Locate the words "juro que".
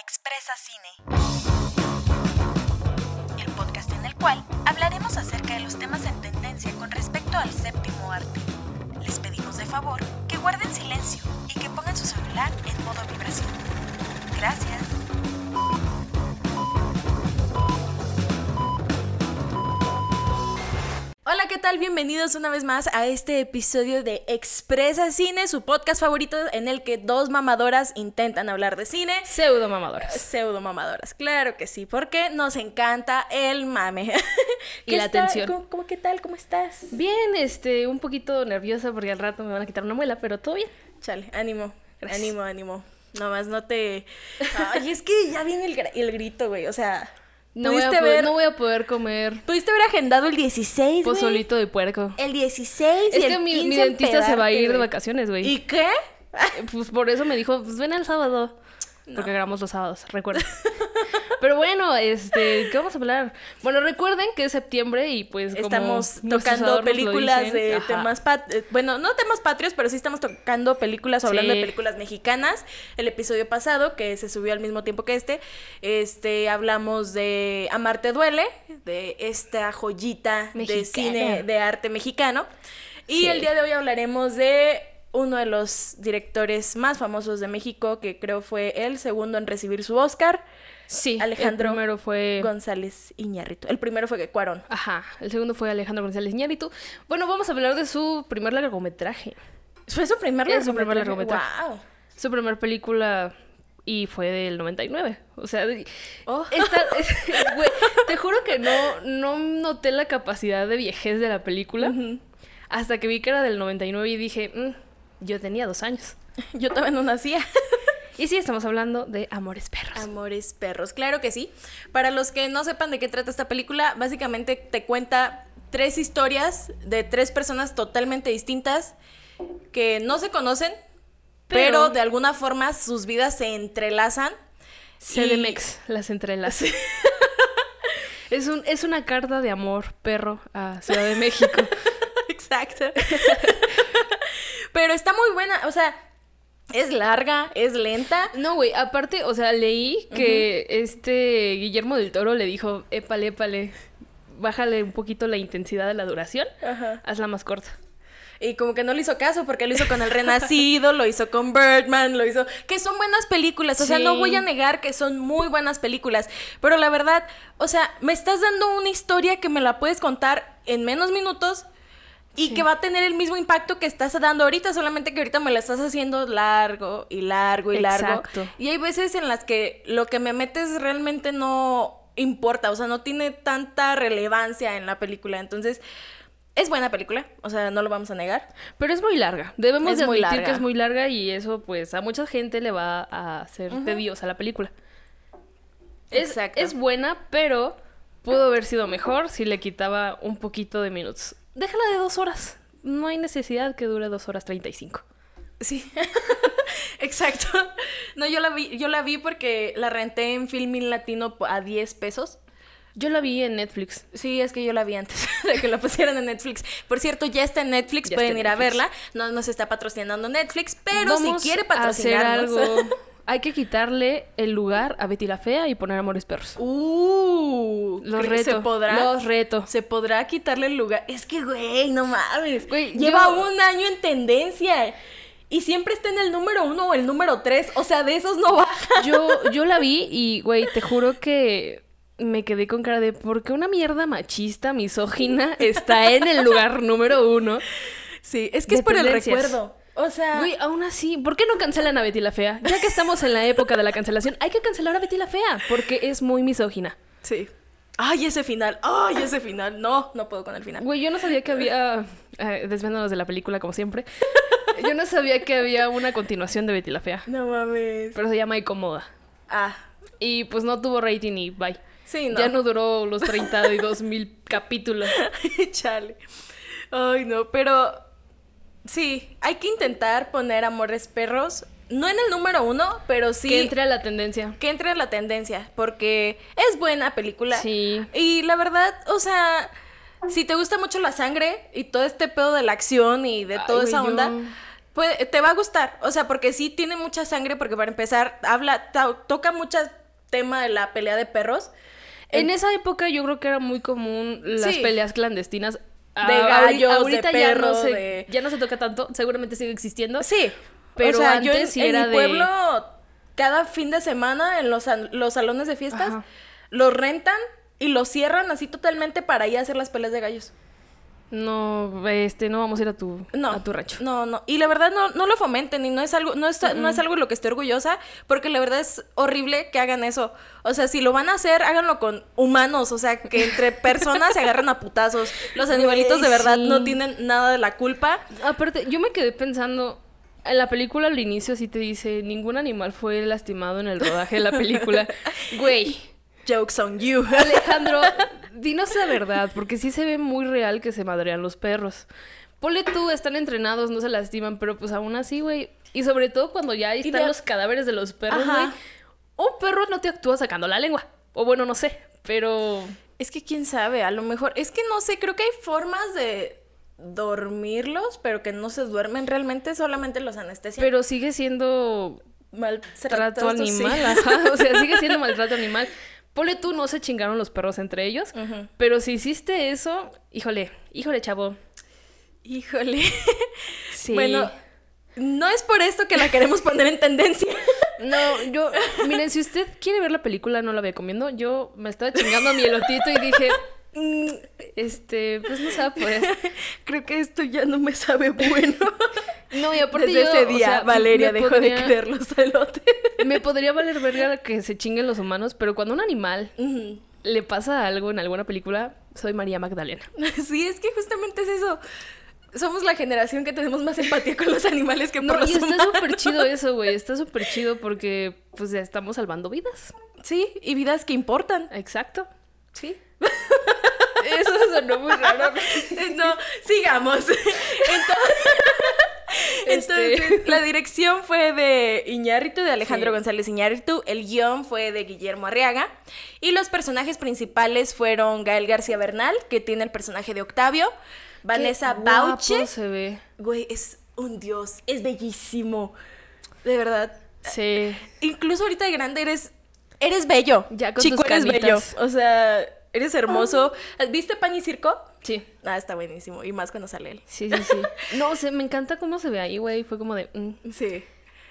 108.16-108.58, 240.80-241.82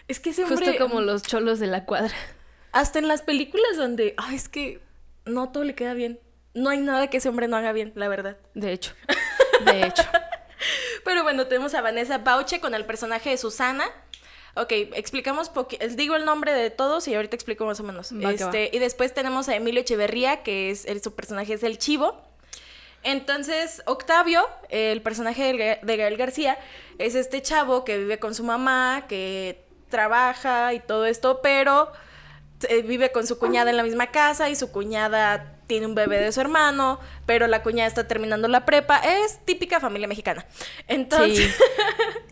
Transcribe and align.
Es 0.08 0.20
que 0.20 0.30
ese 0.30 0.44
hombre. 0.44 0.58
Justo 0.66 0.78
como 0.84 1.02
los 1.02 1.24
cholos 1.24 1.60
de 1.60 1.68
la 1.68 1.86
cuadra. 1.86 2.14
Hasta 2.72 3.00
en 3.00 3.08
las 3.08 3.22
películas 3.22 3.76
donde. 3.76 4.14
Ay, 4.18 4.36
es 4.36 4.48
que 4.50 4.82
no 5.26 5.52
todo 5.52 5.64
le 5.64 5.76
queda 5.76 5.94
bien. 5.94 6.20
No 6.54 6.70
hay 6.70 6.80
nada 6.80 7.08
que 7.08 7.18
ese 7.18 7.30
hombre 7.30 7.48
no 7.48 7.58
haga 7.58 7.72
bien, 7.72 7.92
la 7.96 8.08
verdad. 8.08 8.38
De 8.54 8.72
hecho. 8.72 8.94
De 9.66 9.84
hecho. 9.86 10.04
Pero 11.04 11.24
bueno, 11.24 11.48
tenemos 11.48 11.74
a 11.74 11.82
Vanessa 11.82 12.20
Bauche 12.20 12.60
con 12.60 12.74
el 12.74 12.86
personaje 12.86 13.30
de 13.30 13.38
Susana. 13.38 13.86
Ok, 14.62 14.72
explicamos, 14.96 15.52
eh, 15.80 15.88
digo 15.90 16.16
el 16.16 16.26
nombre 16.26 16.54
de 16.54 16.70
todos 16.70 17.08
y 17.08 17.16
ahorita 17.16 17.36
explico 17.36 17.66
más 17.66 17.80
o 17.80 17.84
menos. 17.84 18.12
Va. 18.14 18.32
Este, 18.32 18.70
y 18.74 18.80
después 18.80 19.14
tenemos 19.14 19.48
a 19.50 19.56
Emilio 19.56 19.82
Echeverría, 19.82 20.44
que 20.44 20.70
es 20.72 20.86
el- 20.86 21.02
su 21.02 21.14
personaje 21.16 21.54
es 21.54 21.64
el 21.64 21.78
Chivo. 21.78 22.22
Entonces, 23.04 23.84
Octavio, 23.86 24.48
el 24.70 25.02
personaje 25.02 25.80
de 25.82 25.98
Gael 25.98 26.18
García, 26.18 26.58
es 26.98 27.16
este 27.16 27.42
chavo 27.42 27.86
que 27.86 27.98
vive 27.98 28.20
con 28.20 28.34
su 28.36 28.44
mamá, 28.44 29.06
que 29.08 29.64
trabaja 29.90 30.74
y 30.74 30.80
todo 30.80 31.06
esto, 31.06 31.40
pero 31.42 31.92
eh, 32.70 32.82
vive 32.82 33.12
con 33.12 33.28
su 33.28 33.38
cuñada 33.38 33.70
en 33.70 33.78
la 33.78 33.84
misma 33.84 34.08
casa 34.08 34.50
y 34.50 34.56
su 34.56 34.72
cuñada 34.72 35.57
tiene 35.68 35.86
un 35.86 35.96
bebé 35.96 36.20
de 36.20 36.32
su 36.32 36.40
hermano, 36.42 37.00
pero 37.26 37.48
la 37.48 37.62
cuñada 37.62 37.88
está 37.88 38.08
terminando 38.08 38.48
la 38.48 38.66
prepa. 38.66 38.98
Es 38.98 39.40
típica 39.46 39.80
familia 39.80 40.08
mexicana. 40.08 40.46
Entonces, 40.88 41.54
Sí. 41.56 41.64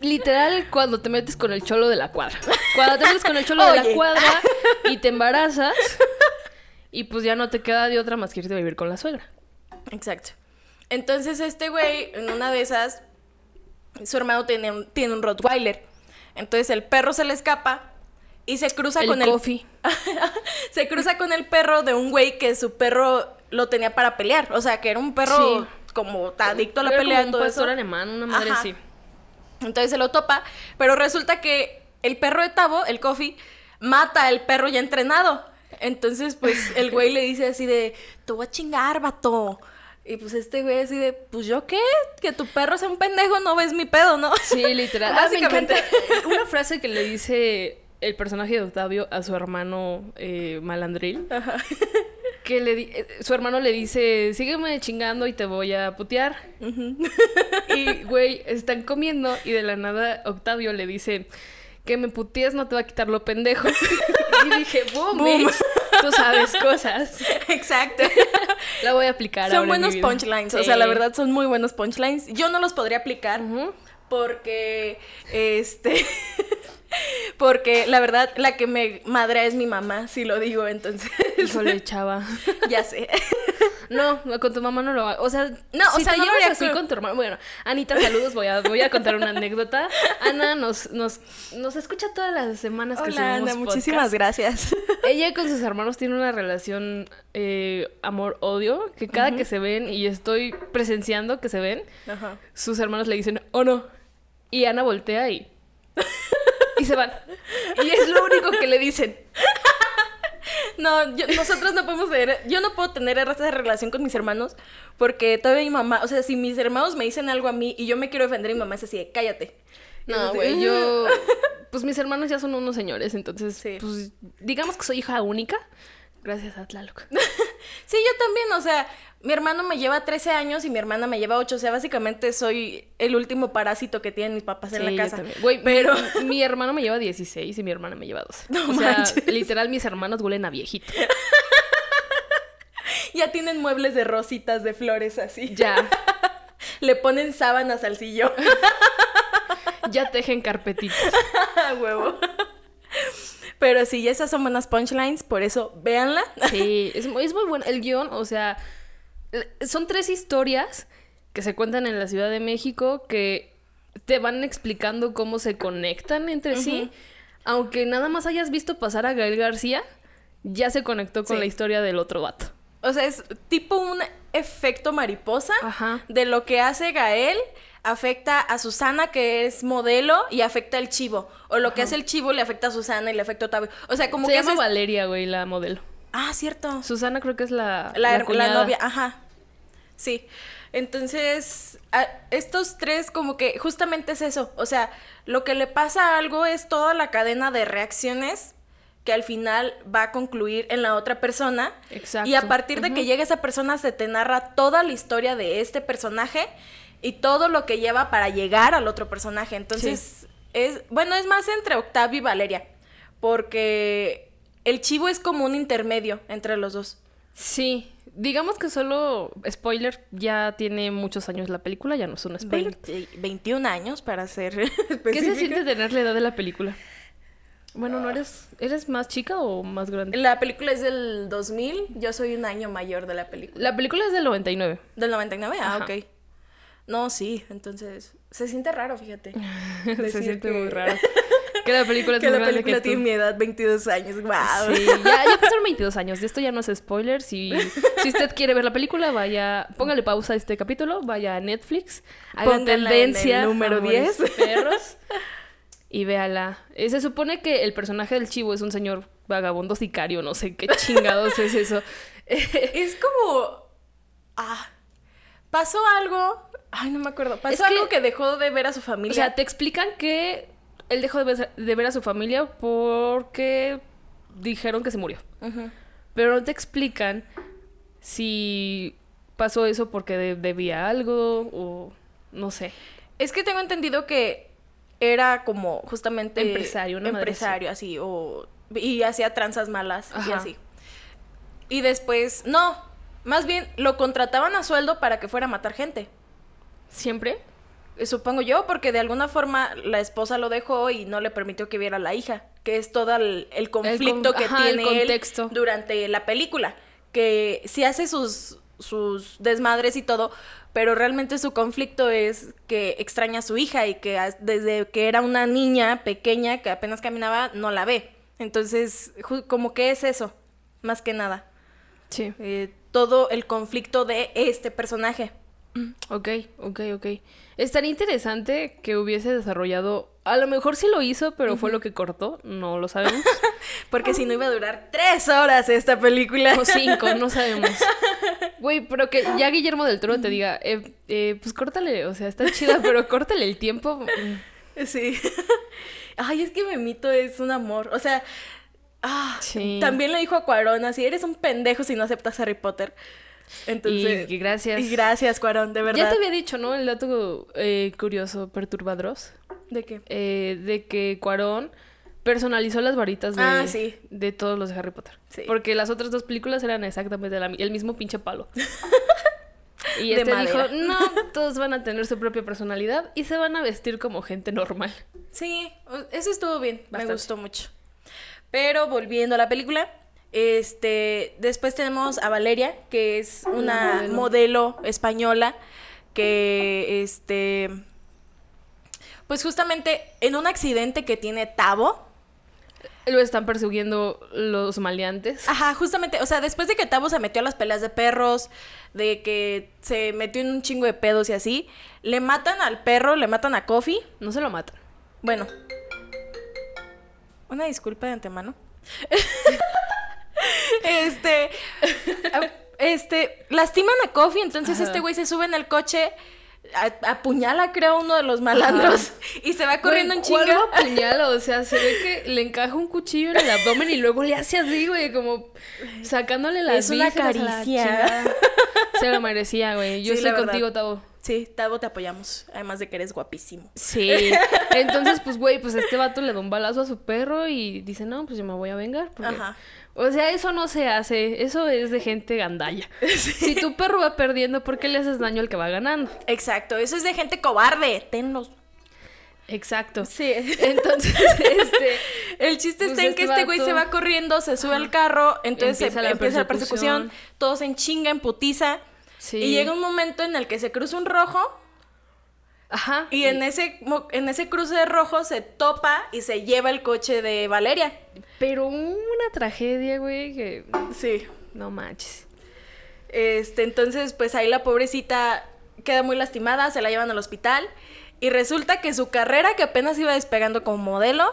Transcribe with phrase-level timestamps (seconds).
[0.00, 2.38] Literal, cuando te metes con el cholo de la cuadra.
[2.74, 4.40] Cuando te metes con el cholo de la cuadra
[4.84, 5.74] y te embarazas.
[6.90, 8.96] Y pues ya no te queda de otra más que irte a vivir con la
[8.96, 9.30] suegra.
[9.90, 10.30] Exacto.
[10.88, 13.02] Entonces este güey, en una de esas,
[14.04, 15.82] su hermano tiene un, tiene un Rottweiler.
[16.34, 17.92] Entonces el perro se le escapa
[18.46, 19.28] y se cruza El con el...
[19.30, 19.66] coffee.
[20.70, 24.52] se cruza con el perro de un güey que su perro lo tenía para pelear.
[24.52, 25.66] O sea, que era un perro Sí.
[25.92, 27.72] como adicto a la pelea como un todo pastor eso.
[27.72, 28.60] alemán, una madre Ajá.
[28.60, 28.74] así.
[29.60, 30.42] Entonces se lo topa,
[30.78, 33.36] pero resulta que el perro de Tavo, el Coffee,
[33.80, 35.44] mata al perro ya entrenado.
[35.80, 39.58] Entonces, pues, el güey le dice así de, te voy a chingar, vato.
[40.04, 41.80] Y pues este güey así de, pues yo qué,
[42.20, 44.32] que tu perro sea un pendejo, no ves mi pedo, ¿no?
[44.42, 45.12] Sí, literal.
[45.18, 45.74] Ah, me Básicamente.
[45.78, 51.26] encanta una frase que le dice el personaje de Octavio a su hermano eh, Malandril.
[52.44, 56.36] Que le di- eh, su hermano le dice, sígueme chingando y te voy a putear.
[57.74, 61.26] Y, güey, están comiendo y de la nada Octavio le dice,
[61.84, 63.66] que me putees no te va a quitar lo pendejo.
[64.46, 65.38] y dije, boom, Boom.
[65.46, 65.56] bitch,
[66.00, 67.20] tú sabes cosas.
[67.48, 68.04] Exacto.
[68.84, 70.06] La voy a aplicar son ahora en mi buenos vida.
[70.08, 70.64] punchlines, o Sí.
[70.66, 72.28] sea, la verdad son muy buenos punchlines.
[72.28, 73.40] Yo no los podría aplicar
[74.08, 75.00] porque,
[75.32, 76.06] este,
[77.38, 81.80] porque la verdad la que me madrea es mi mamá, si lo digo, entonces, Híjole,
[81.84, 82.22] chava.
[82.68, 83.08] ya sé.
[83.88, 85.18] No, con tu mamá no lo hagas.
[85.20, 87.14] O sea, No, o si sea, te llevas así refiero- con tu hermano.
[87.14, 88.34] Bueno, Anita, saludos.
[88.34, 89.88] Voy a, voy a contar una anécdota.
[90.22, 91.20] Ana nos, nos,
[91.52, 94.12] nos escucha todas las semanas que Hola, subimos Ana, muchísimas podcast.
[94.40, 94.74] gracias.
[95.06, 100.06] Ella con sus hermanos tiene una relación eh, amor-odio, que cada que se ven, y
[100.06, 101.84] estoy presenciando que se ven,
[102.54, 103.86] sus hermanos le dicen, oh no.
[104.50, 105.46] Y Ana voltea y...
[106.86, 107.12] se van.
[107.84, 109.16] Y es lo único que le dicen.
[110.78, 114.56] No, yo- nosotros no podemos tener, yo no puedo tener esa relación con mis hermanos
[114.96, 117.86] porque todavía mi mamá, o sea, si mis hermanos me dicen algo a mí y
[117.86, 119.56] yo me quiero defender, mi mamá es así de, cállate.
[120.06, 121.06] No, güey, yo...
[121.72, 123.78] Pues mis hermanos ya son unos señores, entonces, Sí.
[123.80, 125.56] pues digamos que soy hija única.
[126.22, 127.02] Gracias a Tlaloc.
[127.86, 128.88] Sí, yo también, o sea,
[129.22, 132.32] mi hermano me lleva 13 años y mi hermana me lleva 8, o sea, básicamente
[132.32, 135.22] soy el último parásito que tienen mis papás en la casa.
[135.40, 138.46] Güey, pero mi, mi hermano me lleva 16 y mi hermana me lleva 12.
[138.50, 139.26] No o sea, manches.
[139.26, 140.92] literal, mis hermanos huelen a viejito.
[143.14, 145.54] ya tienen muebles de rositas, de flores así.
[145.54, 145.88] Ya,
[146.80, 148.32] Le ponen sábanas al sillón.
[149.90, 151.12] ya tejen carpetitas.
[151.56, 152.18] A huevo.
[153.58, 156.22] Pero sí, esas son buenas punchlines, por eso véanla.
[156.50, 157.64] Sí, es, muy- es muy bueno.
[157.66, 158.58] El guion, o sea,
[159.66, 160.86] son tres historias
[161.32, 163.52] que se cuentan en la Ciudad de México que
[164.04, 166.90] te van explicando cómo se conectan entre sí.
[167.44, 169.82] Aunque nada más hayas visto pasar a Gael García,
[170.42, 171.40] ya se conectó con Sí.
[171.40, 172.46] la historia del otro vato.
[172.82, 173.98] O sea, es tipo un
[174.32, 176.04] efecto mariposa Ajá.
[176.08, 177.38] de lo que hace Gael
[177.90, 181.28] afecta a Susana, que es modelo, y afecta al chivo.
[181.48, 183.68] O lo que hace el chivo le afecta a Susana y le afecta a Octavio.
[183.88, 185.80] O sea, como se que llama ese es- Valeria, güey, la modelo.
[186.12, 186.82] Ah, cierto.
[186.82, 189.16] Susana creo que es la, La, la novia, ajá.
[189.96, 190.26] Sí.
[190.72, 194.52] Entonces, a- estos tres como que justamente es eso.
[194.56, 194.90] O sea,
[195.24, 198.54] lo que le pasa a algo es toda la cadena de reacciones
[199.04, 201.72] que al final va a concluir en la otra persona.
[201.90, 202.28] Exacto.
[202.28, 205.60] Y a partir de que llega esa persona se te narra toda la historia de
[205.60, 206.48] este personaje
[207.02, 209.56] y todo lo que lleva para llegar al otro personaje.
[209.56, 212.66] Entonces, es, bueno, es más entre Octavio y Valeria,
[213.20, 214.30] porque
[214.64, 216.98] el chivo es como un intermedio entre los dos.
[217.34, 222.38] Sí, digamos que solo, spoiler, ya tiene muchos años la película, ya no es un
[222.38, 222.76] spoiler.
[222.86, 225.34] 20 21 años para ser ¿Qué se específica.
[225.36, 226.74] siente tener la edad de la película?
[227.74, 230.16] Bueno, ¿no eres, eres más chica o más grande?
[230.16, 233.62] La película es del 2000, yo soy un año mayor de la película.
[233.70, 234.78] La película es del 99.
[234.96, 235.56] ¿Del 99?
[235.60, 235.84] Ah, Ajá.
[235.84, 236.04] ok.
[236.86, 239.32] No, sí, entonces se siente raro, fíjate.
[239.84, 240.94] se siente que- muy raro.
[241.64, 244.32] Que la película es que la película que tiene mi edad, 22 años, wow.
[244.72, 246.20] Sí, ya, ya pasaron 22 años.
[246.20, 247.20] De esto ya no es spoiler.
[247.20, 247.52] Si,
[248.02, 252.04] si usted quiere ver la película, vaya, póngale pausa a este capítulo, vaya a Netflix,
[252.34, 254.30] haga Pónganla en el tendencia número Amores 10.
[254.30, 254.96] perros
[255.90, 256.60] y véala.
[256.76, 260.54] Eh, se supone que el personaje del chivo es un señor vagabundo sicario, no sé
[260.54, 261.82] qué chingados es eso.
[262.26, 263.66] Es como.
[264.36, 264.68] Ah.
[265.50, 266.42] Pasó algo.
[266.70, 267.36] Ay, no me acuerdo.
[267.38, 269.12] Pasó Es algo que dejó de ver a su familia.
[269.12, 270.48] O sea, te explican que
[270.88, 273.80] él dejó de ver, a su familia porque
[274.34, 275.18] dijeron que se murió.
[276.14, 277.24] Pero no te explican
[278.00, 278.96] si
[279.36, 281.92] pasó eso porque de- debía algo o
[282.32, 282.72] no sé.
[283.18, 284.50] Es que tengo entendido que
[285.00, 290.56] era como justamente Empresario, madre empresario así o y hacía tranzas malas y así.
[291.68, 292.76] Y después, no,
[293.26, 296.08] más bien lo contrataban a sueldo para que fuera a matar gente.
[296.88, 297.38] ¿Siempre?
[297.98, 301.68] Eh, Supongo yo, porque de alguna forma la esposa lo dejó y no le permitió
[301.68, 305.02] que viera a la hija, que es todo el, el conflicto con- que ajá, tiene
[305.02, 306.76] él durante la película,
[307.12, 310.30] que sí hace sus, sus desmadres y todo,
[310.72, 315.22] pero realmente su conflicto es que extraña a su hija y que desde que era
[315.22, 318.10] una niña pequeña que apenas caminaba no la ve.
[318.38, 319.12] Entonces,
[319.48, 320.32] como que es eso,
[320.82, 321.46] más que nada,
[322.10, 322.34] Sí.
[322.38, 325.30] eh, todo el conflicto de este personaje.
[326.08, 327.06] Ok, ok, ok.
[327.58, 330.08] Estaría interesante que hubiese desarrollado.
[330.24, 332.40] A lo mejor sí lo hizo, pero fue lo que cortó.
[332.42, 333.20] No lo sabemos.
[333.90, 336.58] Porque si no iba a durar tres horas esta película.
[336.58, 337.68] o cinco, no sabemos.
[338.60, 342.28] Güey, pero que ya Guillermo del Toro te diga, eh, eh, pues córtale, o sea,
[342.28, 343.98] está chida, pero córtale el tiempo.
[343.98, 345.20] Mm, Sí.
[346.16, 347.90] Ay, es que Memito es un amor.
[347.92, 348.24] O sea,
[349.06, 349.78] ah, Sí.
[349.80, 352.94] también le dijo a Cuarón así, eres un pendejo si no aceptas Harry Potter.
[353.66, 354.80] Entonces, Y- gracias.
[354.80, 355.98] Y gracias, Cuarón, de verdad.
[355.98, 356.74] Ya te había dicho, ¿no?
[356.74, 359.32] El dato eh, curioso, perturbadros.
[359.70, 360.00] ¿De qué?
[360.06, 361.70] eh, de que Cuarón
[362.22, 363.94] personalizó las varitas de, Ah, sí.
[364.10, 365.18] de todos los de Harry Potter.
[365.30, 365.42] Sí.
[365.46, 368.48] Porque las otras dos películas eran exactamente la el mismo pinche palo.
[370.02, 370.98] y De este dijo, no,
[371.32, 374.92] todos van a tener su propia personalidad y se van a vestir como gente normal.
[375.30, 375.72] Sí,
[376.12, 377.06] eso estuvo bien, Bastante.
[377.06, 377.68] me gustó mucho.
[378.50, 379.90] Pero volviendo a la película,
[380.32, 384.14] Este, después tenemos a Valeria, que es una modelo.
[384.14, 385.54] modelo española
[386.12, 387.70] que este
[389.26, 392.04] pues justamente en un accidente que tiene Tavo,
[393.06, 395.48] Lo están persiguiendo los maleantes.
[395.48, 398.50] Ajá, justamente, o sea, después de que Tavo se metió a las peleas de perros,
[398.94, 401.68] de que se metió en un chingo de pedos y así,
[402.02, 404.00] le matan al perro, le matan a Coffee.
[404.18, 404.76] No se lo matan.
[405.22, 405.46] Bueno,
[407.48, 408.54] una disculpa de antemano.
[410.84, 411.50] este,
[412.78, 414.84] este, lastiman a Coffee, entonces Ajá.
[414.84, 416.12] este güey se sube en el coche,
[416.74, 419.12] a- apuñala creo a uno de los malandros
[419.42, 420.58] y se va corriendo en Güey, ¿cuál chinga.
[420.58, 421.28] lo apuñala?
[421.30, 424.34] O sea, se ve que le encaja un cuchillo en el abdomen y luego le
[424.34, 425.48] hace así, güey, como
[426.02, 428.24] sacándole las Es una la caricia.
[429.00, 430.02] Se lo merecía, güey.
[430.02, 431.02] Yo Sí, estoy contigo, Tavo.
[431.26, 433.68] Sí, Tavo, te apoyamos, además de que eres guapísimo.
[433.74, 434.10] Sí.
[434.74, 438.04] Entonces, pues, güey, pues este vato le da un balazo a su perro y dice,
[438.04, 439.10] no, pues yo me voy a vengar.
[439.14, 439.34] porque-".
[439.34, 439.56] Ajá.
[439.94, 441.42] O sea, eso no se hace.
[441.42, 442.88] Eso es de gente gandalla.
[443.16, 446.10] Si tu perro va perdiendo, ¿por qué le haces daño al que va ganando?
[446.26, 448.50] Exacto, eso es de gente cobarde, tenlos.
[449.48, 450.04] Exacto.
[450.04, 450.32] Sí.
[450.34, 451.96] Entonces, este.
[452.38, 454.90] El chiste Pues está en que este este güey se va corriendo, se sube al
[454.90, 457.36] carro, entonces Empieza se- la empieza la persecución, persecución.
[457.38, 458.78] todos en chinga, en putiza.
[459.18, 459.38] Sí.
[459.38, 461.40] Y llega un momento en el que se cruza un rojo
[462.68, 463.06] Ajá.
[463.10, 463.78] y en ese,
[464.12, 467.92] en ese cruce de rojo se topa y se lleva el coche de Valeria.
[468.38, 470.64] Pero una tragedia, güey, que.
[470.94, 471.26] Sí.
[471.54, 472.26] No manches.
[473.08, 475.48] Este, entonces, pues ahí la pobrecita
[475.84, 477.66] queda muy lastimada, se la llevan al hospital
[478.20, 481.24] y resulta que su carrera, que apenas iba despegando como modelo,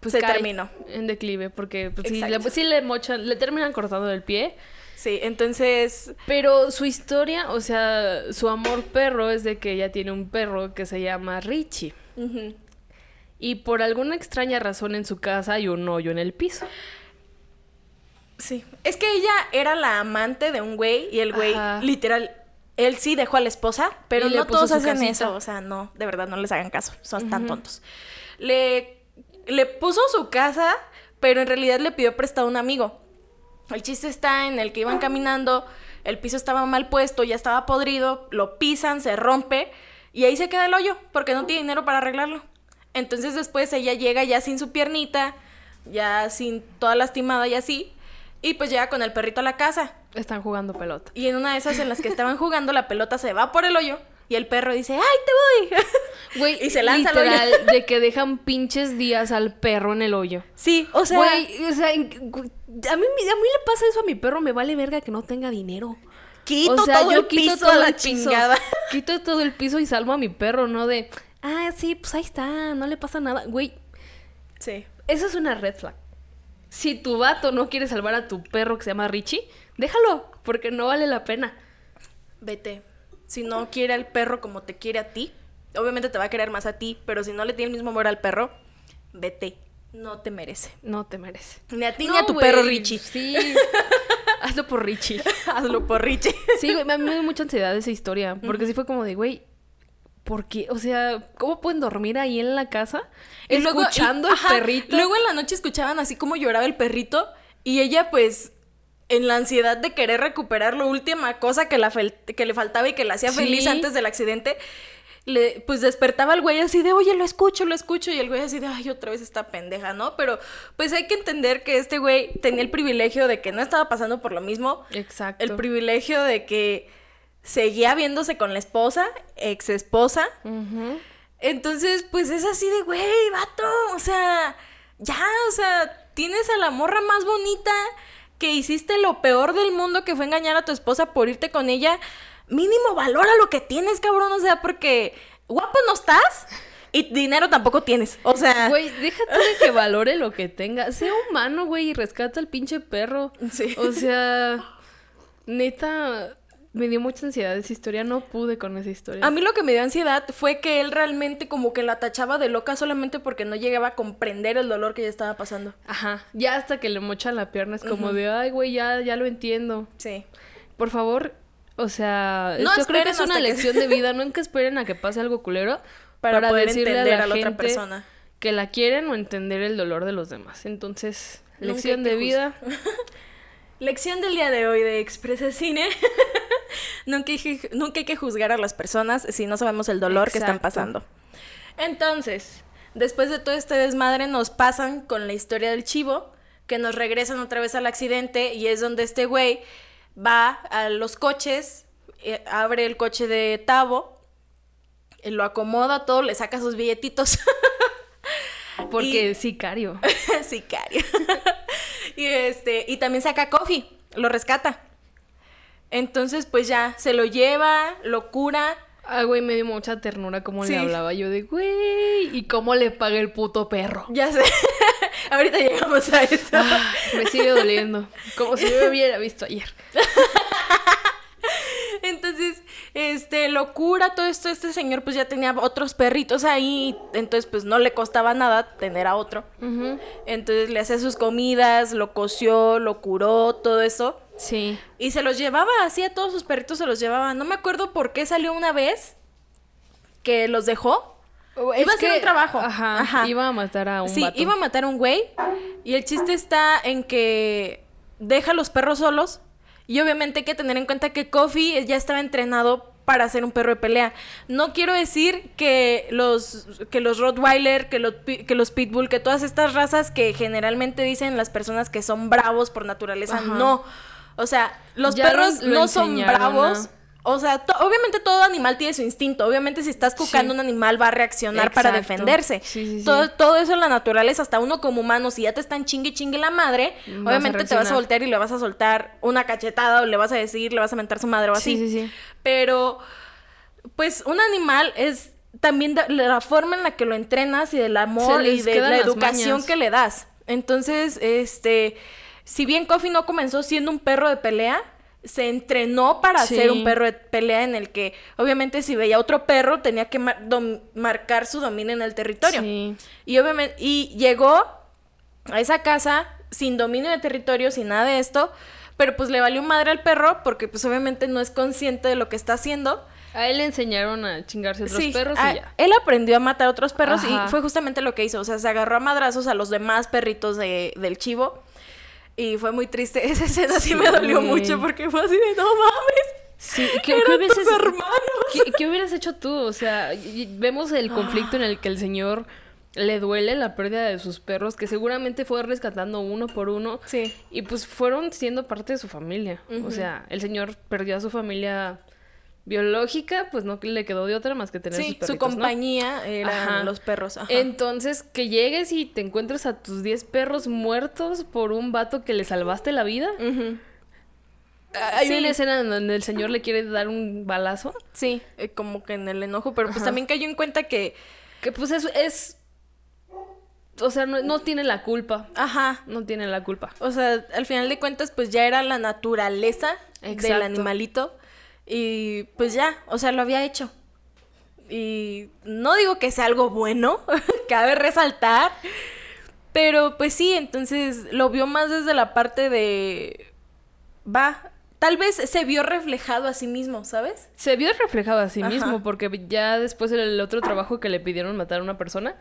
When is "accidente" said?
114.06-114.56, 197.86-198.54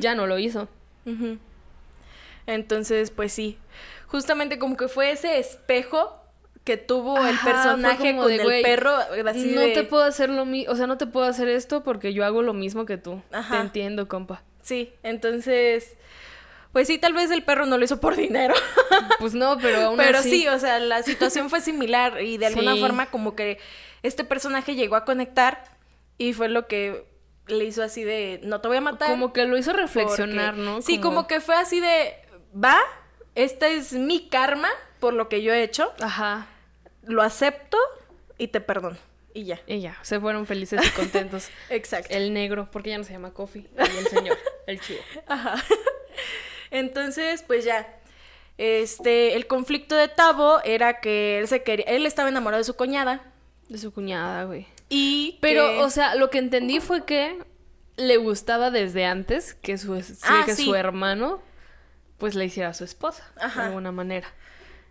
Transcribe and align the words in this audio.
ya 0.00 0.14
no 0.14 0.26
lo 0.26 0.38
hizo. 0.38 0.68
Entonces, 2.46 3.10
pues 3.10 3.32
sí. 3.32 3.58
Justamente 4.06 4.58
como 4.58 4.76
que 4.76 4.88
fue 4.88 5.10
ese 5.10 5.38
espejo 5.38 6.20
que 6.64 6.76
tuvo 6.78 7.18
el 7.18 7.34
Ajá, 7.34 7.44
personaje 7.52 8.16
con 8.16 8.28
de, 8.28 8.36
el 8.36 8.62
perro. 8.62 8.94
Así 9.28 9.52
no 9.54 9.60
de- 9.60 9.72
te 9.74 9.82
puedo 9.84 10.02
hacer 10.02 10.30
lo 10.30 10.44
mismo, 10.46 10.72
o 10.72 10.76
sea, 10.76 10.86
no 10.86 10.96
te 10.98 11.06
puedo 11.06 11.26
hacer 11.26 11.48
esto 11.48 11.82
porque 11.84 12.12
yo 12.14 12.24
hago 12.24 12.42
lo 12.42 12.54
mismo 12.54 12.86
que 12.86 12.96
tú. 12.96 13.22
Ajá. 13.32 13.56
Te 13.56 13.60
entiendo, 13.60 14.08
compa. 14.08 14.42
Sí, 14.62 14.92
entonces. 15.02 15.96
Pues 16.72 16.88
sí, 16.88 16.98
tal 16.98 17.12
vez 17.12 17.30
el 17.30 17.44
perro 17.44 17.66
no 17.66 17.78
lo 17.78 17.84
hizo 17.84 18.00
por 18.00 18.16
dinero. 18.26 18.54
Pues 19.20 19.34
no, 19.34 19.58
pero 19.58 19.80
aún 19.82 19.96
Pero 19.98 20.18
así. 20.18 20.30
sí, 20.30 20.48
o 20.48 20.58
sea, 20.58 20.80
la 20.80 21.02
situación 21.02 21.50
fue 21.50 21.60
similar 21.60 22.20
y 22.22 22.38
de 22.38 22.46
alguna 22.46 22.74
Sí. 22.74 22.80
forma 22.80 23.06
como 23.06 23.36
que 23.36 23.58
este 24.02 24.24
personaje 24.24 24.74
llegó 24.74 24.96
a 24.96 25.04
conectar 25.04 25.64
y 26.18 26.32
fue 26.32 26.48
lo 26.48 26.66
que 26.66 27.06
le 27.46 27.64
hizo 27.66 27.82
así 27.82 28.02
de 28.04 28.40
no 28.42 28.60
te 28.62 28.68
voy 28.68 28.78
a 28.78 28.80
matar. 28.80 29.08
como 29.10 29.32
que 29.34 29.44
lo 29.44 29.56
hizo 29.58 29.72
reflexionar, 29.74 30.54
porque- 30.54 30.62
¿no? 30.70 30.82
Sí, 30.82 30.98
como... 30.98 31.26
que 31.26 31.40
fue 31.40 31.54
así 31.56 31.78
de 31.78 32.14
va, 32.56 32.78
este 33.34 33.76
es 33.76 33.92
mi 33.92 34.28
karma 34.28 34.68
por 34.98 35.12
lo 35.12 35.28
que 35.28 35.42
yo 35.42 35.52
he 35.52 35.62
hecho. 35.62 35.92
Ajá. 36.00 36.46
Lo 37.06 37.22
acepto 37.22 37.78
y 38.38 38.48
te 38.48 38.60
perdono. 38.60 38.96
Y 39.32 39.44
ya. 39.44 39.60
Y 39.66 39.80
ya, 39.80 39.96
se 40.02 40.20
fueron 40.20 40.46
felices 40.46 40.80
y 40.86 40.90
contentos. 40.90 41.48
Exacto. 41.70 42.14
El 42.14 42.32
negro, 42.32 42.68
porque 42.70 42.90
ya 42.90 42.98
no 42.98 43.04
se 43.04 43.12
llama 43.12 43.32
Coffee, 43.32 43.66
y 43.76 43.96
el 43.98 44.06
señor, 44.06 44.38
el 44.66 44.80
chivo. 44.80 45.00
Ajá. 45.26 45.56
Entonces, 46.70 47.42
pues 47.42 47.64
ya. 47.64 47.86
Este, 48.56 49.34
el 49.34 49.48
conflicto 49.48 49.96
de 49.96 50.06
Tavo 50.06 50.60
era 50.62 51.00
que 51.00 51.40
él 51.40 51.48
se 51.48 51.64
quería, 51.64 51.86
él 51.86 52.06
estaba 52.06 52.28
enamorado 52.28 52.60
de 52.60 52.64
su 52.64 52.76
cuñada 52.76 53.20
De 53.68 53.78
su 53.78 53.92
cuñada, 53.92 54.44
güey. 54.44 54.68
y 54.88 55.38
Pero, 55.40 55.66
que- 55.66 55.82
o 55.82 55.90
sea, 55.90 56.14
lo 56.14 56.30
que 56.30 56.38
entendí 56.38 56.78
fue 56.78 57.04
que 57.04 57.36
le 57.96 58.16
gustaba 58.16 58.70
desde 58.70 59.06
antes 59.06 59.54
que 59.54 59.76
su, 59.76 59.94
Ah, 60.22 60.42
que 60.46 60.54
sí. 60.54 60.66
su 60.66 60.74
hermano 60.76 61.42
pues 62.18 62.36
le 62.36 62.44
hiciera 62.44 62.68
a 62.68 62.74
su 62.74 62.84
esposa, 62.84 63.28
Ajá. 63.40 63.62
de 63.62 63.66
alguna 63.68 63.90
manera. 63.90 64.28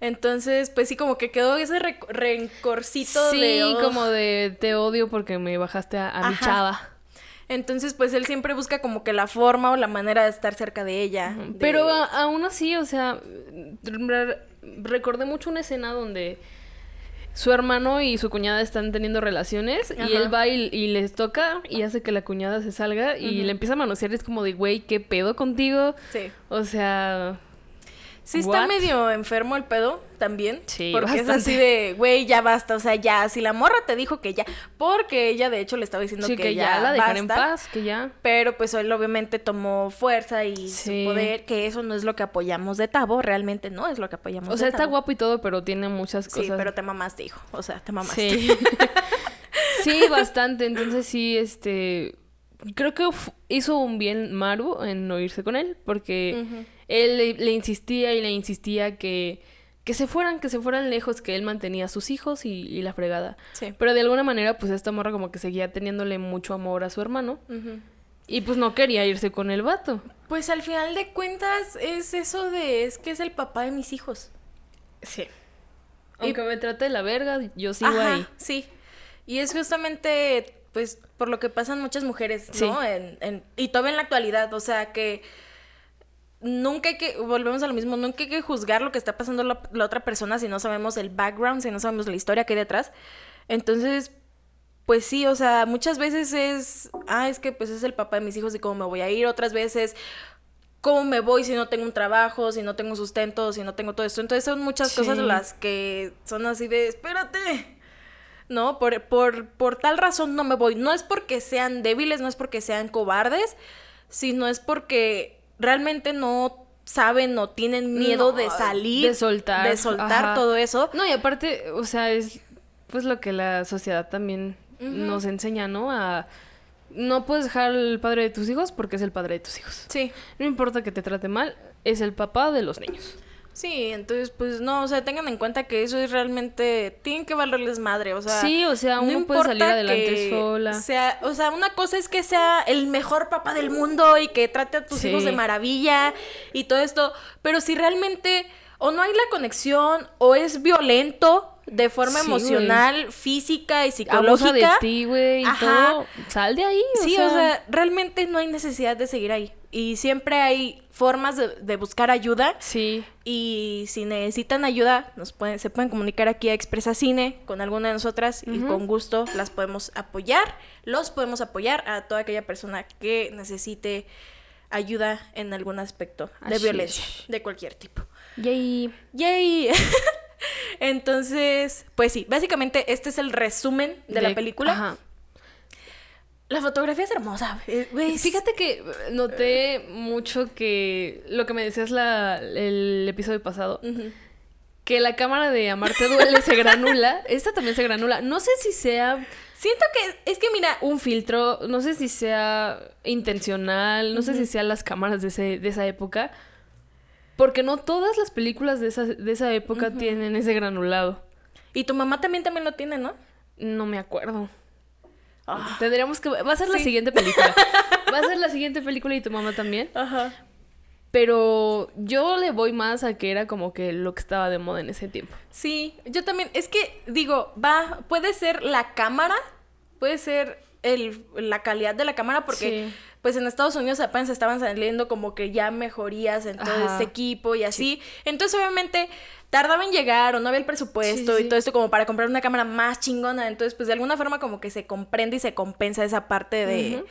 Entonces, 0.05 0.69
pues 0.69 0.89
sí, 0.89 0.95
como 0.95 1.17
que 1.17 1.31
quedó 1.31 1.57
ese 1.57 1.79
re- 1.79 1.97
rencorcito 2.09 3.31
Sí, 3.31 3.39
de 3.41 3.65
"Ugh". 3.65 3.81
como 3.81 4.05
de 4.05 4.55
te 4.59 4.75
odio 4.75 5.07
porque 5.09 5.37
me 5.39 5.57
bajaste 5.57 5.97
a, 5.97 6.09
a 6.09 6.29
mi 6.29 6.37
chava. 6.37 6.79
Entonces, 7.49 7.93
pues 7.93 8.13
él 8.13 8.25
siempre 8.25 8.53
busca 8.53 8.79
como 8.79 9.03
que 9.03 9.13
la 9.13 9.27
forma 9.27 9.71
o 9.71 9.75
la 9.75 9.87
manera 9.87 10.23
de 10.23 10.29
estar 10.29 10.53
cerca 10.55 10.83
de 10.83 11.01
ella. 11.01 11.35
de- 11.37 11.53
Pero 11.59 11.87
a- 11.89 12.05
aún 12.05 12.43
así, 12.45 12.75
o 12.75 12.85
sea, 12.85 13.19
re- 13.83 14.37
recordé 14.81 15.25
mucho 15.25 15.49
una 15.49 15.59
escena 15.59 15.91
donde 15.93 16.37
su 17.33 17.51
hermano 17.51 17.99
y 18.01 18.17
su 18.17 18.29
cuñada 18.29 18.61
están 18.61 18.91
teniendo 18.91 19.19
relaciones 19.19 19.91
Ajá. 19.91 20.07
y 20.09 20.15
él 20.15 20.33
va 20.33 20.47
y, 20.47 20.69
y 20.71 20.87
les 20.89 21.13
toca 21.15 21.61
y 21.67 21.81
hace 21.81 22.01
que 22.03 22.11
la 22.11 22.23
cuñada 22.23 22.61
se 22.61 22.71
salga 22.71 23.17
y 23.17 23.41
le 23.41 23.51
empieza 23.51 23.73
a 23.73 23.75
manosear 23.75 24.13
es 24.13 24.23
como 24.23 24.43
de, 24.43 24.53
güey, 24.53 24.81
¿qué 24.81 24.99
pedo 24.99 25.35
contigo? 25.35 25.95
Sí. 26.11 26.31
O 26.49 26.63
sea, 26.63 27.39
Sí 28.25 28.39
está 28.39 28.61
¿what? 28.61 28.67
medio 28.67 29.11
enfermo 29.11 29.57
el 29.57 29.65
pedo 29.65 30.01
también. 30.17 30.61
Sí, 30.67 30.91
Porque 30.93 31.07
es 31.11 31.27
bastante. 31.27 31.41
así 31.41 31.55
de, 31.57 31.93
güey, 31.97 32.25
ya 32.25 32.41
basta. 32.41 32.75
O 32.75 32.79
sea, 32.79 32.95
ya, 32.95 33.27
si 33.27 33.41
la 33.41 33.51
morra 33.51 33.75
te 33.85 33.97
dijo 33.97 34.21
que 34.21 34.33
ya. 34.33 34.45
Porque 34.77 35.27
ella, 35.29 35.49
de 35.49 35.59
hecho, 35.59 35.75
le 35.75 35.83
estaba 35.83 36.01
diciendo 36.01 36.25
Sí, 36.27 36.37
que, 36.37 36.55
ya, 36.55 36.79
la 36.79 36.93
dejaré 36.93 37.19
en 37.19 37.27
basta. 37.27 37.43
paz, 37.49 37.67
que 37.67 37.83
ya. 37.83 38.11
Pero 38.21 38.55
pues 38.55 38.73
él 38.75 38.89
obviamente 38.93 39.39
tomó 39.39 39.89
fuerza 39.89 40.45
y 40.45 40.55
Sí. 40.69 41.03
su 41.03 41.09
poder, 41.11 41.43
que 41.43 41.67
eso 41.67 41.83
no 41.83 41.95
es 41.95 42.05
lo 42.05 42.15
que 42.15 42.23
apoyamos 42.23 42.77
de 42.77 42.87
Tabo, 42.87 43.21
realmente 43.21 43.69
no 43.69 43.87
es 43.87 43.99
lo 43.99 44.07
que 44.07 44.15
apoyamos 44.15 44.53
O 44.53 44.57
sea, 44.57 44.67
de 44.67 44.69
está 44.69 44.83
Tabo. 44.83 44.91
guapo 44.91 45.11
y 45.11 45.15
todo, 45.15 45.41
pero 45.41 45.61
tiene 45.65 45.89
muchas 45.89 46.25
Sí, 46.25 46.31
cosas. 46.31 46.55
pero 46.57 46.73
te 46.73 46.81
mamaste, 46.81 47.23
hijo. 47.23 47.41
O 47.51 47.61
sea, 47.61 47.81
te 47.81 47.91
mamaste. 47.91 48.29
Sí. 48.29 48.47
sí, 49.83 50.03
bastante. 50.09 50.65
Entonces 50.65 51.05
sí, 51.05 51.37
este... 51.37 52.15
Creo 52.75 52.93
que 52.93 53.09
hizo 53.55 53.77
un 53.77 53.97
bien 53.97 54.33
Maru 54.33 54.83
en 54.83 55.07
no 55.07 55.19
irse 55.19 55.43
con 55.43 55.55
él, 55.55 55.77
porque 55.85 56.45
él 56.87 57.17
le, 57.17 57.33
le 57.33 57.51
insistía 57.51 58.13
y 58.13 58.21
le 58.21 58.31
insistía 58.31 58.97
que, 58.97 59.41
que 59.83 59.93
se 59.93 60.07
fueran, 60.07 60.39
que 60.39 60.49
se 60.49 60.59
fueran 60.59 60.89
lejos, 60.89 61.21
que 61.21 61.35
él 61.35 61.43
mantenía 61.43 61.85
a 61.85 61.87
sus 61.87 62.09
hijos 62.09 62.45
y, 62.45 62.51
y 62.51 62.81
la 62.81 62.93
fregada. 62.93 63.37
Sí. 63.53 63.73
Pero 63.77 63.93
de 63.93 64.01
alguna 64.01 64.23
manera, 64.23 64.57
pues 64.57 64.71
esta 64.71 64.91
morra 64.91 65.11
como 65.11 65.31
que 65.31 65.39
seguía 65.39 65.71
teniéndole 65.71 66.17
mucho 66.17 66.53
amor 66.53 66.83
a 66.83 66.89
su 66.89 67.01
hermano. 67.01 67.39
Y 68.25 68.41
pues 68.41 68.57
no 68.57 68.73
quería 68.73 69.05
irse 69.05 69.31
con 69.31 69.51
el 69.51 69.61
vato. 69.61 70.01
Pues 70.29 70.49
al 70.49 70.61
final 70.61 70.95
de 70.95 71.09
cuentas 71.09 71.77
es 71.81 72.13
eso 72.13 72.49
de, 72.49 72.85
es 72.85 72.97
que 72.97 73.11
es 73.11 73.19
el 73.19 73.31
papá 73.31 73.63
de 73.63 73.71
mis 73.71 73.91
hijos. 73.93 74.31
Sí. 75.01 75.27
Aunque 76.19 76.41
me 76.43 76.55
trate 76.57 76.85
de 76.85 76.89
la 76.89 77.01
verga, 77.01 77.41
yo 77.55 77.73
sigo 77.73 77.91
Ajá, 77.91 78.15
ahí. 78.15 78.25
Sí. 78.37 78.65
Y 79.25 79.39
es 79.39 79.51
justamente, 79.51 80.53
pues, 80.73 80.99
por 81.17 81.29
lo 81.29 81.39
que 81.39 81.49
pasan 81.49 81.79
muchas 81.81 82.03
mujeres, 82.03 82.49
Sí. 82.51 82.65
¿no? 82.65 82.81
En, 82.83 83.17
en- 83.21 83.43
y 83.55 83.69
todavía 83.69 83.91
en 83.91 83.97
la 83.97 84.03
actualidad, 84.03 84.53
o 84.53 84.59
sea, 84.59 84.91
que 84.91 85.21
nunca 86.41 86.89
hay 86.89 86.97
que, 86.97 87.17
volvemos 87.17 87.63
a 87.63 87.67
lo 87.67 87.73
mismo, 87.73 87.95
nunca 87.95 88.23
hay 88.23 88.29
que 88.29 88.41
juzgar 88.41 88.81
lo 88.81 88.91
que 88.91 88.97
está 88.97 89.17
pasando 89.17 89.43
la, 89.43 89.61
la 89.71 89.85
otra 89.85 90.01
persona 90.01 90.39
si 90.39 90.47
no 90.47 90.59
sabemos 90.59 90.97
el 90.97 91.09
background, 91.09 91.61
si 91.61 91.71
no 91.71 91.79
sabemos 91.79 92.07
la 92.07 92.15
historia 92.15 92.43
que 92.43 92.53
hay 92.53 92.59
detrás. 92.59 92.91
Entonces, 93.47 94.11
pues 94.85 95.05
sí, 95.05 95.25
o 95.25 95.35
sea, 95.35 95.65
muchas 95.65 95.97
veces 95.97 96.33
es, 96.33 96.89
ah, 97.07 97.29
es 97.29 97.39
que 97.39 97.51
pues 97.53 97.69
es 97.69 97.83
el 97.83 97.93
papá 97.93 98.19
de 98.19 98.25
mis 98.25 98.35
hijos 98.35 98.53
y 98.55 98.59
cómo 98.59 98.75
me 98.75 98.85
voy 98.85 99.01
a 99.01 99.09
ir, 99.09 99.25
otras 99.27 99.53
veces... 99.53 99.95
¿Cómo 100.81 101.05
me 101.05 101.21
voy 101.21 101.45
si 101.45 101.53
no 101.55 101.69
tengo 101.69 101.85
un 101.85 101.93
trabajo, 101.93 102.51
si 102.51 102.61
no 102.61 102.75
tengo 102.75 102.89
un 102.91 102.97
sustento, 102.97 103.53
si 103.53 103.63
no 103.63 103.73
tengo 103.73 103.93
todo 103.95 104.05
esto? 104.05 104.19
Entonces 104.19 104.43
son 104.43 104.59
muchas 104.59 104.91
Sí. 104.91 104.97
cosas 104.99 105.17
las 105.17 105.53
que 105.53 106.11
son 106.25 106.45
así 106.45 106.67
de, 106.67 106.89
espérate, 106.89 107.72
¿no? 108.49 108.79
Por, 108.79 109.01
por, 109.03 109.47
por 109.47 109.75
tal 109.77 109.97
razón 109.97 110.35
no 110.35 110.43
me 110.43 110.55
voy. 110.55 110.75
No 110.75 110.93
es 110.93 111.03
porque 111.03 111.41
sean 111.41 111.83
débiles, 111.83 112.21
no 112.21 112.27
es 112.27 112.35
porque 112.35 112.61
sean 112.61 112.87
cobardes, 112.87 113.55
sino 114.09 114.47
es 114.47 114.59
porque 114.59 115.39
realmente 115.59 116.13
no 116.13 116.65
saben 116.85 117.37
o 117.37 117.49
tienen 117.49 117.93
miedo 117.97 118.31
No, 118.31 118.37
de 118.37 118.49
salir, 118.49 119.07
de 119.07 119.15
soltar, 119.15 119.69
de 119.69 119.77
soltar 119.77 120.25
ajá. 120.25 120.33
todo 120.35 120.55
eso. 120.55 120.89
No, 120.93 121.05
y 121.07 121.11
aparte, 121.11 121.71
o 121.71 121.83
sea, 121.85 122.11
es 122.11 122.39
pues 122.87 123.05
lo 123.05 123.19
que 123.19 123.31
la 123.33 123.65
sociedad 123.65 124.09
también 124.09 124.55
nos 124.79 125.25
enseña, 125.25 125.67
¿no? 125.67 125.91
A 125.91 126.27
no 126.89 127.25
puedes 127.25 127.45
dejar 127.45 127.71
al 127.71 127.99
padre 127.99 128.23
de 128.23 128.29
tus 128.29 128.47
hijos 128.49 128.71
porque 128.71 128.97
es 128.97 129.01
el 129.01 129.11
padre 129.11 129.35
de 129.35 129.39
tus 129.39 129.57
hijos. 129.57 129.85
Sí, 129.89 130.11
No 130.37 130.45
importa 130.45 130.83
que 130.83 130.91
te 130.91 131.01
trate 131.01 131.27
mal, 131.27 131.55
es 131.85 132.01
el 132.01 132.13
papá 132.13 132.51
de 132.51 132.61
los 132.61 132.79
niños. 132.79 133.15
Sí, 133.53 133.91
entonces 133.91 134.29
pues 134.31 134.59
no, 134.61 134.83
o 134.83 134.87
sea, 134.87 135.03
tengan 135.05 135.27
en 135.27 135.37
cuenta 135.37 135.63
que 135.63 135.83
eso 135.83 135.97
es 135.97 136.11
realmente, 136.11 136.99
tienen 137.03 137.25
que 137.25 137.35
valerles 137.35 137.79
madre, 137.79 138.13
o 138.13 138.21
sea. 138.21 138.41
sí, 138.41 138.65
o 138.65 138.75
sea, 138.75 138.97
no 138.97 139.03
uno 139.03 139.25
puede 139.25 139.43
salir 139.43 139.63
adelante 139.63 140.29
sola. 140.29 140.73
Sea, 140.73 141.19
o 141.21 141.33
sea, 141.33 141.51
una 141.51 141.73
cosa 141.73 141.97
es 141.97 142.09
que 142.09 142.23
sea 142.23 142.61
el 142.65 142.87
mejor 142.87 143.29
papá 143.29 143.53
del 143.53 143.69
mundo 143.69 144.17
y 144.17 144.27
que 144.29 144.47
trate 144.47 144.77
a 144.77 144.85
tus 144.85 144.99
Sí. 144.99 145.09
hijos 145.09 145.23
de 145.23 145.31
maravilla 145.31 146.13
y 146.51 146.65
todo 146.65 146.79
esto, 146.79 147.13
pero 147.41 147.61
si 147.61 147.75
realmente 147.75 148.45
o 148.79 148.91
no 148.91 149.01
hay 149.01 149.11
la 149.13 149.23
conexión 149.31 150.09
o 150.17 150.35
es 150.35 150.61
violento 150.61 151.49
de 151.65 151.89
forma 151.89 152.19
Sí, 152.19 152.25
emocional, 152.27 153.11
física 153.13 153.85
y 153.85 153.89
Abusa 153.89 153.95
psicológica. 153.95 154.73
de 154.73 154.79
ti, 154.81 155.05
güey, 155.05 155.43
y 155.43 155.45
Ajá. 155.45 155.59
todo. 155.93 156.07
Sal 156.27 156.55
de 156.57 156.65
ahí, 156.65 156.83
o 156.99 157.03
Sí, 157.03 157.15
sea. 157.15 157.27
o 157.27 157.29
sea, 157.29 157.63
realmente 157.69 158.27
no 158.27 158.39
hay 158.39 158.47
necesidad 158.47 158.97
de 158.97 159.07
seguir 159.07 159.31
ahí. 159.31 159.53
Y 159.73 159.95
siempre 159.95 160.39
hay 160.39 160.83
formas 160.91 161.35
de, 161.35 161.47
de 161.47 161.75
buscar 161.77 162.11
ayuda. 162.11 162.55
Sí. 162.59 163.03
Y 163.23 163.85
si 163.87 164.05
necesitan 164.05 164.65
ayuda, 164.65 165.11
nos 165.15 165.33
pueden, 165.33 165.57
se 165.57 165.71
pueden 165.71 165.89
comunicar 165.89 166.27
aquí 166.27 166.49
a 166.49 166.53
Expresa 166.53 166.93
Cine 166.93 167.39
con 167.45 167.59
alguna 167.59 167.87
de 167.87 167.95
nosotras 167.95 168.43
y 168.45 168.59
con 168.59 168.85
gusto 168.85 169.25
las 169.35 169.49
podemos 169.49 169.91
apoyar. 169.95 170.57
Los 170.83 171.09
podemos 171.09 171.41
apoyar 171.41 171.83
a 171.89 172.03
toda 172.03 172.21
aquella 172.21 172.45
persona 172.45 172.83
que 172.83 173.31
necesite 173.33 174.05
ayuda 174.69 175.19
en 175.33 175.53
algún 175.53 175.79
aspecto 175.79 176.29
de 176.47 176.55
Así 176.55 176.63
violencia, 176.63 177.03
es. 177.03 177.25
de 177.27 177.41
cualquier 177.41 177.73
tipo. 177.73 178.03
Yay. 178.37 178.93
¡Yay! 179.13 179.69
Entonces, 180.79 181.85
pues 181.95 182.11
sí, 182.11 182.25
básicamente 182.29 182.91
este 182.91 183.09
es 183.09 183.17
el 183.17 183.31
resumen 183.31 184.03
de, 184.07 184.21
la 184.21 184.35
película. 184.35 184.73
Ajá. 184.73 184.97
La 186.53 186.61
fotografía 186.61 187.03
es 187.03 187.11
hermosa. 187.11 187.59
eh, 187.67 187.87
güey, 187.91 188.17
Fíjate 188.17 188.53
que 188.53 188.71
eh, 188.79 188.83
noté 189.11 189.85
mucho 189.89 190.53
que 190.53 191.23
lo 191.27 191.45
que 191.45 191.53
me 191.53 191.63
decías 191.63 191.89
la, 191.91 192.37
el 192.37 193.05
episodio 193.09 193.41
pasado, 193.41 193.81
que 194.83 194.99
la 194.99 195.15
cámara 195.15 195.49
de 195.51 195.69
Amarte 195.69 196.07
Duele 196.07 196.41
se 196.41 196.55
granula. 196.55 197.21
Esta 197.27 197.53
también 197.53 197.75
se 197.75 197.83
granula. 197.83 198.21
No 198.21 198.39
sé 198.39 198.51
si 198.61 198.71
sea 198.71 199.25
Siento 199.55 199.85
que 199.93 200.31
es 200.31 200.39
que 200.39 200.47
mira, 200.53 200.77
un 200.81 200.99
filtro, 200.99 201.59
no 201.69 201.79
sé 201.79 201.95
si 201.95 202.09
sea 202.09 202.81
intencional, 203.05 204.13
no 204.13 204.21
sé 204.21 204.33
si 204.33 204.45
sean 204.45 204.67
las 204.67 204.83
cámaras 204.83 205.21
de, 205.21 205.29
ese- 205.29 205.57
de 205.59 205.69
esa 205.69 205.87
época. 205.87 206.31
Porque 207.37 207.63
no 207.63 207.77
todas 207.77 208.17
las 208.17 208.29
películas 208.29 208.79
de 208.81 208.87
esa, 208.87 209.05
de 209.05 209.31
esa 209.31 209.53
época 209.53 209.91
tienen 209.91 210.35
ese 210.35 210.53
granulado. 210.53 211.23
y 211.73 211.85
tu 211.85 211.93
mamá 211.93 212.19
también 212.21 212.43
también 212.43 212.65
lo 212.65 212.73
tiene, 212.73 212.97
¿no? 212.97 213.13
No 213.57 213.85
me 213.85 213.97
acuerdo. 213.99 214.49
Ah. 215.47 215.75
Tendríamos 215.79 216.19
que... 216.19 216.29
Va 216.29 216.53
a 216.53 216.55
ser 216.55 216.69
la 216.69 216.79
siguiente 216.79 217.11
película. 217.11 217.53
Va 218.13 218.19
a 218.19 218.23
ser 218.23 218.37
la 218.37 218.49
siguiente 218.49 218.81
película 218.81 219.15
y 219.15 219.21
tu 219.21 219.31
mamá 219.31 219.53
también. 219.53 219.89
Ajá. 219.93 220.33
Pero 221.11 221.91
yo 221.95 222.37
le 222.37 222.51
voy 222.51 222.73
más 222.73 223.03
a 223.03 223.17
que 223.17 223.29
era 223.29 223.45
como 223.45 223.71
que 223.71 223.93
lo 223.93 224.15
que 224.15 224.21
estaba 224.21 224.49
de 224.49 224.57
moda 224.57 224.79
en 224.79 224.89
ese 224.89 225.07
tiempo. 225.07 225.35
Sí, 225.51 225.95
yo 226.05 226.23
también. 226.23 226.49
Es 226.53 226.67
que, 226.67 227.01
digo, 227.05 227.53
va, 227.63 227.99
puede 228.07 228.33
ser 228.33 228.63
la 228.63 228.93
cámara, 228.95 229.35
puede 229.99 230.17
ser 230.17 230.59
el, 230.81 231.23
la 231.35 231.61
calidad 231.61 231.93
de 231.93 232.05
la 232.05 232.15
cámara, 232.15 232.45
porque 232.45 232.89
Sí. 232.89 232.93
Pues 233.23 233.35
en 233.37 233.47
Estados 233.47 233.75
Unidos 233.75 233.99
apenas 233.99 234.29
estaban 234.29 234.59
saliendo 234.59 235.07
como 235.07 235.33
que 235.33 235.49
ya 235.51 235.71
mejorías 235.71 236.45
en 236.45 236.57
todo 236.57 236.69
Ajá. 236.75 236.85
este 236.91 237.03
equipo 237.05 237.55
y 237.55 237.63
así. 237.63 237.99
Entonces, 238.25 238.55
obviamente, 238.59 239.09
tardaba 239.49 239.83
en 239.85 239.91
llegar 239.91 240.35
o 240.35 240.39
no 240.41 240.49
había 240.49 240.59
el 240.59 240.65
presupuesto 240.65 241.31
Sí, 241.31 241.37
sí, 241.39 241.45
y 241.45 241.49
todo 241.49 241.57
esto 241.57 241.71
como 241.73 241.89
para 241.89 242.05
comprar 242.05 242.27
una 242.27 242.41
cámara 242.41 242.65
más 242.65 242.99
chingona. 242.99 243.47
Entonces, 243.47 243.73
pues 243.75 243.87
de 243.87 243.93
alguna 243.93 244.17
forma 244.17 244.39
como 244.39 244.59
que 244.59 244.69
se 244.69 244.85
comprende 244.85 245.37
y 245.37 245.39
se 245.39 245.53
compensa 245.53 246.03
esa 246.03 246.27
parte 246.27 246.65
de, 246.67 247.03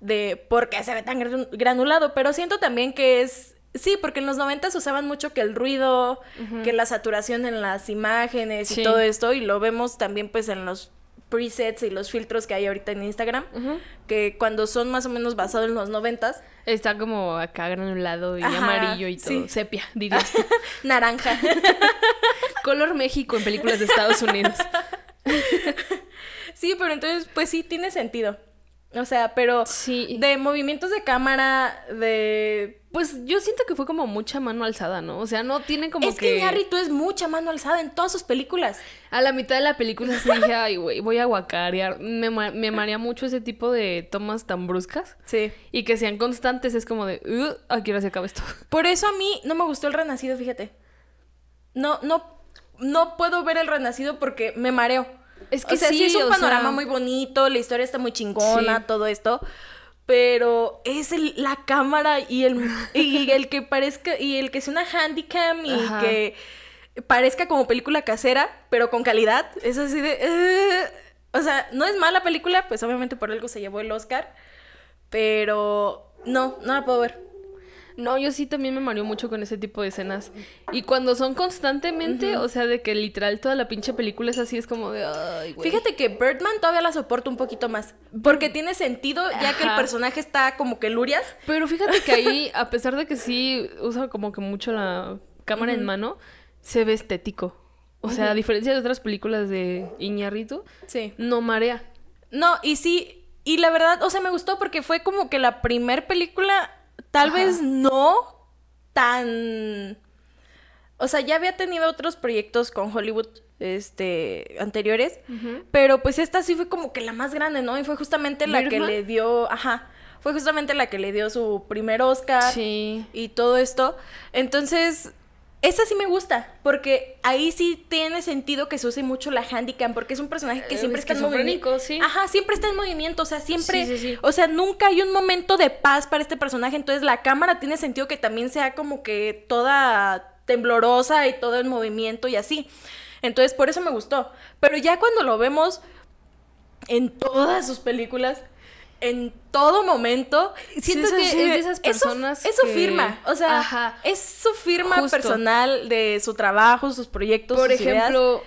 de 0.00 0.36
por 0.48 0.70
qué 0.70 0.82
se 0.82 0.94
ve 0.94 1.02
tan 1.02 1.18
gran- 1.20 1.48
granulado. 1.52 2.14
Pero 2.14 2.32
siento 2.32 2.58
también 2.58 2.92
que 2.94 3.20
es... 3.22 3.54
Sí, 3.74 3.96
porque 4.00 4.18
en 4.18 4.26
los 4.26 4.36
90 4.36 4.68
usaban 4.74 5.06
mucho 5.06 5.32
que 5.32 5.42
el 5.42 5.54
ruido, 5.54 6.20
que 6.64 6.72
la 6.72 6.86
saturación 6.86 7.46
en 7.46 7.60
las 7.60 7.88
imágenes 7.88 8.76
y 8.76 8.82
todo 8.82 8.98
esto, 8.98 9.32
y 9.32 9.40
lo 9.42 9.60
vemos 9.60 9.96
también 9.96 10.28
pues 10.28 10.48
en 10.48 10.64
los 10.64 10.90
presets 11.30 11.82
y 11.82 11.90
los 11.90 12.10
filtros 12.10 12.46
que 12.46 12.52
hay 12.54 12.66
ahorita 12.66 12.92
en 12.92 13.02
Instagram, 13.04 13.44
que 14.06 14.36
cuando 14.38 14.66
son 14.66 14.90
más 14.90 15.06
o 15.06 15.08
menos 15.08 15.36
basados 15.36 15.68
en 15.68 15.74
los 15.74 15.88
90 15.88 16.34
Está 16.66 16.98
como 16.98 17.38
acá 17.38 17.68
granulado 17.68 18.36
y 18.38 18.42
Ajá, 18.42 18.58
amarillo 18.58 19.08
y 19.08 19.16
todo. 19.16 19.28
sí. 19.28 19.48
Sepia, 19.48 19.82
dirías 19.94 20.30
naranja. 20.82 21.38
Color 22.64 22.94
México 22.94 23.38
en 23.38 23.44
películas 23.44 23.78
de 23.78 23.86
Estados 23.86 24.20
Unidos. 24.20 24.54
sí, 26.54 26.74
pero 26.78 26.92
entonces 26.92 27.28
pues 27.32 27.48
sí 27.48 27.62
tiene 27.62 27.90
sentido. 27.90 28.36
O 28.92 29.04
sea, 29.04 29.34
pero 29.36 29.66
Sí. 29.66 30.16
de 30.18 30.36
movimientos 30.36 30.90
de 30.90 31.04
cámara, 31.04 31.84
de... 31.92 32.82
Pues 32.90 33.24
yo 33.24 33.38
siento 33.38 33.62
que 33.68 33.76
fue 33.76 33.86
como 33.86 34.08
mucha 34.08 34.40
mano 34.40 34.64
alzada, 34.64 35.00
¿no? 35.00 35.20
O 35.20 35.28
sea, 35.28 35.44
no 35.44 35.60
tiene 35.60 35.90
como 35.90 36.08
es 36.08 36.16
que, 36.16 36.26
que... 36.26 36.38
Iñárritu 36.38 36.76
es 36.76 36.88
mucha 36.90 37.28
mano 37.28 37.50
alzada 37.52 37.80
en 37.80 37.90
todas 37.94 38.10
sus 38.10 38.24
películas. 38.24 38.80
A 39.12 39.20
la 39.20 39.32
mitad 39.32 39.54
de 39.54 39.60
la 39.60 39.76
película 39.76 40.18
sí 40.18 40.28
dije, 40.28 40.54
ay, 40.54 40.74
güey, 40.74 40.98
voy 40.98 41.18
a 41.18 41.24
guacarear. 41.26 42.00
Me, 42.00 42.30
me 42.30 42.70
marea 42.72 42.98
mucho 42.98 43.26
ese 43.26 43.40
tipo 43.40 43.70
de 43.70 44.08
tomas 44.10 44.44
tan 44.48 44.66
bruscas. 44.66 45.16
Sí. 45.24 45.52
Y 45.70 45.84
que 45.84 45.96
sean 45.96 46.18
constantes, 46.18 46.74
es 46.74 46.84
como 46.84 47.06
de, 47.06 47.20
"Uh, 47.24 47.54
¿a 47.72 47.84
qué 47.84 47.92
hora 47.92 48.00
se 48.00 48.08
acaba 48.08 48.26
esto? 48.26 48.42
Por 48.70 48.86
eso 48.86 49.06
a 49.06 49.12
mí 49.12 49.40
no 49.44 49.54
me 49.54 49.62
gustó 49.62 49.86
el 49.86 49.92
Renacido, 49.92 50.36
fíjate. 50.36 50.72
No, 51.74 52.00
no, 52.02 52.24
no 52.80 53.16
puedo 53.16 53.44
ver 53.44 53.56
el 53.56 53.68
Renacido 53.68 54.18
porque 54.18 54.52
me 54.56 54.72
mareo. 54.72 55.06
Es 55.50 55.64
que 55.64 55.74
o 55.74 55.76
sea, 55.76 55.88
sí, 55.88 55.98
sí, 55.98 56.04
es 56.04 56.14
un 56.14 56.28
panorama 56.30 56.62
sea- 56.62 56.70
muy 56.70 56.84
bonito, 56.84 57.48
la 57.48 57.58
historia 57.58 57.84
está 57.84 57.98
muy 57.98 58.12
chingona, 58.12 58.78
Sí. 58.78 58.84
todo 58.86 59.06
esto. 59.06 59.40
Pero 60.06 60.80
es 60.84 61.12
el- 61.12 61.34
la 61.36 61.56
cámara 61.66 62.18
y 62.20 62.44
el, 62.44 62.68
y 62.94 63.30
el 63.30 63.48
que 63.48 63.62
parezca, 63.62 64.18
y 64.18 64.36
el 64.36 64.50
que 64.50 64.60
sea 64.60 64.72
una 64.72 64.84
handicam 64.84 65.64
y 65.64 65.72
Ajá. 65.72 66.00
que 66.00 66.34
parezca 67.06 67.46
como 67.48 67.66
película 67.66 68.02
casera, 68.02 68.64
pero 68.70 68.90
con 68.90 69.02
calidad. 69.04 69.50
Es 69.62 69.78
así 69.78 70.00
de. 70.00 70.88
O 71.32 71.40
sea, 71.42 71.68
no 71.72 71.84
es 71.84 71.96
mala 71.96 72.22
película, 72.24 72.66
pues 72.66 72.82
obviamente 72.82 73.14
por 73.14 73.30
algo 73.30 73.46
se 73.46 73.60
llevó 73.60 73.80
el 73.80 73.92
Oscar. 73.92 74.34
Pero 75.10 76.12
no, 76.24 76.58
no 76.62 76.72
la 76.74 76.84
puedo 76.84 77.00
ver. 77.00 77.18
No, 78.00 78.18
yo 78.18 78.32
sí 78.32 78.46
también 78.46 78.74
me 78.74 78.80
mareó 78.80 79.04
mucho 79.04 79.28
con 79.28 79.42
ese 79.42 79.58
tipo 79.58 79.82
de 79.82 79.88
escenas. 79.88 80.32
Y 80.72 80.82
cuando 80.82 81.14
son 81.14 81.34
constantemente, 81.34 82.36
o 82.36 82.48
sea, 82.48 82.66
de 82.66 82.82
que 82.82 82.94
literal 82.94 83.40
toda 83.40 83.54
la 83.54 83.68
pinche 83.68 83.92
película 83.92 84.30
es 84.30 84.38
así, 84.38 84.56
es 84.56 84.66
como 84.66 84.90
de, 84.90 85.04
ay, 85.04 85.52
güey. 85.52 85.70
Fíjate 85.70 85.94
que 85.96 86.08
Birdman 86.08 86.56
todavía 86.60 86.80
la 86.80 86.92
soporto 86.92 87.30
un 87.30 87.36
poquito 87.36 87.68
más. 87.68 87.94
Porque 88.22 88.48
tiene 88.48 88.74
sentido, 88.74 89.22
ya 89.40 89.56
que 89.56 89.64
el 89.64 89.74
personaje 89.76 90.20
está 90.20 90.56
como 90.56 90.78
que 90.78 90.90
lurias. 90.90 91.22
Pero 91.46 91.68
fíjate 91.68 92.00
que 92.02 92.12
ahí, 92.12 92.50
a 92.54 92.70
pesar 92.70 92.96
de 92.96 93.06
que 93.06 93.16
sí 93.16 93.68
usa 93.80 94.08
como 94.08 94.32
que 94.32 94.40
mucho 94.40 94.72
la 94.72 95.18
cámara 95.44 95.72
en 95.72 95.84
mano, 95.84 96.18
se 96.60 96.84
ve 96.84 96.92
estético. 96.92 97.56
O 98.02 98.10
sea, 98.10 98.30
a 98.30 98.34
diferencia 98.34 98.72
de 98.72 98.78
otras 98.78 99.00
películas 99.00 99.48
de 99.50 99.86
Iñarritu, 99.98 100.64
Sí. 100.86 101.12
no 101.18 101.42
marea. 101.42 101.82
No, 102.30 102.54
y 102.62 102.76
sí, 102.76 103.26
y 103.44 103.58
la 103.58 103.70
verdad, 103.70 104.02
o 104.02 104.10
sea, 104.10 104.20
me 104.20 104.30
gustó 104.30 104.58
porque 104.58 104.82
fue 104.82 105.02
como 105.02 105.28
que 105.28 105.38
la 105.38 105.60
primer 105.60 106.06
película, 106.06 106.70
tal 107.10 107.28
Ajá. 107.28 107.38
vez 107.38 107.62
no 107.62 108.14
tan... 108.92 109.98
O 110.98 111.08
sea, 111.08 111.20
ya 111.20 111.36
había 111.36 111.56
tenido 111.56 111.88
otros 111.88 112.16
proyectos 112.16 112.70
con 112.70 112.94
Hollywood, 112.94 113.28
este, 113.58 114.56
anteriores, 114.60 115.18
pero 115.70 116.02
pues 116.02 116.18
esta 116.18 116.42
sí 116.42 116.54
fue 116.54 116.68
como 116.68 116.92
que 116.92 117.00
la 117.00 117.12
más 117.12 117.32
grande, 117.32 117.62
¿no? 117.62 117.78
Y 117.78 117.84
fue 117.84 117.96
justamente 117.96 118.46
la 118.46 118.68
que 118.68 118.80
le 118.80 119.02
dio, 119.02 119.50
ajá, 119.50 119.88
fue 120.20 120.32
justamente 120.34 120.74
la 120.74 120.86
que 120.88 120.98
le 120.98 121.12
dio 121.12 121.30
su 121.30 121.64
primer 121.68 122.02
Oscar 122.02 122.42
Sí. 122.52 123.06
y 123.14 123.28
todo 123.30 123.56
esto. 123.56 123.96
Entonces, 124.32 125.12
esa 125.62 125.84
sí 125.84 125.94
me 125.94 126.06
gusta, 126.06 126.54
porque 126.62 127.18
ahí 127.22 127.52
sí 127.52 127.84
tiene 127.88 128.22
sentido 128.22 128.68
que 128.68 128.78
se 128.78 128.86
use 128.86 129.02
mucho 129.02 129.30
la 129.30 129.42
handicam, 129.42 129.92
porque 129.92 130.14
es 130.14 130.20
un 130.20 130.28
personaje 130.28 130.64
que 130.66 130.76
Eh, 130.76 130.78
siempre 130.78 131.00
está 131.00 131.12
en 131.12 131.20
movimiento. 131.20 131.78
sí. 131.78 131.98
Ajá, 132.02 132.28
siempre 132.28 132.54
está 132.54 132.68
en 132.68 132.76
movimiento, 132.76 133.22
o 133.24 133.26
sea, 133.26 133.40
siempre, 133.40 133.84
Sí, 133.86 133.98
sí, 133.98 134.14
sí. 134.14 134.18
o 134.22 134.32
sea, 134.32 134.46
nunca 134.46 134.86
hay 134.86 135.02
un 135.02 135.12
momento 135.12 135.56
de 135.58 135.68
paz 135.68 136.06
para 136.06 136.22
este 136.22 136.36
personaje, 136.38 136.76
entonces 136.76 137.02
la 137.02 137.20
cámara 137.22 137.60
tiene 137.60 137.76
sentido 137.76 138.08
que 138.08 138.16
también 138.16 138.48
sea 138.48 138.74
como 138.74 139.02
que 139.02 139.44
toda 139.48 140.38
temblorosa 140.46 141.28
y 141.28 141.38
todo 141.38 141.60
en 141.60 141.68
movimiento 141.68 142.26
y 142.26 142.36
así. 142.36 142.66
Entonces, 143.22 143.52
por 143.52 143.68
eso 143.68 143.80
me 143.82 143.90
gustó. 143.90 144.32
Pero 144.60 144.78
ya 144.78 144.98
cuando 144.98 145.22
lo 145.22 145.36
vemos 145.36 145.82
en 146.88 147.10
todas 147.10 147.66
sus 147.66 147.78
películas, 147.78 148.42
en 149.00 149.32
todo 149.50 149.82
momento, 149.84 150.54
Siento 150.80 151.08
sí, 151.08 151.14
que 151.16 151.24
sí, 151.24 151.40
es 151.40 151.48
de 151.50 151.58
esas 151.58 151.80
personas 151.80 152.44
Es 152.44 152.56
su 152.56 152.66
que- 152.66 152.74
firma, 152.74 153.18
o 153.26 153.34
sea, 153.34 153.60
Ajá. 153.60 153.98
es 154.04 154.18
su 154.20 154.50
firma 154.54 154.96
Justo. 154.96 155.16
personal 155.16 155.88
de 155.88 156.20
su 156.22 156.34
trabajo, 156.34 156.90
sus 156.92 157.06
proyectos, 157.08 157.58
Por 157.58 157.70
sus 157.72 157.80
ideas. 157.80 157.96
ejemplo, 158.10 158.42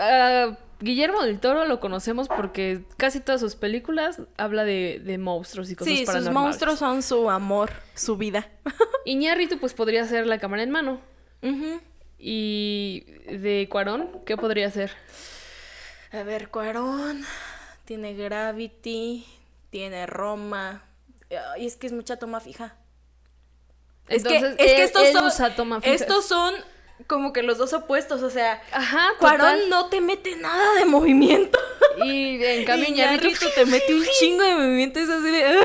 a 0.00 0.56
Guillermo 0.80 1.22
del 1.22 1.38
Toro 1.40 1.64
lo 1.66 1.80
conocemos 1.80 2.28
porque 2.28 2.82
casi 2.96 3.20
todas 3.20 3.40
sus 3.40 3.54
películas 3.56 4.20
habla 4.36 4.64
de, 4.64 5.00
de 5.04 5.18
monstruos 5.18 5.70
y 5.70 5.76
cosas 5.76 5.92
Sí, 5.92 5.98
sus 6.00 6.06
paranormales. 6.06 6.46
monstruos 6.48 6.78
son 6.78 7.02
su 7.02 7.30
amor, 7.30 7.70
su 7.94 8.16
vida. 8.16 8.48
Iñárritu 9.04 9.58
pues 9.58 9.72
podría 9.74 10.06
ser 10.06 10.26
la 10.26 10.38
cámara 10.38 10.62
en 10.62 10.70
mano. 10.70 11.00
Ujú. 11.42 11.80
Y 12.18 13.04
de 13.26 13.68
Cuarón, 13.70 14.20
¿qué 14.24 14.36
podría 14.36 14.70
ser? 14.70 14.92
A 16.12 16.22
ver, 16.22 16.48
Cuarón 16.48 17.24
tiene 17.84 18.14
Gravity, 18.14 19.26
tiene 19.74 20.06
Roma. 20.06 20.84
Y 21.58 21.66
es 21.66 21.74
que 21.74 21.88
es 21.88 21.92
mucha 21.92 22.16
toma 22.16 22.38
fija. 22.38 22.76
Entonces, 24.06 24.42
es 24.52 24.56
que, 24.56 24.64
es 24.64 24.70
que 24.72 24.76
él- 24.76 24.82
estos 24.84 25.08
son 25.10 25.24
usa 25.26 25.56
toma 25.56 25.80
fijas. 25.80 26.00
estos 26.00 26.24
son 26.26 26.54
como 27.08 27.32
que 27.32 27.42
los 27.42 27.58
dos 27.58 27.72
opuestos, 27.72 28.22
o 28.22 28.30
sea, 28.30 28.62
Ajá, 28.70 29.08
Cuarón 29.18 29.68
no 29.68 29.88
te 29.88 30.00
mete 30.00 30.36
nada 30.36 30.74
de 30.76 30.84
movimiento. 30.84 31.58
Y 32.04 32.40
en 32.44 32.64
cambio 32.66 32.88
Iñárritu 32.88 33.46
te 33.52 33.66
mete 33.66 33.92
un 33.96 34.04
chingo 34.20 34.44
de 34.44 34.54
movimiento, 34.54 35.00
es 35.00 35.08
así 35.08 35.28
de 35.28 35.58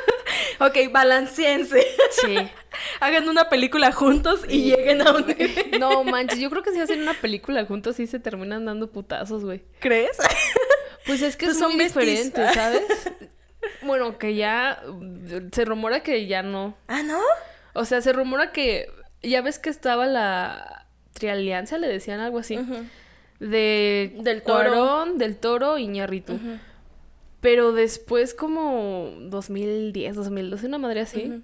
Ok, 0.60 0.92
balanceense. 0.92 1.82
Sí. 2.10 2.36
Hagan 3.00 3.26
una 3.26 3.48
película 3.48 3.90
juntos 3.90 4.40
y 4.50 4.64
lleguen 4.64 5.00
a 5.00 5.12
un 5.12 5.34
No 5.80 6.04
manches, 6.04 6.40
yo 6.40 6.50
creo 6.50 6.62
que 6.62 6.72
si 6.72 6.80
hacen 6.80 7.00
una 7.00 7.14
película 7.14 7.64
juntos 7.64 7.96
sí 7.96 8.06
se 8.06 8.18
terminan 8.18 8.66
dando 8.66 8.90
putazos, 8.92 9.44
güey. 9.44 9.64
¿Crees? 9.80 10.18
Pues 11.06 11.22
es 11.22 11.36
que 11.38 11.46
Pues 11.46 11.56
es 11.56 11.62
son 11.62 11.72
muy 11.76 11.84
besties. 11.84 12.34
diferente, 12.34 12.52
¿sabes? 12.54 12.82
Bueno, 13.82 14.18
que 14.18 14.34
ya 14.34 14.82
se 15.52 15.64
rumora 15.64 16.00
que 16.02 16.26
ya 16.26 16.42
no. 16.42 16.76
ah, 16.88 17.02
¿no? 17.02 17.18
O 17.74 17.84
sea, 17.84 18.00
se 18.00 18.12
rumora 18.12 18.52
que 18.52 18.90
ya 19.22 19.42
ves 19.42 19.58
que 19.58 19.70
estaba 19.70 20.06
la 20.06 20.86
trialianza, 21.12 21.78
le 21.78 21.88
decían 21.88 22.20
algo 22.20 22.38
así, 22.38 22.58
de 23.40 24.12
Del 24.18 24.42
Toro. 24.42 24.70
Cuarón, 24.70 25.18
del 25.18 25.36
Toro 25.36 25.78
y 25.78 25.84
Iñárritu. 25.84 26.38
Pero 27.40 27.72
después 27.72 28.34
como 28.34 29.12
2010, 29.20 30.16
2012, 30.16 30.66
una 30.66 30.78
madre 30.78 31.00
así, 31.00 31.42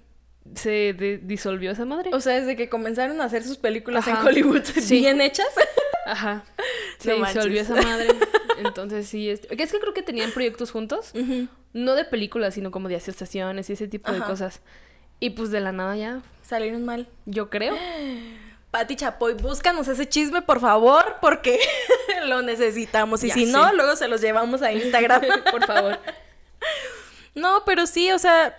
se 0.55 0.93
de- 0.93 1.19
disolvió 1.23 1.71
esa 1.71 1.85
madre. 1.85 2.09
O 2.13 2.19
sea, 2.19 2.33
desde 2.39 2.55
que 2.55 2.67
comenzaron 2.67 3.21
a 3.21 3.25
hacer 3.25 3.43
sus 3.43 3.57
películas 3.57 4.07
Ajá. 4.07 4.19
en 4.21 4.27
Hollywood 4.27 4.63
Sí. 4.63 4.99
bien 4.99 5.21
hechas. 5.21 5.47
Ajá. 6.05 6.43
Se 6.99 7.13
disolvió 7.13 7.61
esa 7.61 7.75
madre. 7.75 8.07
Entonces 8.65 9.07
sí, 9.07 9.29
es... 9.29 9.41
es 9.49 9.71
que 9.71 9.79
creo 9.79 9.93
que 9.93 10.01
tenían 10.03 10.31
proyectos 10.31 10.71
juntos, 10.71 11.11
no 11.73 11.95
de 11.95 12.05
películas, 12.05 12.53
sino 12.53 12.71
como 12.71 12.87
de 12.89 12.95
asociaciones 12.95 13.69
y 13.69 13.73
ese 13.73 13.87
tipo 13.87 14.11
de 14.11 14.19
cosas. 14.19 14.61
Y 15.19 15.31
pues 15.31 15.51
de 15.51 15.59
la 15.59 15.71
nada 15.71 15.95
ya, 15.95 16.21
Salieron 16.41 16.83
mal. 16.85 17.07
yo 17.25 17.49
creo. 17.49 17.75
Pati 18.71 18.95
Chapoy, 18.95 19.35
búscanos 19.35 19.87
ese 19.87 20.09
chisme, 20.09 20.41
por 20.41 20.59
favor, 20.59 21.17
porque 21.21 21.59
lo 22.25 22.41
necesitamos. 22.41 23.23
Y 23.23 23.27
Ya 23.27 23.33
si 23.35 23.45
sé. 23.45 23.51
no, 23.51 23.71
luego 23.73 23.95
se 23.95 24.07
los 24.07 24.19
llevamos 24.19 24.63
a 24.63 24.71
Instagram. 24.71 25.21
Por 25.51 25.63
favor. 25.67 25.99
no, 27.35 27.63
pero 27.65 27.85
sí, 27.85 28.11
o 28.11 28.17
sea, 28.17 28.57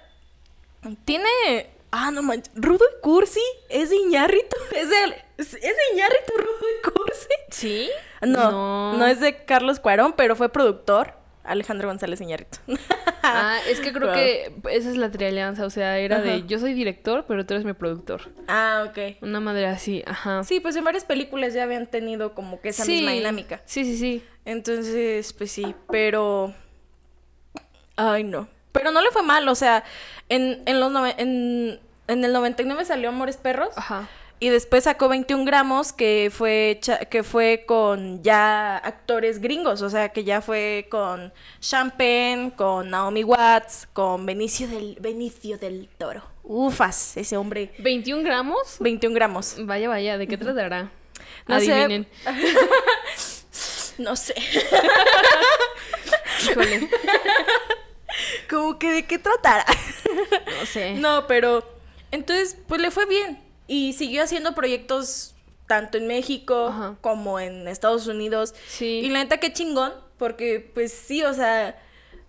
tiene... 1.05 1.74
Ah, 1.97 2.11
no 2.11 2.23
manches. 2.23 2.53
Rudo 2.57 2.85
y 2.99 3.01
Cursi 3.01 3.41
es 3.69 3.91
de 3.91 3.97
Iñárritu. 3.97 4.57
Es 4.75 4.89
de, 4.91 4.97
es 5.39 5.53
de 5.53 5.71
Iñárritu, 5.93 6.33
Rudo 6.37 6.67
y 6.79 6.91
Cursi. 6.91 7.29
¿Sí? 7.51 7.91
No, 8.23 8.95
no, 8.97 9.07
es 9.07 9.21
de 9.21 9.45
Carlos 9.45 9.79
Cuarón, 9.79 10.13
pero 10.17 10.35
fue 10.35 10.49
productor. 10.49 11.15
Alejandro 11.45 11.89
González 11.89 12.21
Iñárritu. 12.21 12.59
Ah, 13.27 13.57
es 13.71 13.81
que 13.81 13.91
creo 13.91 14.09
Wow. 14.09 14.15
que 14.17 14.53
esa 14.71 14.91
es 14.91 14.99
la 14.99 15.11
trialianza, 15.11 15.65
o 15.65 15.71
sea, 15.71 15.99
era 15.99 16.17
Ajá. 16.17 16.25
de 16.27 16.47
yo 16.47 16.59
soy 16.59 16.75
director, 16.75 17.25
pero 17.27 17.47
tú 17.47 17.55
eres 17.55 17.65
mi 17.65 17.73
productor. 17.73 18.31
ah, 18.49 18.85
ok. 18.91 19.17
Una 19.23 19.41
madre 19.41 19.65
así, 19.67 20.03
ajá. 20.07 20.45
Sí, 20.45 20.61
pues 20.61 20.77
en 20.77 20.85
varias 20.85 21.07
películas 21.07 21.55
ya 21.55 21.63
habían 21.63 21.87
tenido 21.87 22.35
como 22.35 22.61
que 22.61 22.69
esa 22.69 22.85
misma 22.85 23.13
dinámica. 23.13 23.63
Sí, 23.65 23.85
sí, 23.87 23.97
sí. 23.97 24.23
Entonces, 24.45 25.33
pues 25.33 25.51
sí, 25.53 25.75
pero... 25.91 26.53
Ay, 27.97 28.25
no. 28.25 28.47
Pero 28.73 28.91
no 28.91 29.01
le 29.01 29.11
fue 29.11 29.23
mal, 29.23 29.49
o 29.49 29.55
sea, 29.55 29.85
en, 30.29 30.63
en, 30.67 30.81
los 30.81 30.93
nove- 30.93 31.15
en, 31.17 31.81
en 32.09 32.25
el 32.25 32.33
99 32.33 32.85
salió 32.85 33.09
Amores 33.09 33.37
Perros 33.37 33.71
Ajá. 33.77 34.09
y 34.41 34.49
después 34.49 34.85
sacó 34.85 35.09
21 35.09 35.45
gramos 35.45 35.93
que 35.93 36.31
fue, 36.33 36.81
que 37.11 37.23
fue 37.23 37.65
con 37.67 38.23
ya 38.23 38.77
actores 38.77 39.41
gringos, 39.41 39.83
o 39.83 39.91
sea, 39.91 40.11
que 40.11 40.25
ya 40.25 40.41
fue 40.41 40.87
con 40.91 41.33
Champagne, 41.61 42.53
con 42.57 42.91
Naomi 42.91 43.25
Watts, 43.25 43.89
con 43.93 44.27
Benicio 44.27 44.69
del, 44.69 44.97
Benicio 45.01 45.59
del 45.59 45.89
Toro. 45.99 46.23
Ufas, 46.43 47.17
ese 47.17 47.37
hombre. 47.37 47.73
21 47.79 48.23
gramos. 48.23 48.77
21 48.81 49.15
gramos. 49.15 49.57
Vaya, 49.61 49.89
vaya, 49.89 50.19
¿de 50.19 50.27
qué 50.27 50.37
tratará? 50.37 50.91
No 51.47 51.61
sé. 51.61 51.73
Adivinen. 51.73 52.09
No 53.99 54.17
sé. 54.17 54.35
Híjole. 56.51 56.89
Como 58.51 58.79
que 58.79 58.91
de 58.91 59.07
qué 59.07 59.19
tratará. 59.19 59.65
No 60.59 60.67
sé. 60.67 60.95
No, 60.95 61.27
pero 61.27 61.74
entonces 62.15 62.57
pues 62.67 62.81
le 62.81 62.91
fue 62.91 63.07
bien 63.07 63.43
y 63.67 63.93
siguió 63.95 64.23
haciendo 64.23 64.55
proyectos 64.55 65.35
tanto 65.67 65.99
en 65.99 66.07
México 66.07 66.69
Ajá. 66.69 66.97
como 67.01 67.41
en 67.41 67.69
Estados 67.69 68.07
Unidos. 68.07 68.55
Sí. 68.69 69.01
Y 69.05 69.09
la 69.11 69.21
neta 69.21 69.39
qué 69.39 69.53
chingón, 69.53 69.93
porque 70.19 70.71
pues 70.75 70.93
sí, 70.93 71.23
o 71.23 71.33
sea, 71.33 71.81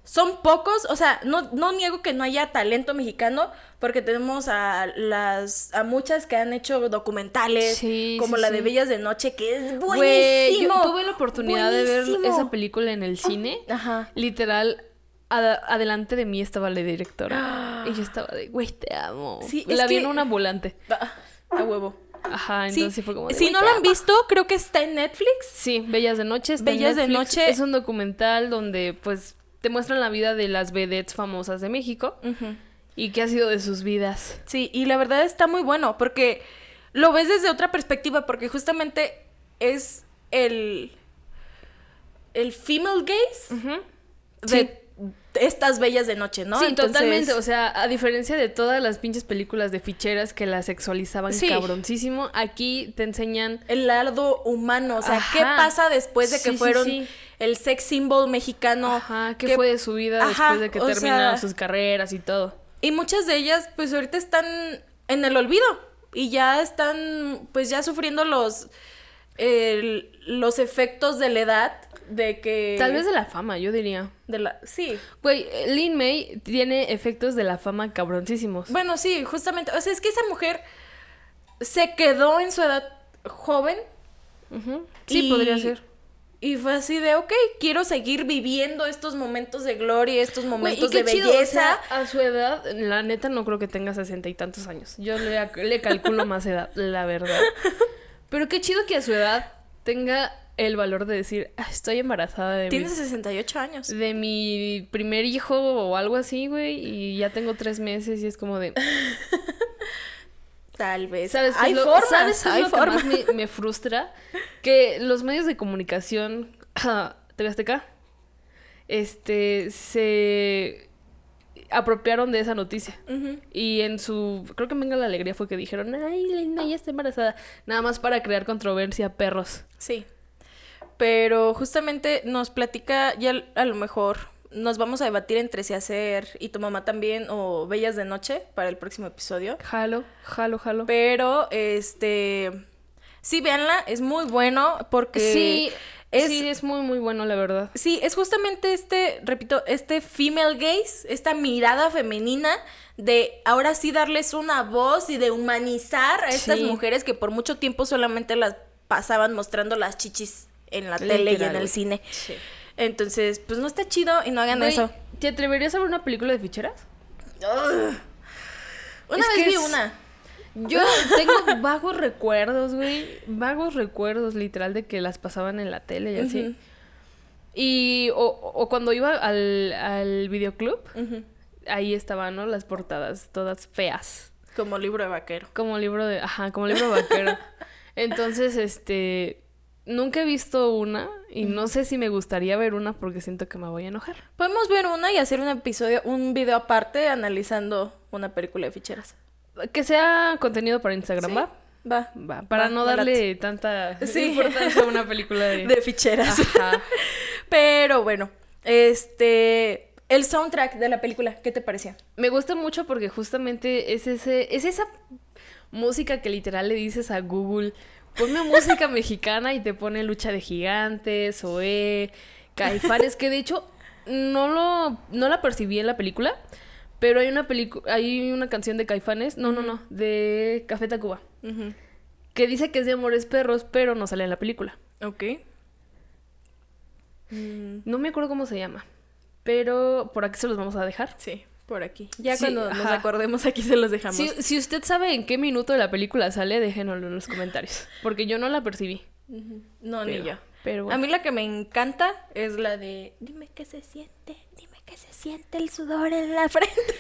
son 0.04 0.42
pocos, 0.42 0.86
o 0.90 0.96
sea, 0.96 1.20
no, 1.24 1.50
no 1.52 1.72
niego 1.72 2.02
que 2.02 2.14
no 2.14 2.24
haya 2.24 2.52
talento 2.52 2.94
mexicano, 2.94 3.52
porque 3.80 4.02
tenemos 4.02 4.48
a 4.48 4.88
las 4.96 5.74
a 5.74 5.84
muchas 5.84 6.28
que 6.28 6.38
han 6.38 6.54
hecho 6.54 6.90
documentales, 6.90 7.78
Sí, 7.78 8.18
como 8.20 8.36
sí, 8.36 8.42
la 8.42 8.52
de 8.52 8.62
Bellas 8.62 8.88
de 8.88 9.00
Noche, 9.00 9.36
que 9.36 9.56
es 9.56 9.80
buenísimo. 9.80 9.96
Güey, 9.98 10.62
yo 10.62 10.82
tuve 10.92 11.04
la 11.04 11.12
oportunidad 11.12 11.72
de 11.72 11.84
ver 11.84 12.06
esa 12.24 12.50
película 12.50 12.92
en 12.92 13.04
el 13.04 13.18
cine. 13.18 13.60
Ajá. 13.68 14.12
Literal, 14.16 14.84
adelante 15.30 16.16
de 16.16 16.26
mí 16.26 16.42
estaba 16.42 16.70
la 16.70 16.82
directora. 16.82 17.84
y 17.88 17.94
yo 17.94 18.02
estaba 18.04 18.28
de, 18.28 18.48
güey, 18.48 18.68
te 18.68 18.94
amo. 18.96 19.40
Sí, 19.48 19.66
la 19.68 19.86
vi 19.88 19.96
que- 19.96 20.02
en 20.02 20.08
un 20.08 20.20
ambulante. 20.20 20.76
Ah, 20.90 21.14
A 21.50 21.64
huevo. 21.64 21.96
Ajá, 22.24 22.68
entonces 22.68 22.94
sí 22.96 23.02
fue 23.04 23.14
como 23.14 23.28
de, 23.28 23.36
si 23.36 23.44
"Güey, 23.46 23.54
no 23.54 23.62
lo 23.62 23.68
han 23.68 23.76
amo". 23.78 23.82
visto, 23.90 24.14
creo 24.28 24.48
que 24.48 24.56
está 24.56 24.82
en 24.82 24.96
Netflix. 24.96 25.30
Sí, 25.54 25.86
Bellas 25.88 26.18
de 26.18 26.24
Noche. 26.24 26.54
está 26.56 26.72
en 26.72 26.78
Bellas 26.78 26.96
de. 26.96 27.08
Noche. 27.08 27.50
Es 27.50 27.60
un 27.60 27.72
documental 27.72 28.50
donde, 28.50 28.98
pues, 29.04 29.36
te 29.62 29.70
muestran 29.70 30.00
la 30.00 30.10
vida 30.10 30.34
de 30.34 30.48
las 30.48 30.72
vedettes 30.72 31.14
famosas 31.14 31.62
de 31.62 31.70
México. 31.70 32.18
Y 32.96 33.12
qué 33.12 33.22
ha 33.22 33.28
sido 33.28 33.48
de 33.50 33.60
sus 33.60 33.84
vidas. 33.84 34.40
Sí, 34.46 34.72
y 34.74 34.86
la 34.86 34.98
verdad 34.98 35.24
está 35.24 35.46
muy 35.48 35.62
bueno 35.62 35.98
porque 36.00 36.42
lo 36.94 37.12
ves 37.12 37.28
desde 37.28 37.50
otra 37.52 37.72
perspectiva 37.72 38.26
porque 38.26 38.48
justamente 38.48 39.14
es 39.60 40.06
el 40.32 40.92
el 42.34 42.52
female 42.54 43.04
gaze 43.06 43.54
Ujú. 43.54 43.82
de 44.42 44.48
Sí. 44.48 44.70
Estas 45.34 45.80
bellas 45.80 46.08
de 46.08 46.16
noche, 46.16 46.46
¿no? 46.46 46.58
Sí, 46.60 46.66
Entonces- 46.68 46.94
totalmente. 46.94 47.34
O 47.34 47.42
sea, 47.42 47.74
a 47.82 47.88
diferencia 47.90 48.38
de 48.38 48.48
todas 48.48 48.82
las 48.82 48.98
pinches 49.00 49.26
películas 49.26 49.72
de 49.72 49.82
ficheras 49.82 50.32
que 50.34 50.46
la 50.46 50.64
sexualizaban 50.64 51.34
Sí. 51.34 51.50
cabroncísimo, 51.50 52.30
aquí 52.34 52.94
te 52.96 53.04
enseñan. 53.04 53.60
el 53.68 53.88
lado 53.88 54.42
humano, 54.44 54.96
o 54.98 55.02
sea, 55.02 55.22
¿qué 55.34 55.40
pasa 55.42 55.90
después 55.90 56.32
de 56.32 56.38
que 56.42 56.52
Sí, 56.52 56.58
fueron 56.58 56.86
sí. 56.86 57.08
el 57.40 57.58
sex 57.58 57.84
symbol 57.84 58.30
mexicano? 58.30 58.96
Ajá, 58.96 59.36
qué 59.38 59.48
que- 59.48 59.56
fue 59.56 59.68
de 59.68 59.78
su 59.78 59.96
vida 59.96 60.24
Ajá, 60.24 60.52
después 60.56 60.60
de 60.62 60.72
que 60.72 60.80
terminaron 60.80 61.38
sea- 61.38 61.38
sus 61.38 61.54
carreras 61.54 62.14
y 62.14 62.20
todo. 62.20 62.56
Y 62.80 62.92
muchas 62.92 63.26
de 63.26 63.36
ellas, 63.36 63.68
pues 63.76 63.94
ahorita 63.94 64.18
están 64.18 64.46
en 65.10 65.26
el 65.26 65.36
olvido 65.36 65.66
y 66.14 66.30
ya 66.30 66.62
están, 66.62 67.50
pues 67.52 67.70
ya 67.70 67.84
sufriendo 67.84 68.24
los, 68.24 68.68
los 70.28 70.60
efectos 70.60 71.20
de 71.20 71.30
la 71.30 71.40
edad, 71.42 71.82
de 72.10 72.40
que... 72.40 72.76
Tal 72.78 72.94
vez 72.94 73.06
de 73.06 73.12
la 73.12 73.26
fama, 73.26 73.58
yo 73.58 73.72
diría. 73.72 74.10
De 74.28 74.40
la... 74.40 74.60
Sí. 74.64 74.98
Güey, 75.24 75.48
Lin 75.68 75.96
May 75.96 76.40
tiene 76.44 76.92
efectos 76.94 77.36
de 77.36 77.44
la 77.44 77.58
fama 77.58 77.94
cabroncísimos. 77.94 78.70
Bueno, 78.72 78.98
sí, 78.98 79.24
justamente. 79.26 79.72
O 79.72 79.82
sea, 79.82 79.92
es 79.94 80.02
que 80.02 80.10
esa 80.10 80.22
mujer 80.30 80.62
se 81.62 81.96
quedó 81.96 82.40
en 82.40 82.52
su 82.52 82.62
edad 82.62 82.84
joven. 83.26 83.78
Sí, 85.08 85.28
y- 85.28 85.30
podría 85.32 85.58
ser. 85.58 85.82
Y 86.42 86.58
fue 86.58 86.74
así 86.76 87.00
de, 87.00 87.16
ok, 87.16 87.32
quiero 87.60 87.84
seguir 87.86 88.26
viviendo 88.26 88.86
estos 88.86 89.16
momentos 89.16 89.64
de 89.64 89.76
gloria, 89.76 90.22
estos 90.22 90.46
momentos 90.46 90.90
y 90.92 90.94
qué 90.98 91.04
de 91.04 91.12
chido, 91.12 91.30
o 91.30 91.34
belleza. 91.34 91.80
sea, 91.88 91.98
a 92.02 92.06
su 92.06 92.20
edad, 92.20 92.64
la 92.76 93.02
neta 93.02 93.30
no 93.30 93.46
creo 93.46 93.58
que 93.58 93.68
tenga 93.68 93.96
sesenta 93.96 94.30
y 94.30 94.36
tantos 94.36 94.68
años. 94.68 94.94
Yo 95.00 95.18
le, 95.18 95.50
le 95.64 95.82
calculo 95.82 96.26
más 96.28 96.46
edad, 96.46 96.70
la 96.76 97.06
verdad. 97.08 97.40
Pero 98.30 98.48
qué 98.48 98.62
chido 98.62 98.86
que 98.86 98.98
a 98.98 99.02
su 99.02 99.14
edad 99.14 99.54
tenga 99.84 100.34
el 100.58 100.76
valor 100.78 101.06
de 101.06 101.16
decir, 101.16 101.52
"Ah, 101.58 101.68
estoy 101.70 102.00
embarazada 102.00 102.56
de 102.58 102.66
mi, 102.66 102.70
Tienes 102.70 102.94
68 102.96 103.60
años. 103.60 103.88
de 103.88 104.14
mi 104.14 104.88
primer 104.92 105.26
hijo 105.26 105.56
o 105.60 105.96
algo 105.98 106.16
así, 106.16 106.48
güey, 106.48 106.76
y 106.86 107.18
ya 107.18 107.30
tengo 107.32 107.56
tres 107.56 107.80
meses 107.80 108.22
y 108.24 108.28
es 108.28 108.38
como 108.38 108.60
de... 108.60 108.74
Tal 110.78 111.08
vez. 111.08 111.32
¿Sabes 111.32 111.56
hay 111.58 111.74
lo, 111.74 111.84
formas, 111.84 112.10
¿sabes 112.10 112.46
hay 112.46 112.64
lo 112.64 112.70
que 112.70 112.78
más 112.78 113.06
me, 113.06 113.24
me 113.34 113.48
frustra? 113.48 114.14
Que 114.62 114.98
los 115.00 115.24
medios 115.24 115.46
de 115.46 115.56
comunicación, 115.56 116.56
TV 117.38 117.50
Azteca, 117.50 117.86
este, 118.90 119.72
se 119.72 120.90
apropiaron 121.70 122.32
de 122.32 122.40
esa 122.42 122.56
noticia. 122.56 123.00
Y 123.54 123.82
en 123.82 124.00
su, 124.00 124.46
creo 124.56 124.68
que 124.68 124.76
Venga 124.76 124.98
la 124.98 125.06
Alegría 125.06 125.34
fue 125.34 125.48
que 125.48 125.56
dijeron, 125.58 125.96
ay, 125.96 126.26
Linda 126.28 126.64
ya 126.66 126.76
está 126.76 126.92
embarazada. 126.92 127.36
Nada 127.66 127.82
más 127.82 128.00
para 128.00 128.22
crear 128.22 128.46
controversia, 128.46 129.16
perros. 129.16 129.64
Sí. 129.78 130.06
Pero 130.98 131.54
justamente 131.54 132.22
nos 132.26 132.50
platica, 132.50 133.14
ya 133.18 133.34
a 133.56 133.66
lo 133.66 133.76
mejor 133.76 134.18
nos 134.52 134.78
vamos 134.78 135.02
a 135.02 135.06
debatir 135.06 135.38
entre 135.38 135.64
si 135.64 135.74
hacer 135.74 136.30
y 136.40 136.50
tu 136.50 136.60
mamá 136.60 136.86
también 136.86 137.28
o 137.30 137.68
Bellas 137.68 137.96
de 137.98 138.06
Noche 138.06 138.44
para 138.56 138.70
el 138.70 138.78
próximo 138.78 139.08
episodio. 139.08 139.58
Jalo, 139.62 140.04
jalo, 140.24 140.58
jalo. 140.60 140.86
Pero, 140.86 141.50
este, 141.52 142.52
sí, 143.22 143.42
véanla, 143.42 143.80
es 143.88 144.00
muy 144.00 144.26
bueno 144.26 144.78
porque 144.90 145.20
sí, 145.20 145.72
es, 146.12 146.28
sí, 146.28 146.48
es 146.48 146.64
muy, 146.64 146.80
muy 146.82 147.00
bueno, 147.00 147.26
la 147.26 147.36
verdad. 147.36 147.70
sí, 147.76 148.00
es 148.02 148.16
justamente 148.16 148.72
este, 148.74 149.20
repito, 149.26 149.62
este 149.68 150.00
female 150.00 150.56
gaze, 150.56 151.06
esta 151.14 151.34
mirada 151.34 151.92
femenina 151.92 152.50
de 152.96 153.42
ahora 153.44 153.76
sí 153.76 153.92
darles 153.92 154.34
una 154.34 154.64
voz 154.64 155.10
y 155.10 155.18
de 155.18 155.32
humanizar 155.32 156.24
a 156.24 156.30
estas 156.30 156.60
Sí. 156.60 156.64
mujeres 156.64 157.04
que 157.04 157.14
por 157.14 157.32
mucho 157.32 157.58
tiempo 157.58 157.86
solamente 157.86 158.38
las 158.38 158.56
pasaban 158.88 159.34
mostrando 159.34 159.76
las 159.76 159.98
chichis 159.98 160.48
en 160.72 160.90
la 160.90 160.98
tele 160.98 161.34
y 161.34 161.44
en 161.44 161.56
el 161.56 161.70
cine. 161.70 162.02
Sí. 162.12 162.36
Entonces, 162.78 163.40
pues 163.40 163.60
no 163.60 163.68
está 163.68 163.88
chido 163.88 164.14
y 164.26 164.32
no 164.32 164.42
hagan 164.42 164.62
eso. 164.64 164.90
¿Te 165.20 165.30
atreverías 165.30 165.74
a 165.76 165.80
ver 165.80 165.88
una 165.88 166.04
película 166.04 166.34
de 166.34 166.40
ficheras? 166.40 166.86
Una 169.10 169.22
Es 169.22 169.36
vez 169.36 169.46
vi 169.48 169.54
es- 169.54 169.60
una. 169.60 169.94
Yo 170.56 170.80
tengo 171.18 171.34
vagos 171.62 171.98
recuerdos, 171.98 172.74
güey. 172.74 173.08
Vagos 173.28 173.74
recuerdos, 173.76 174.36
literal, 174.36 174.74
de 174.74 174.86
que 174.86 175.02
las 175.02 175.18
pasaban 175.18 175.60
en 175.60 175.70
la 175.70 175.82
tele 175.82 176.14
y 176.14 176.20
así. 176.20 176.42
Ujú. 176.48 176.56
Y, 177.54 178.10
o, 178.16 178.26
o 178.26 178.68
cuando 178.70 178.92
iba 178.94 179.12
al, 179.16 179.74
al 179.74 180.30
videoclub, 180.30 180.80
ahí 181.68 181.94
estaban, 181.94 182.36
¿no? 182.36 182.46
Las 182.46 182.66
portadas, 182.66 183.30
todas 183.32 183.68
feas. 183.68 184.32
Como 184.56 184.78
libro 184.78 185.04
de 185.04 185.10
vaquero. 185.10 185.48
Como 185.54 185.78
libro 185.78 186.06
de, 186.06 186.20
ajá, 186.20 186.52
como 186.52 186.68
libro 186.68 186.90
vaquero. 186.90 187.38
Entonces, 187.96 188.58
este, 188.58 189.42
nunca 189.86 190.22
he 190.22 190.26
visto 190.26 190.74
una 190.76 191.10
y 191.30 191.46
no 191.46 191.68
sé 191.68 191.86
si 191.86 191.98
me 191.98 192.10
gustaría 192.10 192.58
ver 192.58 192.74
una 192.74 192.94
porque 192.94 193.22
siento 193.22 193.48
que 193.48 193.58
me 193.58 193.68
voy 193.68 193.86
a 193.86 193.88
enojar. 193.90 194.16
Podemos 194.38 194.68
ver 194.70 194.88
una 194.88 195.12
y 195.12 195.18
hacer 195.18 195.40
un 195.40 195.48
episodio, 195.48 196.02
un 196.04 196.34
video 196.34 196.56
aparte 196.58 197.08
analizando 197.08 197.94
una 198.12 198.34
película 198.34 198.68
de 198.68 198.72
ficheras. 198.72 199.16
Que 199.72 199.84
sea 199.84 200.38
contenido 200.40 200.82
para 200.82 200.96
Instagram, 200.96 201.32
¿Sí? 201.32 201.36
¿va? 201.38 201.50
Va. 201.90 202.12
Va, 202.18 202.42
para 202.44 202.64
Va, 202.64 202.70
no 202.70 202.84
darle 202.84 203.36
tanta 203.36 203.98
Sí. 204.08 204.32
importancia 204.32 204.82
a 204.82 204.86
una 204.86 205.08
película 205.08 205.46
de... 205.46 205.68
De 205.68 205.82
ficheras. 205.82 206.40
Ajá. 206.40 206.82
Pero 207.50 208.04
bueno, 208.04 208.30
este. 208.64 209.92
El 210.08 210.24
soundtrack 210.24 210.76
de 210.76 210.88
la 210.90 211.02
película, 211.02 211.42
¿qué 211.42 211.52
te 211.52 211.62
pareció? 211.62 211.96
Me 212.16 212.30
gusta 212.30 212.54
mucho 212.54 212.86
porque 212.86 213.10
justamente 213.10 213.94
es 213.94 214.06
ese, 214.06 214.56
es 214.56 214.64
esa 214.66 214.84
música 215.72 216.22
que 216.22 216.30
literal 216.30 216.70
le 216.70 216.76
dices 216.76 217.10
a 217.10 217.22
Google, 217.22 217.74
ponme 218.18 218.44
música 218.44 218.88
mexicana 218.88 219.54
y 219.54 219.60
te 219.60 219.74
pone 219.74 220.04
lucha 220.04 220.32
de 220.32 220.42
gigantes, 220.42 221.44
Oe, 221.44 222.12
Caifanes, 222.56 223.16
que 223.16 223.30
de 223.30 223.38
hecho 223.38 223.68
no 224.08 224.48
lo, 224.48 224.98
no 225.12 225.30
la 225.30 225.42
percibí 225.42 225.80
en 225.80 225.88
la 225.88 225.98
película, 225.98 226.36
pero 227.00 227.20
hay 227.20 227.28
una 227.28 227.48
película, 227.48 227.94
hay 227.94 228.32
una 228.32 228.50
canción 228.50 228.78
de 228.78 228.86
Caifanes, 228.86 229.38
no, 229.38 229.52
no, 229.52 229.62
no, 229.62 229.82
de 229.90 230.66
Café 230.68 230.88
Tacuba, 230.88 231.20
que 232.34 232.48
dice 232.48 232.72
que 232.72 232.80
es 232.80 232.86
de 232.86 232.94
Amores 232.94 233.26
Perros, 233.26 233.66
pero 233.70 233.96
no 233.96 234.08
sale 234.08 234.24
en 234.24 234.30
la 234.30 234.40
película. 234.40 234.78
Ok. 235.04 235.24
Mm, 237.32 237.78
No 237.86 237.98
me 237.98 238.10
acuerdo 238.10 238.30
cómo 238.30 238.46
se 238.46 238.58
llama, 238.58 238.86
pero 239.44 240.12
por 240.14 240.26
aquí 240.26 240.40
se 240.40 240.48
los 240.48 240.58
vamos 240.58 240.76
a 240.76 240.86
dejar. 240.86 241.16
sí, 241.18 241.44
por 241.66 241.84
aquí. 241.84 242.10
Ya 242.18 242.36
Sí, 242.36 242.44
cuando 242.44 242.74
nos 242.74 242.86
acordemos 242.88 243.46
aquí 243.46 243.62
se 243.62 243.76
los 243.76 243.92
dejamos. 243.92 244.18
Si, 244.18 244.30
si 244.42 244.58
usted 244.58 244.84
sabe 244.84 245.14
en 245.14 245.26
qué 245.26 245.38
minuto 245.38 245.74
de 245.74 245.80
la 245.80 245.90
película 245.92 246.32
sale, 246.32 246.60
déjenoslo 246.60 247.08
en 247.08 247.16
los 247.16 247.28
comentarios. 247.28 247.88
Porque 248.04 248.28
yo 248.28 248.38
no 248.38 248.50
la 248.50 248.62
percibí. 248.62 249.04
No, 249.82 250.06
ni 250.06 250.22
yo. 250.22 250.38
pero 250.64 250.92
A 250.92 250.98
mí 250.98 251.08
la 251.08 251.22
que 251.22 251.32
me 251.32 251.44
encanta 251.44 252.12
es 252.36 252.54
la 252.58 252.78
de 252.78 253.14
Dime 253.20 253.50
qué 253.56 253.66
se 253.66 253.82
siente, 253.82 254.38
dime 254.56 254.78
qué 254.86 254.96
se 254.98 255.12
siente 255.12 255.58
el 255.58 255.70
sudor 255.70 256.14
en 256.14 256.34
la 256.36 256.48
frente. 256.50 256.76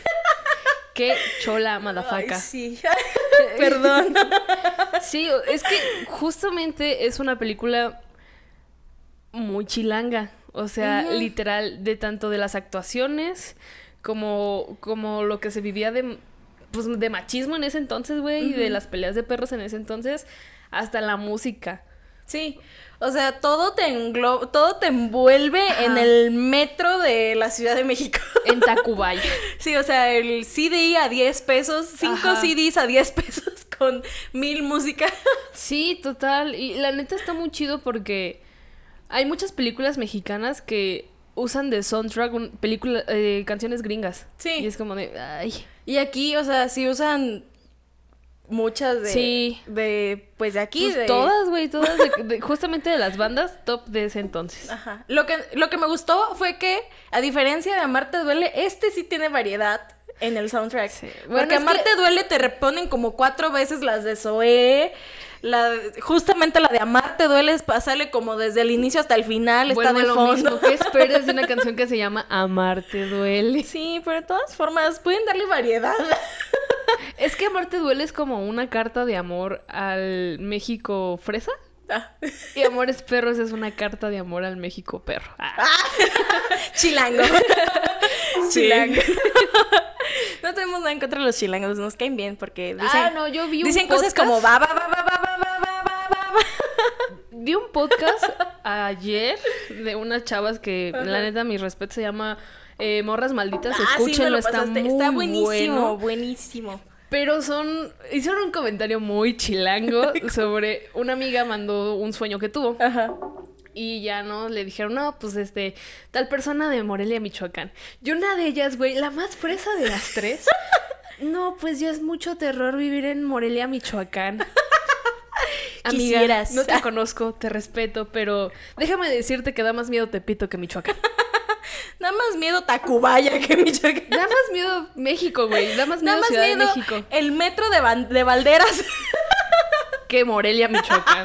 Qué 0.95 1.13
chola, 1.41 1.78
madafaca. 1.80 2.36
Ay, 2.36 2.41
sí. 2.41 2.80
Perdón. 3.57 4.16
Sí, 5.01 5.30
es 5.49 5.61
que 5.61 5.78
justamente 6.07 7.05
es 7.05 7.20
una 7.20 7.38
película 7.38 8.01
muy 9.34 9.66
chilanga. 9.66 10.32
O 10.53 10.70
sea, 10.70 11.01
literal, 11.11 11.84
de 11.84 11.97
tanto 11.97 12.30
de 12.30 12.38
las 12.38 12.55
actuaciones 12.55 13.57
como, 14.06 14.78
como 14.82 15.24
lo 15.24 15.39
que 15.39 15.49
se 15.49 15.62
vivía 15.62 15.91
de, 15.91 16.20
pues, 16.70 16.99
de 16.99 17.10
machismo 17.10 17.56
en 17.56 17.64
ese 17.64 17.80
entonces, 17.80 18.22
güey, 18.22 18.49
y 18.49 18.53
de 18.53 18.70
las 18.70 18.86
peleas 18.86 19.16
de 19.16 19.24
perros 19.24 19.51
en 19.51 19.62
ese 19.62 19.78
entonces, 19.78 20.28
hasta 20.70 21.01
la 21.01 21.18
música. 21.18 21.84
Sí, 22.28 22.60
o 22.99 23.12
sea, 23.12 23.39
todo 23.39 23.74
te 23.74 23.88
engloba, 23.88 24.51
todo 24.51 24.76
te 24.76 24.88
envuelve 24.88 25.60
Ajá. 25.60 25.86
en 25.86 25.97
el 25.97 26.30
metro 26.30 26.99
de 26.99 27.34
la 27.34 27.49
Ciudad 27.49 27.76
de 27.76 27.84
México. 27.84 28.20
En 28.45 28.60
Tacubaya. 28.60 29.24
Sí, 29.58 29.76
o 29.76 29.82
sea, 29.82 30.12
el 30.14 30.45
CD 30.45 30.97
a 30.97 31.10
10 31.10 31.41
pesos, 31.41 31.88
cinco 31.97 32.28
Ajá. 32.28 32.41
CDs 32.41 32.78
a 32.78 32.86
10 32.86 33.12
pesos 33.12 33.66
con 33.80 34.03
mil 34.34 34.62
música. 34.62 35.08
Sí, 35.51 35.99
total. 36.03 36.53
Y 36.53 36.76
la 36.76 36.91
neta 36.91 37.16
está 37.16 37.34
muy 37.34 37.49
chido 37.49 37.82
porque 37.82 38.43
hay 39.10 39.26
muchas 39.26 39.51
películas 39.51 39.97
mexicanas 39.97 40.62
que 40.62 41.10
usan 41.36 41.69
de 41.69 41.83
soundtrack 41.83 42.33
un- 42.33 42.49
película, 42.51 43.03
eh, 43.07 43.43
canciones 43.45 43.81
gringas. 43.81 44.25
Sí. 44.38 44.51
Y 44.61 44.67
es 44.67 44.77
como 44.77 44.95
de, 44.95 45.19
ay. 45.19 45.53
Y 45.86 45.97
aquí, 45.97 46.36
o 46.36 46.43
sea, 46.43 46.69
sí 46.69 46.88
usan 46.88 47.43
muchas 48.47 49.01
de, 49.01 49.09
Sí. 49.11 49.61
de 49.65 50.29
pues 50.38 50.53
de 50.53 50.59
aquí. 50.59 50.83
Pues 50.83 50.95
de- 50.95 51.05
todas, 51.05 51.49
güey, 51.49 51.67
todas. 51.67 51.97
de- 51.97 52.23
de- 52.23 52.41
justamente 52.41 52.89
de 52.89 52.97
las 52.97 53.17
bandas 53.17 53.63
top 53.65 53.86
de 53.88 54.05
ese 54.05 54.19
entonces. 54.19 54.69
Ajá. 54.69 55.03
Lo 55.07 55.25
que, 55.25 55.36
lo 55.53 55.69
que 55.69 55.77
me 55.77 55.88
gustó 55.88 56.36
fue 56.36 56.57
que, 56.57 56.79
a 57.11 57.21
diferencia 57.21 57.73
de 57.73 57.79
Amarte 57.81 58.19
Duele, 58.19 58.51
este 58.55 58.91
sí 58.91 59.03
tiene 59.03 59.29
variedad 59.29 59.81
en 60.19 60.38
el 60.38 60.49
soundtrack. 60.49 60.89
Sí. 60.91 61.07
Bueno, 61.27 61.39
Porque 61.41 61.49
que- 61.49 61.55
Amarte 61.55 61.95
Duele 61.97 62.23
te 62.23 62.38
reponen 62.38 62.88
como 62.88 63.15
cuatro 63.15 63.51
veces 63.51 63.81
las 63.81 64.03
de 64.03 64.15
Zoé. 64.15 64.93
La, 65.45 65.73
justamente 66.01 66.59
la 66.59 66.69
de 66.69 66.79
Amarte 66.79 67.25
Duele 67.25 67.51
es 67.51 67.61
pasarle 67.61 68.09
como 68.09 68.35
desde 68.35 68.61
el 68.61 68.71
inicio 68.71 68.99
hasta 68.99 69.13
el 69.13 69.23
final, 69.23 69.69
está 69.69 69.91
Vuelvo 69.93 69.99
de 69.99 70.07
lo 70.07 70.15
fondo. 70.15 70.33
mismo. 70.33 70.59
¿Qué 70.59 70.73
esperes 70.83 71.27
de 71.27 71.33
una 71.33 71.45
canción 71.45 71.75
que 71.75 71.85
se 71.85 71.97
llama 71.99 72.25
Amarte 72.29 73.05
Duele? 73.05 73.61
Sí, 73.61 74.01
pero 74.03 74.21
de 74.21 74.25
todas 74.25 74.55
formas, 74.55 74.99
pueden 74.99 75.23
darle 75.25 75.45
variedad. 75.45 75.93
Es 77.17 77.35
que 77.35 77.45
Amarte 77.45 77.77
Duele 77.77 78.03
es 78.03 78.11
como 78.11 78.47
una 78.47 78.69
carta 78.71 79.05
de 79.05 79.17
amor 79.17 79.63
al 79.67 80.39
México 80.39 81.19
fresa. 81.21 81.51
Ah. 81.89 82.11
Y 82.55 82.63
Amores 82.63 83.03
Perros 83.03 83.37
es 83.37 83.51
una 83.51 83.69
carta 83.75 84.09
de 84.09 84.17
amor 84.17 84.43
al 84.45 84.57
México 84.57 85.03
perro. 85.03 85.31
Ah. 85.37 85.67
Chilango. 86.75 87.23
Sí. 88.49 88.61
Chilango. 88.61 89.01
No 90.45 90.53
tenemos 90.53 90.79
nada 90.79 90.91
en 90.91 90.99
contra 90.99 91.19
de 91.19 91.25
los 91.25 91.37
chilangos, 91.37 91.77
nos 91.77 91.95
caen 91.95 92.15
bien 92.15 92.35
porque 92.37 92.73
dicen, 92.75 92.89
Ah, 92.93 93.11
no, 93.13 93.27
yo 93.27 93.47
vi 93.47 93.63
un 93.63 93.67
dicen 93.67 93.87
cosas 93.87 94.13
como 94.13 94.41
va, 94.41 94.59
va, 94.59 94.67
va, 94.67 94.73
va, 94.73 94.87
va, 94.87 95.03
va, 95.03 95.37
va, 95.37 95.59
va, 95.59 95.83
va, 95.83 96.07
va. 96.09 96.39
Vi 97.31 97.53
un 97.53 97.71
podcast 97.71 98.23
ayer 98.63 99.37
de 99.69 99.95
unas 99.95 100.23
chavas 100.23 100.59
que, 100.59 100.91
la 100.93 101.21
neta, 101.21 101.43
mi 101.43 101.57
respeto 101.57 101.93
se 101.93 102.01
llama 102.01 102.37
eh, 102.79 103.03
Morras 103.03 103.33
Malditas. 103.33 103.75
Ah, 103.79 103.83
Escúchenlo, 103.91 104.31
lo 104.31 104.37
está 104.37 104.65
muy 104.65 104.87
Está 104.87 105.11
buenísimo, 105.11 105.75
bueno. 105.75 105.97
buenísimo. 105.97 106.81
Pero 107.09 107.41
son. 107.41 107.93
Hicieron 108.11 108.43
un 108.45 108.51
comentario 108.51 108.99
muy 108.99 109.37
chilango 109.37 110.11
sobre. 110.33 110.89
Una 110.95 111.13
amiga 111.13 111.45
mandó 111.45 111.95
un 111.95 112.13
sueño 112.13 112.39
que 112.39 112.49
tuvo. 112.49 112.75
Ajá. 112.79 113.13
Y 113.78 114.01
ya 114.01 114.23
no, 114.23 114.47
le 114.47 114.63
dijeron, 114.63 114.93
no, 114.93 115.19
pues 115.19 115.36
este, 115.36 115.76
tal 116.11 116.30
persona 116.30 116.69
de 116.69 116.82
Morelia, 116.82 117.19
Michoacán. 117.19 117.73
Y 118.01 118.11
una 118.11 118.36
de 118.36 118.47
ellas, 118.47 118.78
güey, 118.78 118.95
la 118.95 119.11
más 119.11 119.36
fresa 119.36 119.69
de 119.76 119.89
las 119.89 120.13
tres. 120.13 120.47
No, 121.19 121.55
pues 121.61 121.80
ya 121.80 121.91
es 121.91 122.01
mucho 122.01 122.36
terror 122.36 122.76
vivir 122.76 123.05
en 123.05 123.23
Morelia, 123.23 123.67
Michoacán. 123.67 124.45
Amiga, 125.86 126.19
Quisieras. 126.19 126.51
no 126.51 126.65
te 126.65 126.82
conozco, 126.82 127.34
te 127.34 127.47
respeto, 127.47 128.09
pero 128.11 128.51
déjame 128.76 129.09
decirte 129.09 129.53
que 129.53 129.63
da 129.63 129.71
más 129.71 129.89
miedo 129.89 130.09
Tepito 130.09 130.49
que 130.49 130.57
Michoacán. 130.57 130.97
Nada 131.99 132.13
más 132.13 132.38
miedo 132.38 132.63
Tacubaya 132.63 133.39
que 133.39 133.55
Michoacán. 133.55 134.09
Da 134.09 134.23
más 134.23 134.51
miedo 134.51 134.89
México, 134.95 135.47
güey. 135.47 135.76
Da 135.78 135.86
más 135.86 136.01
miedo 136.01 136.17
más 136.17 136.28
Ciudad 136.28 136.47
miedo 136.47 136.59
de 136.59 136.65
México 136.65 137.03
el 137.11 137.32
metro 137.32 137.65
de, 137.69 138.05
de 138.13 138.23
Valderas. 138.23 138.84
que 140.09 140.26
Morelia, 140.26 140.67
Michoacán. 140.67 141.23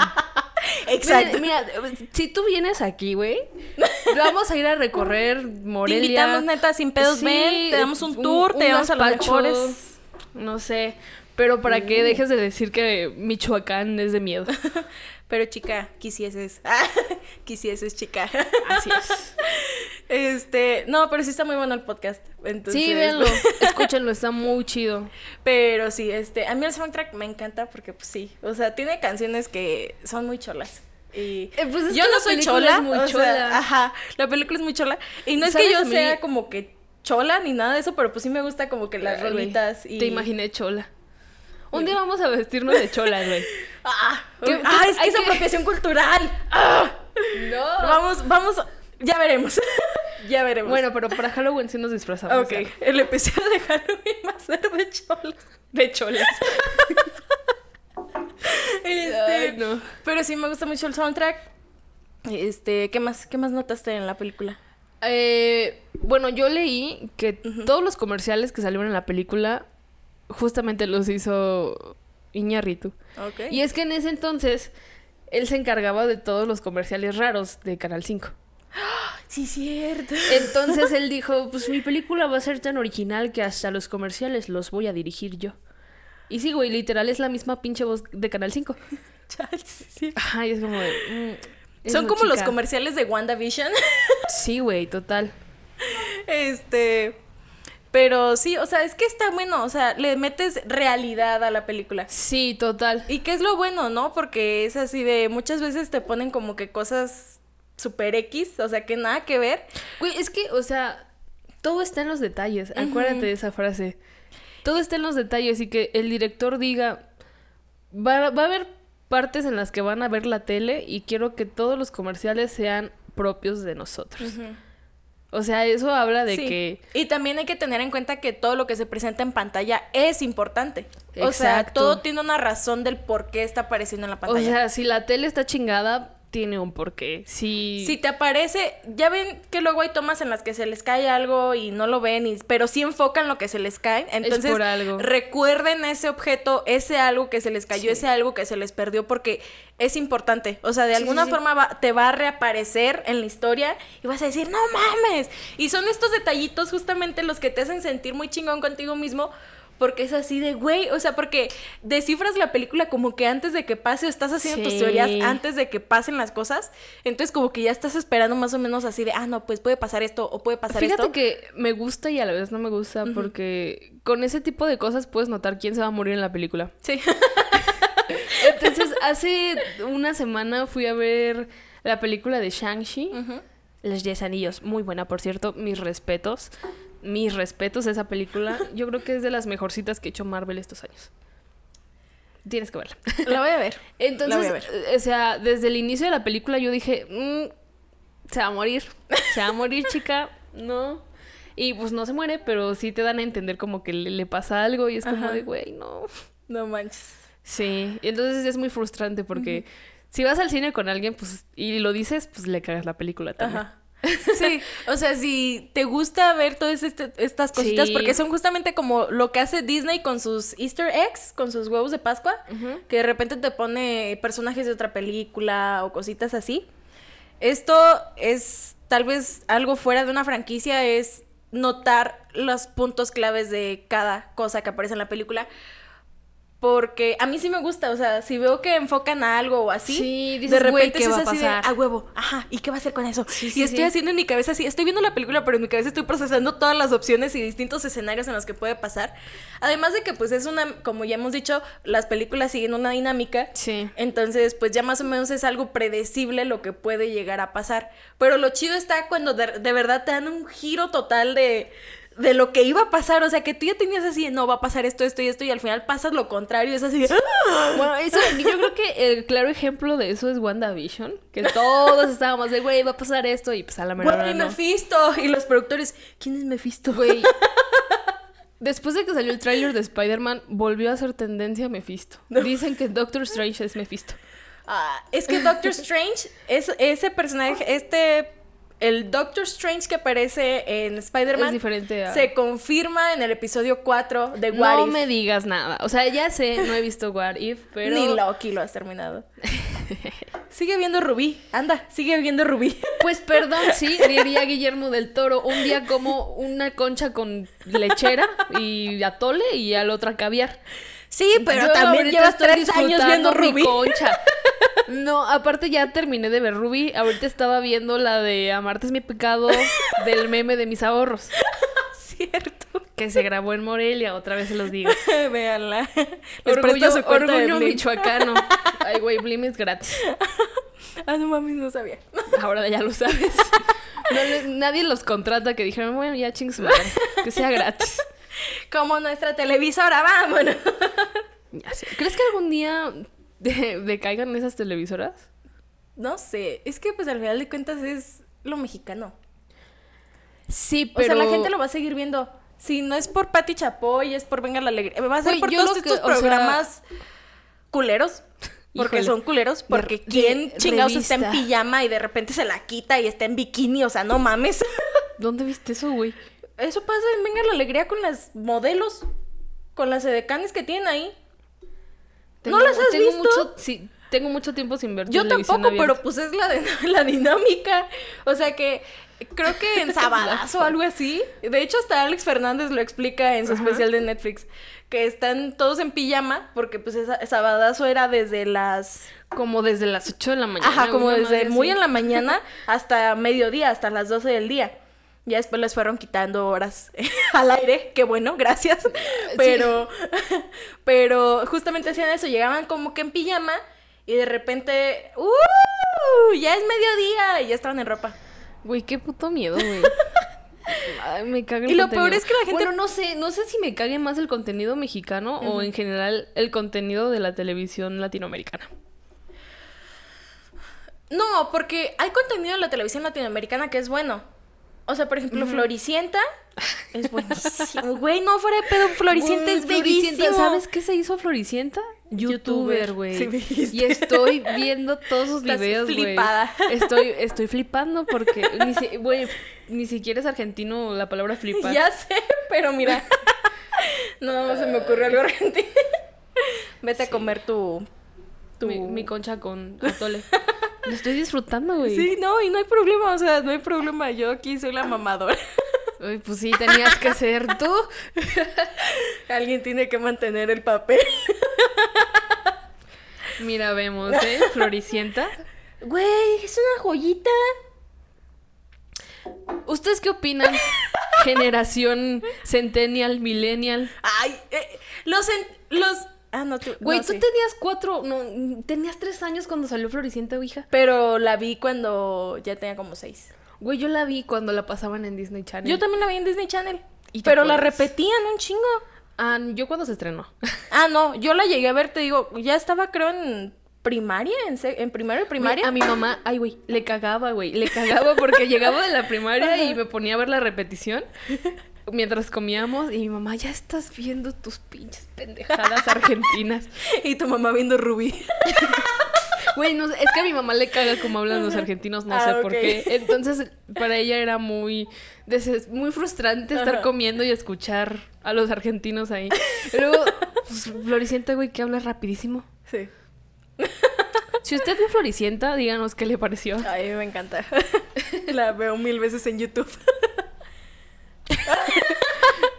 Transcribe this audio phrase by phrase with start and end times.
[0.89, 1.39] Exacto.
[1.41, 3.39] Mira, mira, si tú vienes aquí, güey,
[4.17, 6.01] vamos a ir a recorrer Morelia.
[6.01, 9.11] Te invitamos neta sin pedos, Sí, ven, te damos un tour, te llevamos a los
[9.11, 9.99] mejores.
[10.35, 10.95] No sé,
[11.37, 14.47] pero para que dejes de decir que Michoacán es de miedo.
[15.31, 16.61] Pero chica, quisieses.
[16.65, 16.87] Ah,
[17.45, 18.29] quisieses, chica.
[18.69, 19.35] Así es.
[20.09, 22.21] Este, no, pero sí está muy bueno el podcast.
[22.45, 23.25] Entonces, Sí, véanlo,
[23.61, 25.09] escúchenlo, está muy chido.
[25.45, 28.99] Pero sí, este, a mí el soundtrack me encanta porque pues sí, o sea, tiene
[29.01, 30.83] canciones que son muy cholas.
[31.15, 33.59] Y Eh, pues es yo no soy chola, es muy o sea, chola.
[33.59, 36.75] ajá, la película es muy chola y no es que ¿Sabes yo sea como que
[37.03, 39.87] chola ni nada de eso, pero pues sí me gusta como que las Ay, rolitas
[39.87, 40.89] y Te imaginé chola.
[41.73, 43.45] Un día vamos a vestirnos de cholas, güey.
[43.85, 46.31] Ah, ¿Qué- ah, es que apropiación cultural.
[46.51, 46.91] Ah,
[47.51, 47.65] No.
[47.89, 48.57] vamos, vamos,
[48.99, 49.61] ya veremos.
[50.29, 50.71] ya veremos.
[50.71, 52.37] Bueno, pero para Halloween sí nos disfrazamos.
[52.45, 52.69] ok, ya.
[52.81, 55.35] el episodio de Halloween va a ser de cholas.
[55.73, 56.27] De cholas.
[58.85, 59.81] Este, Ay, no.
[60.05, 61.37] Pero sí me gusta mucho el soundtrack.
[62.31, 64.59] Este, ¿qué más, qué más notaste en la película?
[65.03, 69.67] Eh, bueno, yo leí que todos los comerciales que salieron en la película
[70.29, 71.97] justamente los hizo
[72.33, 72.93] Iñárritu.
[73.19, 73.41] Ok.
[73.51, 74.73] Y es que en ese entonces
[75.31, 78.29] él se encargaba de todos los comerciales raros de Canal 5.
[79.27, 80.15] Sí, cierto.
[80.33, 84.49] Entonces él dijo, pues mi película va a ser tan original que hasta los comerciales
[84.49, 85.53] los voy a dirigir yo.
[86.29, 88.77] Y sí, güey, literal es la misma pinche voz de Canal 5.
[89.29, 90.13] Chale, sí,
[90.45, 91.39] es como de...
[91.85, 93.69] mm, Son como los comerciales de WandaVision.
[94.29, 95.33] Sí, güey, total.
[96.27, 97.17] este.
[97.91, 99.65] Pero sí, o sea, es que está bueno.
[99.65, 102.07] O sea, le metes realidad a la película.
[102.09, 103.05] Sí, total.
[103.09, 104.13] Y qué es lo bueno, ¿no?
[104.13, 105.29] Porque es así de.
[105.29, 107.41] Muchas veces te ponen como que cosas
[107.77, 109.65] super X, o sea, que nada que ver.
[109.99, 111.09] Güey, es que, o sea,
[111.63, 112.73] todo está en los detalles.
[112.77, 113.99] Acuérdate de esa frase.
[114.63, 117.09] Todo está en los detalles y que el director diga,
[117.95, 118.69] va, va a haber
[119.09, 122.53] partes en las que van a ver la tele y quiero que todos los comerciales
[122.53, 124.35] sean propios de nosotros.
[125.33, 126.47] O sea, eso habla de Sí.
[126.49, 126.81] que...
[126.93, 129.83] Y también hay que tener en cuenta que todo lo que se presenta en pantalla
[129.93, 130.87] es importante.
[131.21, 131.81] O sea, Exacto.
[131.81, 134.45] todo tiene una razón del por qué está apareciendo en la O pantalla.
[134.51, 137.25] sea, si la tele está chingada, tiene un porqué.
[137.27, 137.83] Si...
[137.87, 141.09] Si te aparece, ya ven que luego hay tomas en las que se les cae
[141.09, 144.07] algo y no lo ven, y- pero sí enfocan lo que se les cae.
[144.13, 144.99] Entonces, por algo.
[144.99, 147.89] recuerden ese objeto, ese algo que se les cayó, Sí.
[147.89, 149.41] ese algo que se les perdió, porque
[149.79, 150.59] es importante.
[150.63, 151.31] O sea, de Sí, alguna sí.
[151.31, 155.29] forma va- te va a reaparecer en la historia y vas a decir, no mames.
[155.57, 159.31] Y son estos detallitos justamente los que te hacen sentir muy chingón contigo mismo.
[159.81, 161.49] Porque es así de, güey, o sea, porque
[161.83, 165.57] descifras la película como que antes de que pase o estás haciendo tus teorías antes
[165.57, 166.71] de que pasen las cosas.
[167.03, 169.79] Entonces como que ya estás esperando más o menos así de, ah, no, pues puede
[169.79, 171.13] pasar esto o puede pasar Fíjate esto.
[171.13, 174.77] que me gusta y a la vez no me gusta porque con ese tipo de
[174.77, 176.71] cosas puedes notar quién se va a morir en la película.
[176.83, 177.01] Sí.
[178.55, 179.57] Entonces, hace
[179.89, 181.49] una semana fui a ver
[181.85, 183.13] la película de Shang-Chi,
[183.83, 184.63] Los Diez Anillos.
[184.63, 185.55] Muy buena, por cierto.
[185.55, 186.51] Mis respetos.
[187.03, 188.59] Mis respetos a esa película.
[188.75, 191.11] Yo creo que es de las mejorcitas que ha hecho Marvel estos años.
[192.49, 192.97] Tienes que verla.
[193.27, 193.75] la voy a ver.
[193.99, 194.65] Entonces, La voy a ver.
[194.73, 197.53] eh, o sea, desde el inicio de la película yo dije, "Mm,
[198.33, 198.85] se va a morir.
[199.35, 200.31] Se va a morir, chica.
[200.55, 201.03] No.
[201.57, 204.25] Y pues no se muere, pero sí te dan a entender como que le, le
[204.27, 205.33] pasa algo y es como Ajá.
[205.33, 206.07] de, güey, no.
[206.49, 207.15] No manches.
[207.43, 209.65] Sí, y entonces es muy frustrante porque
[210.09, 213.35] si vas al cine con alguien pues y lo dices, pues le cagas la película
[213.35, 213.59] también.
[213.63, 213.80] Ajá.
[214.39, 217.93] Sí, o sea, si te gusta ver todas este- estas cositas, Sí.
[217.93, 221.91] porque son justamente como lo que hace Disney con sus Easter eggs, con sus huevos
[221.91, 222.35] de Pascua,
[222.89, 226.67] que de repente te pone personajes de otra película o cositas así.
[227.41, 227.75] Esto
[228.17, 231.23] es tal vez algo fuera de una franquicia, es
[231.53, 235.47] notar los puntos claves de cada cosa que aparece en la película.
[236.61, 239.71] Porque a mí sí me gusta, o sea, si veo que enfocan a algo o
[239.71, 242.07] así, Sí, dices, de "Güey, repente ¿qué va es a así de, pasar?" a huevo,
[242.15, 243.25] ajá, ¿y qué va a hacer con eso?
[243.31, 245.63] Sí, y sí, estoy haciendo en mi cabeza así, estoy viendo la película, pero en
[245.63, 249.15] mi cabeza estoy procesando todas las opciones y distintos escenarios en los que puede pasar.
[249.61, 253.49] Además de que, pues, es una, como ya hemos dicho, las películas siguen una dinámica.
[253.55, 253.89] Sí.
[253.97, 257.91] Entonces, pues ya más o menos es algo predecible lo que puede llegar a pasar.
[258.19, 261.73] Pero lo chido está cuando de, de verdad te dan un giro total de,
[262.17, 263.23] de lo que iba a pasar.
[263.23, 265.45] O sea, que tú ya tenías así, no, va a pasar esto, esto y esto,
[265.45, 266.75] y al final pasas lo contrario.
[266.75, 267.75] Es así, de, ¡ah!
[267.77, 272.51] Bueno, eso, yo creo que el claro ejemplo de eso es WandaVision, que todos estábamos
[272.51, 274.47] de, güey, va a pasar esto, y pues a la mera hora Güey, no.
[274.47, 274.97] Mephisto.
[275.23, 276.93] Y los productores, ¿quién es Mephisto?
[276.93, 277.23] Güey.
[278.61, 282.19] Después de que salió el tráiler de Spider-Man, volvió a ser tendencia Mephisto.
[282.29, 284.15] Dicen que Doctor Strange es Mephisto.
[284.67, 288.40] Ah, es que Doctor Strange, es, ese personaje, este.
[288.81, 291.61] El Doctor Strange que aparece en Spider-Man
[292.15, 294.93] se confirma en el episodio 4 de What No If.
[294.93, 295.79] me digas nada.
[295.83, 297.95] O sea, ya sé, no he visto What If, pero...
[297.95, 299.25] Ni Loki lo has terminado.
[300.49, 301.39] sigue viendo Rubí.
[301.53, 302.77] Anda, sigue viendo Rubí.
[303.01, 305.43] Pues perdón, sí, diría Guillermo del Toro.
[305.43, 308.29] Un día como una concha con lechera
[308.59, 310.59] y atole y al otro caviar.
[311.11, 313.63] Sí, pero Yo también llevas tres años viendo mi Rubí.
[313.65, 314.19] concha.
[314.89, 316.93] No, aparte ya terminé de ver Ruby.
[316.97, 319.49] Ahorita estaba viendo la de Amarte es mi pecado
[320.05, 321.29] del meme de mis ahorros.
[321.97, 322.83] Cierto.
[322.97, 324.91] Que se grabó en Morelia, otra vez se los digo.
[325.31, 325.89] Véanla.
[326.45, 327.69] Les Orgullo, su de orgullo Blim.
[327.69, 328.35] michoacano.
[328.81, 329.97] Ay, güey, Blim es gratis.
[331.07, 331.99] Ah, no mames, no sabía.
[332.43, 333.37] Ahora ya lo sabes.
[334.11, 336.83] No nadie los contrata que dijeron, bueno, ya ching su madre,
[337.23, 338.01] que sea gratis.
[338.71, 340.57] Como nuestra televisora, vámonos.
[341.53, 341.87] Ya sé.
[341.97, 342.93] ¿Crees que algún día
[343.41, 345.29] de- decaigan esas televisoras?
[345.97, 349.13] No sé, es que pues al final de cuentas es lo mexicano.
[350.49, 351.15] Sí, O pero...
[351.15, 352.29] sea, la gente lo va a seguir viendo.
[352.59, 355.01] Si no es por Pati Chapoy, es por Venga la Alegría.
[355.03, 356.83] Va a ser por todos que- estos o sea- programas
[357.71, 358.23] culeros.
[358.75, 359.05] Porque Híjole.
[359.05, 359.63] son culeros.
[359.65, 363.25] Porque de quién chingados está en pijama y de repente se la quita y está
[363.25, 363.83] en bikini.
[363.83, 364.65] O sea, no mames.
[365.19, 366.15] ¿Dónde viste eso, güey?
[366.61, 369.05] Eso pasa en Venga la Alegría con las modelos.
[369.75, 371.13] Con las edecanes que tienen ahí.
[372.45, 373.19] ¿No las has tengo visto?
[373.19, 375.79] Mucho, sí, tengo mucho tiempo sin ver Yo tampoco, abierta.
[375.79, 377.87] pero pues es la, de- la dinámica.
[378.25, 378.83] O sea que
[379.35, 381.23] creo que en Sabadazo o algo así.
[381.43, 383.63] De hecho, hasta Alex Fernández lo explica en su Ajá.
[383.63, 384.47] especial de Netflix.
[384.89, 389.03] Que están todos en pijama, porque pues esa, Sabadazo era desde las...
[389.29, 390.73] Como desde las 8 de la mañana.
[390.73, 391.75] Ajá, como desde muy así.
[391.77, 394.77] en la mañana hasta mediodía, hasta las 12 del día.
[395.27, 396.91] Ya después les fueron quitando horas
[397.35, 398.89] al aire, qué bueno, gracias.
[399.37, 399.89] Pero,
[400.85, 403.53] pero justamente hacían eso, llegaban como que en pijama
[404.07, 406.35] y de repente, ¡uh!
[406.35, 408.15] Ya es mediodía y ya estaban en ropa.
[408.65, 409.83] Güey, qué puto miedo, güey.
[411.03, 412.07] Ay, me caga el Y lo contenido.
[412.09, 414.29] peor es que la gente- Bueno, no sé, no sé si me cague más el
[414.29, 418.69] contenido mexicano o en general el contenido de la televisión latinoamericana.
[421.11, 424.23] No, porque hay contenido en la televisión latinoamericana que es bueno.
[424.91, 426.19] O sea, por ejemplo, Floricienta
[426.93, 427.97] es buenísimo.
[427.97, 430.33] Güey, no fuera de pedo, Floricienta es bellísimo.
[430.37, 431.81] ¿Sabes qué se hizo Floricienta?
[432.11, 432.93] Youtuber.
[432.93, 433.17] Güey.
[433.17, 435.97] Sí, y estoy viendo todos sus Estás videos, güey.
[436.07, 436.53] flipada.
[436.73, 439.29] Estoy, estoy flipando porque ni, si- güey,
[439.69, 441.73] ni siquiera es argentino la palabra flipar.
[441.73, 442.17] Ya sé,
[442.49, 443.05] pero mira.
[444.21, 445.69] no se me ocurrió algo argentino.
[446.83, 447.87] Vete a comer tu.
[448.59, 448.67] tu...
[448.67, 450.23] Mi, mi concha con atole.
[450.87, 451.95] Lo estoy disfrutando, güey.
[451.95, 454.11] Sí, no, y no hay problema, o sea, no hay problema.
[454.11, 455.37] Yo aquí soy la mamadora.
[456.03, 457.71] Ay, pues sí, tenías que ser tú.
[459.29, 460.99] Alguien tiene que mantener el papel.
[463.41, 464.41] Mira, vemos, ¿eh?
[464.53, 465.29] Floricienta.
[465.83, 467.31] Güey, es una joyita.
[469.67, 470.55] ¿Ustedes qué opinan?
[471.25, 473.91] Generación Centennial, Millennial.
[474.21, 475.29] Ay, eh, los.
[475.29, 475.99] en- los
[476.33, 476.71] ah, no, tú.
[476.81, 477.19] Güey, no, tú sí.
[477.19, 480.67] tenías cuatro, no, tenías tres años cuando salió Floricienta, hija.
[480.71, 483.33] Pero la vi cuando ya tenía como seis.
[483.61, 485.71] Güey, yo la vi cuando la pasaban en Disney Channel.
[485.71, 486.81] Yo también la vi en Disney Channel.
[487.13, 487.79] ¿Y Pero la acuerdas?
[487.79, 488.61] repetían un chingo.
[489.19, 490.27] Ah, yo cuando se estrenó.
[490.71, 493.53] Ah, no, yo la llegué a ver, te digo, ya estaba creo en
[493.83, 495.67] primaria, en, en primero de primaria.
[495.67, 497.53] A mi mamá, ay, güey, le cagaba, güey.
[497.53, 501.05] Le cagaba porque llegaba de la primaria y me ponía a ver la repetición
[501.93, 502.93] mientras comíamos.
[502.93, 506.67] Y mi mamá, ya estás viendo tus pinches pendejadas argentinas.
[507.05, 508.15] Y tu mamá viendo Rubí.
[509.57, 512.21] Güey, no es que a mi mamá le caga como hablan los argentinos, no Ah,
[512.21, 512.61] sé por ok.
[512.61, 512.83] qué.
[512.87, 514.87] Entonces, para ella era muy,
[515.71, 516.83] muy frustrante estar Ajá.
[516.83, 519.29] comiendo y escuchar a los argentinos ahí.
[519.73, 520.05] Y luego,
[520.47, 522.45] pues, Floricienta, güey, que habla rapidísimo.
[522.71, 522.89] Sí.
[524.43, 526.57] Si usted vio Floricienta, díganos qué le pareció.
[526.57, 527.45] A mí me encanta.
[528.33, 529.69] La veo mil veces en YouTube.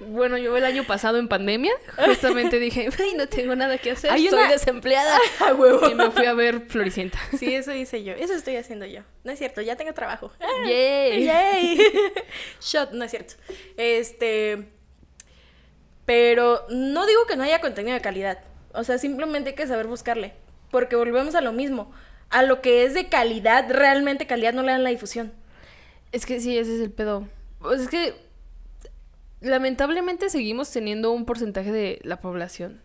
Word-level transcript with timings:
Bueno, 0.02 0.38
yo 0.38 0.58
el 0.58 0.66
año 0.66 0.84
pasado 0.84 1.20
en 1.20 1.28
pandemia, 1.30 1.72
justamente 2.06 2.60
dije, 2.60 2.90
ay, 3.00 3.14
no 3.16 3.28
tengo 3.28 3.56
nada 3.56 3.78
que 3.78 3.92
hacer, 3.92 4.12
Hay 4.12 4.28
soy 4.28 4.40
una- 4.40 4.52
desempleada. 4.52 5.18
A 5.40 5.54
huevo. 5.54 5.90
Y 5.90 5.96
me 5.96 6.12
fui 6.12 6.26
a 6.26 6.34
ver 6.34 6.62
Floricienta. 6.68 7.18
Sí, 7.38 7.54
eso 7.56 7.74
hice 7.74 8.04
yo. 8.04 8.14
Eso 8.14 8.34
estoy 8.34 8.58
haciendo 8.58 8.86
yo. 8.86 9.02
No 9.24 9.32
es 9.32 9.38
cierto, 9.40 9.62
ya 9.62 9.76
tengo 9.78 9.94
trabajo. 9.94 10.32
Yay. 10.68 11.24
¡Yay! 11.26 11.80
Shot, 12.60 12.92
no 12.92 13.06
es 13.06 13.12
cierto. 13.12 13.36
Este. 13.78 14.68
Pero 16.06 16.66
no 16.70 17.06
digo 17.06 17.26
que 17.28 17.36
no 17.36 17.44
haya 17.44 17.62
contenido 17.62 17.94
de 17.94 18.02
calidad. 18.02 18.40
O 18.74 18.84
sea, 18.84 18.98
simplemente 18.98 19.52
hay 19.52 19.56
que 19.56 19.68
saber 19.68 19.88
buscarle. 19.88 20.34
Porque 20.72 20.96
volvemos 20.96 21.36
a 21.36 21.42
lo 21.42 21.54
mismo. 21.54 21.92
A 22.30 22.44
lo 22.44 22.62
que 22.62 22.84
es 22.86 22.94
de 22.94 23.08
calidad, 23.08 23.66
realmente 23.70 24.28
calidad, 24.28 24.54
no 24.54 24.64
le 24.64 24.72
dan 24.72 24.84
la 24.84 24.90
difusión. 24.90 25.32
Es 26.12 26.26
que 26.26 26.40
sí, 26.40 26.58
ese 26.58 26.76
es 26.76 26.82
el 26.82 26.92
pedo. 26.92 27.28
Pues 27.60 27.82
es 27.82 27.88
que 27.88 28.16
lamentablemente 29.42 30.30
seguimos 30.30 30.72
teniendo 30.72 31.12
un 31.12 31.26
porcentaje 31.26 31.72
de 31.72 32.00
la 32.04 32.22
población. 32.22 32.82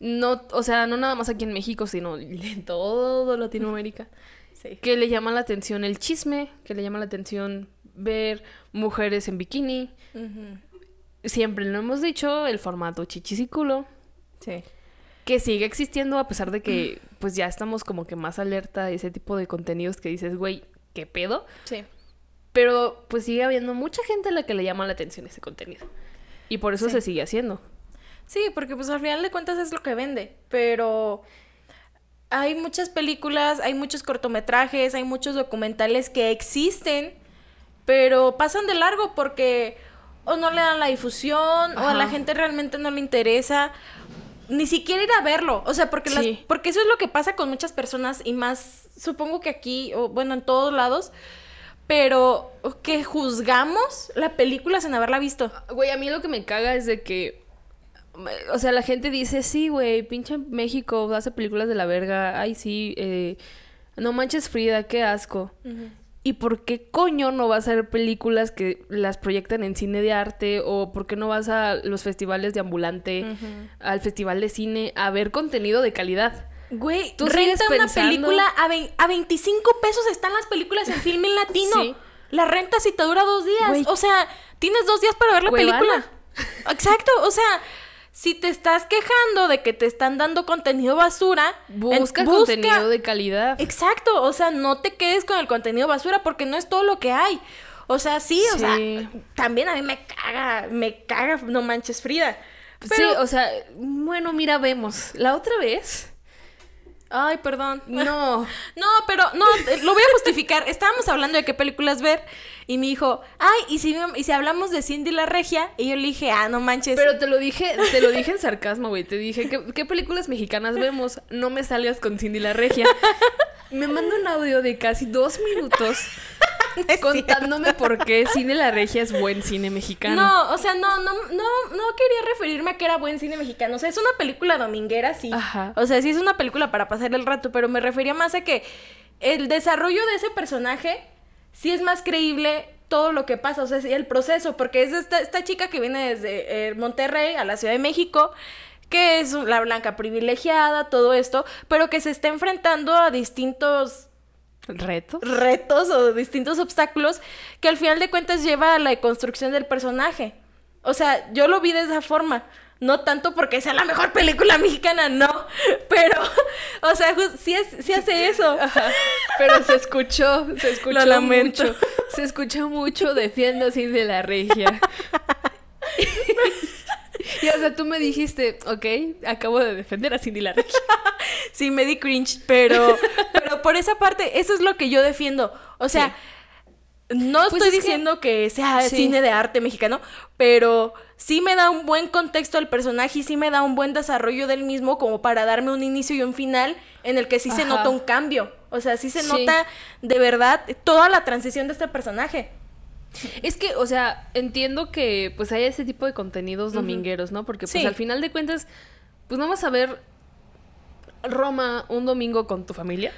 No, 0.00 0.42
o 0.52 0.62
sea, 0.62 0.86
no 0.86 0.96
nada 0.96 1.14
más 1.14 1.28
aquí 1.28 1.44
en 1.44 1.52
México, 1.52 1.86
sino 1.86 2.16
en 2.16 2.64
todo 2.64 3.36
Latinoamérica. 3.36 4.08
Sí. 4.60 4.74
Que 4.82 4.96
le 4.96 5.08
llama 5.08 5.30
la 5.30 5.38
atención 5.38 5.84
el 5.84 6.00
chisme, 6.00 6.50
que 6.64 6.74
le 6.74 6.82
llama 6.82 6.98
la 6.98 7.04
atención 7.04 7.68
ver 7.94 8.42
mujeres 8.72 9.28
en 9.28 9.38
bikini. 9.38 9.88
Siempre 11.22 11.64
lo 11.64 11.78
hemos 11.78 12.02
dicho, 12.02 12.44
el 12.44 12.58
formato 12.58 13.04
chichis 13.04 13.38
y 13.38 13.46
culo. 13.46 13.86
Sí. 14.40 14.64
Que 15.24 15.38
sigue 15.38 15.64
existiendo 15.64 16.18
a 16.18 16.26
pesar 16.26 16.50
de 16.50 16.60
que 16.60 17.00
pues 17.20 17.36
ya 17.36 17.46
estamos 17.46 17.84
como 17.84 18.04
que 18.04 18.16
más 18.16 18.40
alerta 18.40 18.86
a 18.86 18.90
ese 18.90 19.12
tipo 19.12 19.36
de 19.36 19.46
contenidos 19.46 20.00
que 20.00 20.08
dices, 20.08 20.34
güey, 20.34 20.64
¿qué 20.92 21.06
pedo? 21.06 21.46
Sí. 21.62 21.84
Pero 22.58 23.04
pues 23.06 23.24
sigue 23.24 23.44
habiendo 23.44 23.72
mucha 23.72 24.02
gente 24.04 24.30
a 24.30 24.32
la 24.32 24.42
que 24.42 24.52
le 24.52 24.64
llama 24.64 24.84
la 24.84 24.92
atención 24.94 25.24
ese 25.28 25.40
contenido. 25.40 25.86
Y 26.48 26.58
por 26.58 26.74
eso 26.74 26.86
Sí. 26.86 26.90
se 26.90 27.00
sigue 27.02 27.22
haciendo. 27.22 27.60
Sí, 28.26 28.40
porque 28.52 28.74
pues 28.74 28.90
al 28.90 28.98
final 28.98 29.22
de 29.22 29.30
cuentas 29.30 29.58
es 29.58 29.72
lo 29.72 29.80
que 29.80 29.94
vende, 29.94 30.34
pero 30.48 31.22
hay 32.30 32.56
muchas 32.56 32.88
películas, 32.88 33.60
hay 33.60 33.74
muchos 33.74 34.02
cortometrajes, 34.02 34.96
hay 34.96 35.04
muchos 35.04 35.36
documentales 35.36 36.10
que 36.10 36.32
existen, 36.32 37.14
pero 37.84 38.36
pasan 38.36 38.66
de 38.66 38.74
largo 38.74 39.14
porque 39.14 39.78
o 40.24 40.36
no 40.36 40.50
le 40.50 40.60
dan 40.60 40.80
la 40.80 40.86
difusión 40.86 41.78
o 41.78 41.88
a 41.88 41.94
la 41.94 42.08
gente 42.08 42.34
realmente 42.34 42.76
no 42.76 42.90
le 42.90 42.98
interesa 42.98 43.70
ni 44.48 44.66
siquiera 44.66 45.04
ir 45.04 45.10
a 45.12 45.22
verlo, 45.22 45.62
o 45.64 45.74
sea, 45.74 45.90
porque 45.90 46.10
las- 46.10 46.26
porque 46.48 46.70
eso 46.70 46.80
es 46.80 46.86
lo 46.88 46.96
que 46.98 47.06
pasa 47.06 47.36
con 47.36 47.48
muchas 47.50 47.72
personas 47.72 48.20
y 48.24 48.32
más 48.32 48.88
supongo 48.98 49.38
que 49.38 49.48
aquí 49.48 49.92
o 49.94 50.08
bueno, 50.08 50.34
en 50.34 50.42
todos 50.42 50.72
lados, 50.72 51.12
pero 51.88 52.52
que 52.82 53.02
juzgamos 53.02 54.12
la 54.14 54.36
película 54.36 54.80
sin 54.80 54.94
haberla 54.94 55.18
visto. 55.18 55.50
Güey, 55.70 55.90
a 55.90 55.96
mí 55.96 56.10
lo 56.10 56.20
que 56.20 56.28
me 56.28 56.44
caga 56.44 56.76
es 56.76 56.86
de 56.86 57.02
que. 57.02 57.42
O 58.52 58.58
sea, 58.58 58.72
la 58.72 58.82
gente 58.82 59.10
dice, 59.10 59.42
sí, 59.42 59.68
güey, 59.68 60.02
pinche 60.02 60.38
México 60.38 61.12
hace 61.14 61.30
películas 61.30 61.66
de 61.66 61.74
la 61.74 61.86
verga. 61.86 62.40
Ay, 62.40 62.54
sí, 62.54 62.94
eh, 62.98 63.38
no 63.96 64.12
manches 64.12 64.48
Frida, 64.50 64.82
qué 64.82 65.02
asco. 65.02 65.52
¿Y 66.24 66.34
por 66.34 66.66
qué 66.66 66.90
coño 66.90 67.30
no 67.30 67.48
vas 67.48 67.68
a 67.68 67.74
ver 67.74 67.88
películas 67.88 68.50
que 68.50 68.84
las 68.90 69.16
proyectan 69.16 69.62
en 69.62 69.74
cine 69.74 70.02
de 70.02 70.12
arte? 70.12 70.60
¿O 70.62 70.92
por 70.92 71.06
qué 71.06 71.16
no 71.16 71.28
vas 71.28 71.48
a 71.48 71.76
los 71.76 72.02
festivales 72.02 72.52
de 72.52 72.60
ambulante, 72.60 73.24
al 73.78 74.00
festival 74.00 74.42
de 74.42 74.50
cine, 74.50 74.92
a 74.94 75.10
ver 75.10 75.30
contenido 75.30 75.80
de 75.80 75.94
calidad? 75.94 76.47
Güey, 76.70 77.16
Tú 77.16 77.26
renta 77.26 77.64
una 77.68 77.78
pensando- 77.78 78.08
película 78.10 78.46
a, 78.56 78.68
vein- 78.68 78.90
a 78.98 79.06
25 79.06 79.80
pesos 79.80 80.06
están 80.10 80.32
las 80.34 80.46
películas 80.46 80.88
en 80.88 81.00
filme 81.00 81.28
latino. 81.28 81.72
Sí. 81.82 81.94
La 82.30 82.44
renta 82.44 82.78
si 82.80 82.92
te 82.92 83.02
dura 83.04 83.24
dos 83.24 83.44
días. 83.46 83.68
Güey. 83.68 83.84
O 83.86 83.96
sea, 83.96 84.28
tienes 84.58 84.84
dos 84.86 85.00
días 85.00 85.14
para 85.16 85.32
ver 85.34 85.44
la 85.44 85.50
Cuevana. 85.50 85.78
película. 85.78 86.06
Exacto, 86.70 87.10
o 87.22 87.30
sea, 87.30 87.62
si 88.12 88.34
te 88.34 88.48
estás 88.48 88.84
quejando 88.86 89.48
de 89.48 89.62
que 89.62 89.72
te 89.72 89.86
están 89.86 90.18
dando 90.18 90.44
contenido 90.44 90.94
basura, 90.96 91.54
en- 91.68 91.80
Busca, 91.80 92.24
contenido 92.24 92.88
de 92.88 93.00
calidad. 93.02 93.60
Exacto, 93.60 94.22
o 94.22 94.32
sea, 94.32 94.50
no 94.50 94.80
te 94.80 94.94
quedes 94.96 95.24
con 95.24 95.38
el 95.38 95.46
contenido 95.48 95.88
basura 95.88 96.22
porque 96.22 96.44
no 96.46 96.56
es 96.56 96.68
todo 96.68 96.82
lo 96.82 96.98
que 96.98 97.12
hay. 97.12 97.40
O 97.86 97.98
sea, 97.98 98.20
sí, 98.20 98.42
o 98.54 98.58
sea, 98.58 98.76
también 99.34 99.68
a 99.70 99.74
mí 99.74 99.80
me 99.80 100.04
caga, 100.04 100.66
me 100.70 101.06
caga, 101.06 101.40
no 101.44 101.62
manches 101.62 102.02
Frida. 102.02 102.36
Sí, 102.82 103.02
o 103.18 103.26
sea, 103.26 103.50
bueno, 103.76 104.32
mira, 104.34 104.58
vemos. 104.58 105.10
La 105.14 105.34
otra 105.34 105.56
vez. 105.58 106.12
Ay, 107.10 107.38
perdón. 107.38 107.82
No. 107.86 108.46
No, 108.76 108.86
pero 109.06 109.24
no, 109.34 109.44
eh, 109.68 109.80
lo 109.82 109.92
voy 109.92 110.02
a 110.02 110.12
justificar. 110.12 110.68
Estábamos 110.68 111.08
hablando 111.08 111.36
de 111.36 111.44
qué 111.44 111.54
películas 111.54 112.00
ver 112.00 112.22
y 112.66 112.78
me 112.78 112.86
dijo, 112.86 113.22
ay, 113.38 113.60
¿y 113.68 113.78
si, 113.78 113.96
y 114.14 114.24
si 114.24 114.32
hablamos 114.32 114.70
de 114.70 114.82
Cindy 114.82 115.10
la 115.10 115.26
Regia? 115.26 115.70
Y 115.76 115.88
yo 115.88 115.96
le 115.96 116.02
dije, 116.02 116.30
ah, 116.30 116.48
no 116.48 116.60
manches. 116.60 116.96
Pero 116.96 117.18
te 117.18 117.26
lo 117.26 117.38
dije, 117.38 117.76
te 117.90 118.00
lo 118.00 118.10
dije 118.10 118.30
en 118.30 118.38
sarcasmo, 118.38 118.88
güey. 118.88 119.04
Te 119.04 119.16
dije, 119.16 119.48
¿qué, 119.48 119.64
qué 119.74 119.84
películas 119.84 120.28
mexicanas 120.28 120.76
vemos? 120.76 121.20
No 121.30 121.50
me 121.50 121.64
salgas 121.64 121.98
con 121.98 122.18
Cindy 122.18 122.38
la 122.38 122.52
Regia. 122.52 122.86
Me 123.70 123.86
manda 123.86 124.16
un 124.18 124.26
audio 124.26 124.62
de 124.62 124.78
casi 124.78 125.04
dos 125.04 125.38
minutos 125.40 125.98
Contándome 127.00 127.74
por 127.74 128.04
qué 128.04 128.26
Cine 128.32 128.54
la 128.54 128.70
Regia 128.70 129.02
es 129.02 129.18
buen 129.18 129.42
cine 129.42 129.70
mexicano. 129.70 130.16
No, 130.16 130.52
o 130.52 130.58
sea, 130.58 130.74
no, 130.74 130.98
no, 130.98 131.12
no, 131.12 131.44
no 131.70 131.84
quería 131.96 132.22
referirme 132.28 132.72
a 132.72 132.76
que 132.76 132.84
era 132.84 132.96
buen 132.96 133.18
cine 133.18 133.36
mexicano. 133.36 133.76
O 133.76 133.78
sea, 133.78 133.88
es 133.88 133.98
una 133.98 134.10
película 134.18 134.58
dominguera, 134.58 135.14
sí. 135.14 135.30
Ajá. 135.32 135.72
O 135.76 135.86
sea, 135.86 136.00
sí 136.02 136.10
es 136.10 136.16
una 136.16 136.36
película 136.36 136.70
para 136.70 136.88
pasar 136.88 137.14
el 137.14 137.26
rato, 137.26 137.52
pero 137.52 137.68
me 137.68 137.80
refería 137.80 138.14
más 138.14 138.34
a 138.34 138.42
que 138.42 138.62
el 139.20 139.48
desarrollo 139.48 140.04
de 140.06 140.14
ese 140.14 140.30
personaje 140.30 141.00
sí 141.52 141.70
es 141.70 141.82
más 141.82 142.02
creíble 142.02 142.68
todo 142.88 143.12
lo 143.12 143.26
que 143.26 143.36
pasa, 143.36 143.62
o 143.62 143.66
sea, 143.66 143.80
sí, 143.80 143.92
el 143.92 144.06
proceso, 144.06 144.56
porque 144.56 144.82
es 144.82 144.92
esta, 144.92 145.20
esta 145.20 145.44
chica 145.44 145.68
que 145.68 145.80
viene 145.80 146.08
desde 146.08 146.68
eh, 146.68 146.74
Monterrey 146.74 147.34
a 147.34 147.44
la 147.44 147.56
Ciudad 147.56 147.74
de 147.74 147.78
México, 147.78 148.32
que 148.88 149.20
es 149.20 149.32
la 149.32 149.60
blanca 149.60 149.96
privilegiada, 149.96 150.88
todo 150.88 151.12
esto, 151.12 151.44
pero 151.68 151.90
que 151.90 152.00
se 152.00 152.10
está 152.10 152.28
enfrentando 152.28 152.94
a 152.94 153.10
distintos 153.10 154.07
¿Reto? 154.68 155.18
retos 155.22 155.90
o 155.90 156.12
distintos 156.12 156.58
obstáculos 156.58 157.20
que 157.60 157.68
al 157.68 157.76
final 157.78 157.98
de 157.98 158.10
cuentas 158.10 158.44
lleva 158.44 158.74
a 158.74 158.78
la 158.78 158.94
construcción 159.00 159.50
del 159.52 159.64
personaje. 159.66 160.34
O 160.82 160.94
sea, 160.94 161.32
yo 161.32 161.48
lo 161.48 161.60
vi 161.60 161.72
de 161.72 161.80
esa 161.80 162.00
forma. 162.02 162.44
No 162.80 163.00
tanto 163.00 163.34
porque 163.34 163.60
sea 163.60 163.74
la 163.74 163.84
mejor 163.84 164.12
película 164.12 164.56
mexicana, 164.58 165.08
no. 165.08 165.26
Pero, 165.88 166.20
o 166.82 166.94
sea, 166.94 167.12
sí, 167.36 167.52
es- 167.54 167.84
sí 167.84 167.92
hace 167.92 168.28
eso. 168.28 168.56
Pero 169.36 169.64
se 169.64 169.74
escuchó, 169.74 170.46
se 170.58 170.70
escuchó 170.74 171.04
Lo 171.04 171.20
mucho. 171.20 171.74
Se 172.14 172.22
escuchó 172.22 172.68
mucho 172.68 173.14
defiendo 173.14 173.72
Cindy 173.72 174.04
la 174.04 174.22
Regia. 174.22 174.80
y 177.42 177.48
o 177.48 177.58
sea, 177.58 177.74
tú 177.76 177.84
me 177.84 177.98
dijiste, 177.98 178.58
ok, 178.66 178.86
acabo 179.26 179.58
de 179.60 179.74
defender 179.74 180.14
a 180.14 180.18
Cindy 180.18 180.40
la. 180.40 180.54
Sí, 181.52 181.70
me 181.70 181.84
di 181.84 181.96
cringe, 181.96 182.40
pero, 182.46 182.96
pero 183.32 183.60
por 183.62 183.76
esa 183.76 183.96
parte, 183.96 184.38
eso 184.38 184.54
es 184.54 184.60
lo 184.60 184.76
que 184.76 184.88
yo 184.88 185.02
defiendo. 185.02 185.52
O 185.78 185.88
sea, 185.88 186.14
no 187.10 187.40
Pues 187.50 187.62
estoy 187.62 187.68
es 187.78 187.84
diciendo 187.84 188.20
que, 188.20 188.48
sea 188.50 188.82
Sí. 188.82 188.96
cine 188.96 189.20
de 189.20 189.30
arte 189.30 189.60
mexicano, 189.60 190.00
pero 190.36 190.94
sí 191.16 191.40
me 191.40 191.56
da 191.56 191.70
un 191.70 191.86
buen 191.86 192.06
contexto 192.08 192.58
al 192.58 192.68
personaje 192.68 193.18
y 193.20 193.22
sí 193.24 193.36
me 193.36 193.50
da 193.50 193.62
un 193.62 193.74
buen 193.74 193.92
desarrollo 193.94 194.46
del 194.46 194.62
mismo 194.62 194.98
como 194.98 195.20
para 195.22 195.44
darme 195.44 195.72
un 195.72 195.82
inicio 195.82 196.14
y 196.16 196.22
un 196.22 196.34
final 196.34 196.76
en 197.02 197.18
el 197.18 197.28
que 197.28 197.38
sí 197.40 197.50
se 197.50 197.64
nota 197.64 197.88
un 197.88 197.98
cambio. 198.00 198.52
O 198.70 198.80
sea, 198.80 198.96
sí 198.96 199.10
se 199.10 199.22
Sí. 199.22 199.28
nota 199.28 199.66
de 200.02 200.18
verdad 200.18 200.60
toda 200.84 201.08
la 201.08 201.24
transición 201.24 201.66
de 201.66 201.72
este 201.72 201.88
personaje. 201.88 202.50
Es 203.42 203.56
que, 203.56 203.74
o 203.76 203.86
sea, 203.86 204.28
entiendo 204.34 204.92
que 204.92 205.32
pues 205.36 205.50
hay 205.52 205.64
ese 205.64 205.84
tipo 205.84 206.06
de 206.06 206.12
contenidos 206.12 206.72
domingueros, 206.72 207.32
¿no? 207.32 207.44
Porque 207.44 207.60
pues 207.66 207.72
Sí. 207.72 207.84
al 207.86 207.94
final 207.94 208.20
de 208.20 208.30
cuentas, 208.30 208.68
pues 209.28 209.38
no 209.38 209.48
vas 209.48 209.64
a 209.64 209.70
ver 209.70 210.00
Roma 211.22 211.84
un 211.88 212.06
domingo 212.06 212.46
con 212.46 212.66
tu 212.66 212.74
familia. 212.74 213.12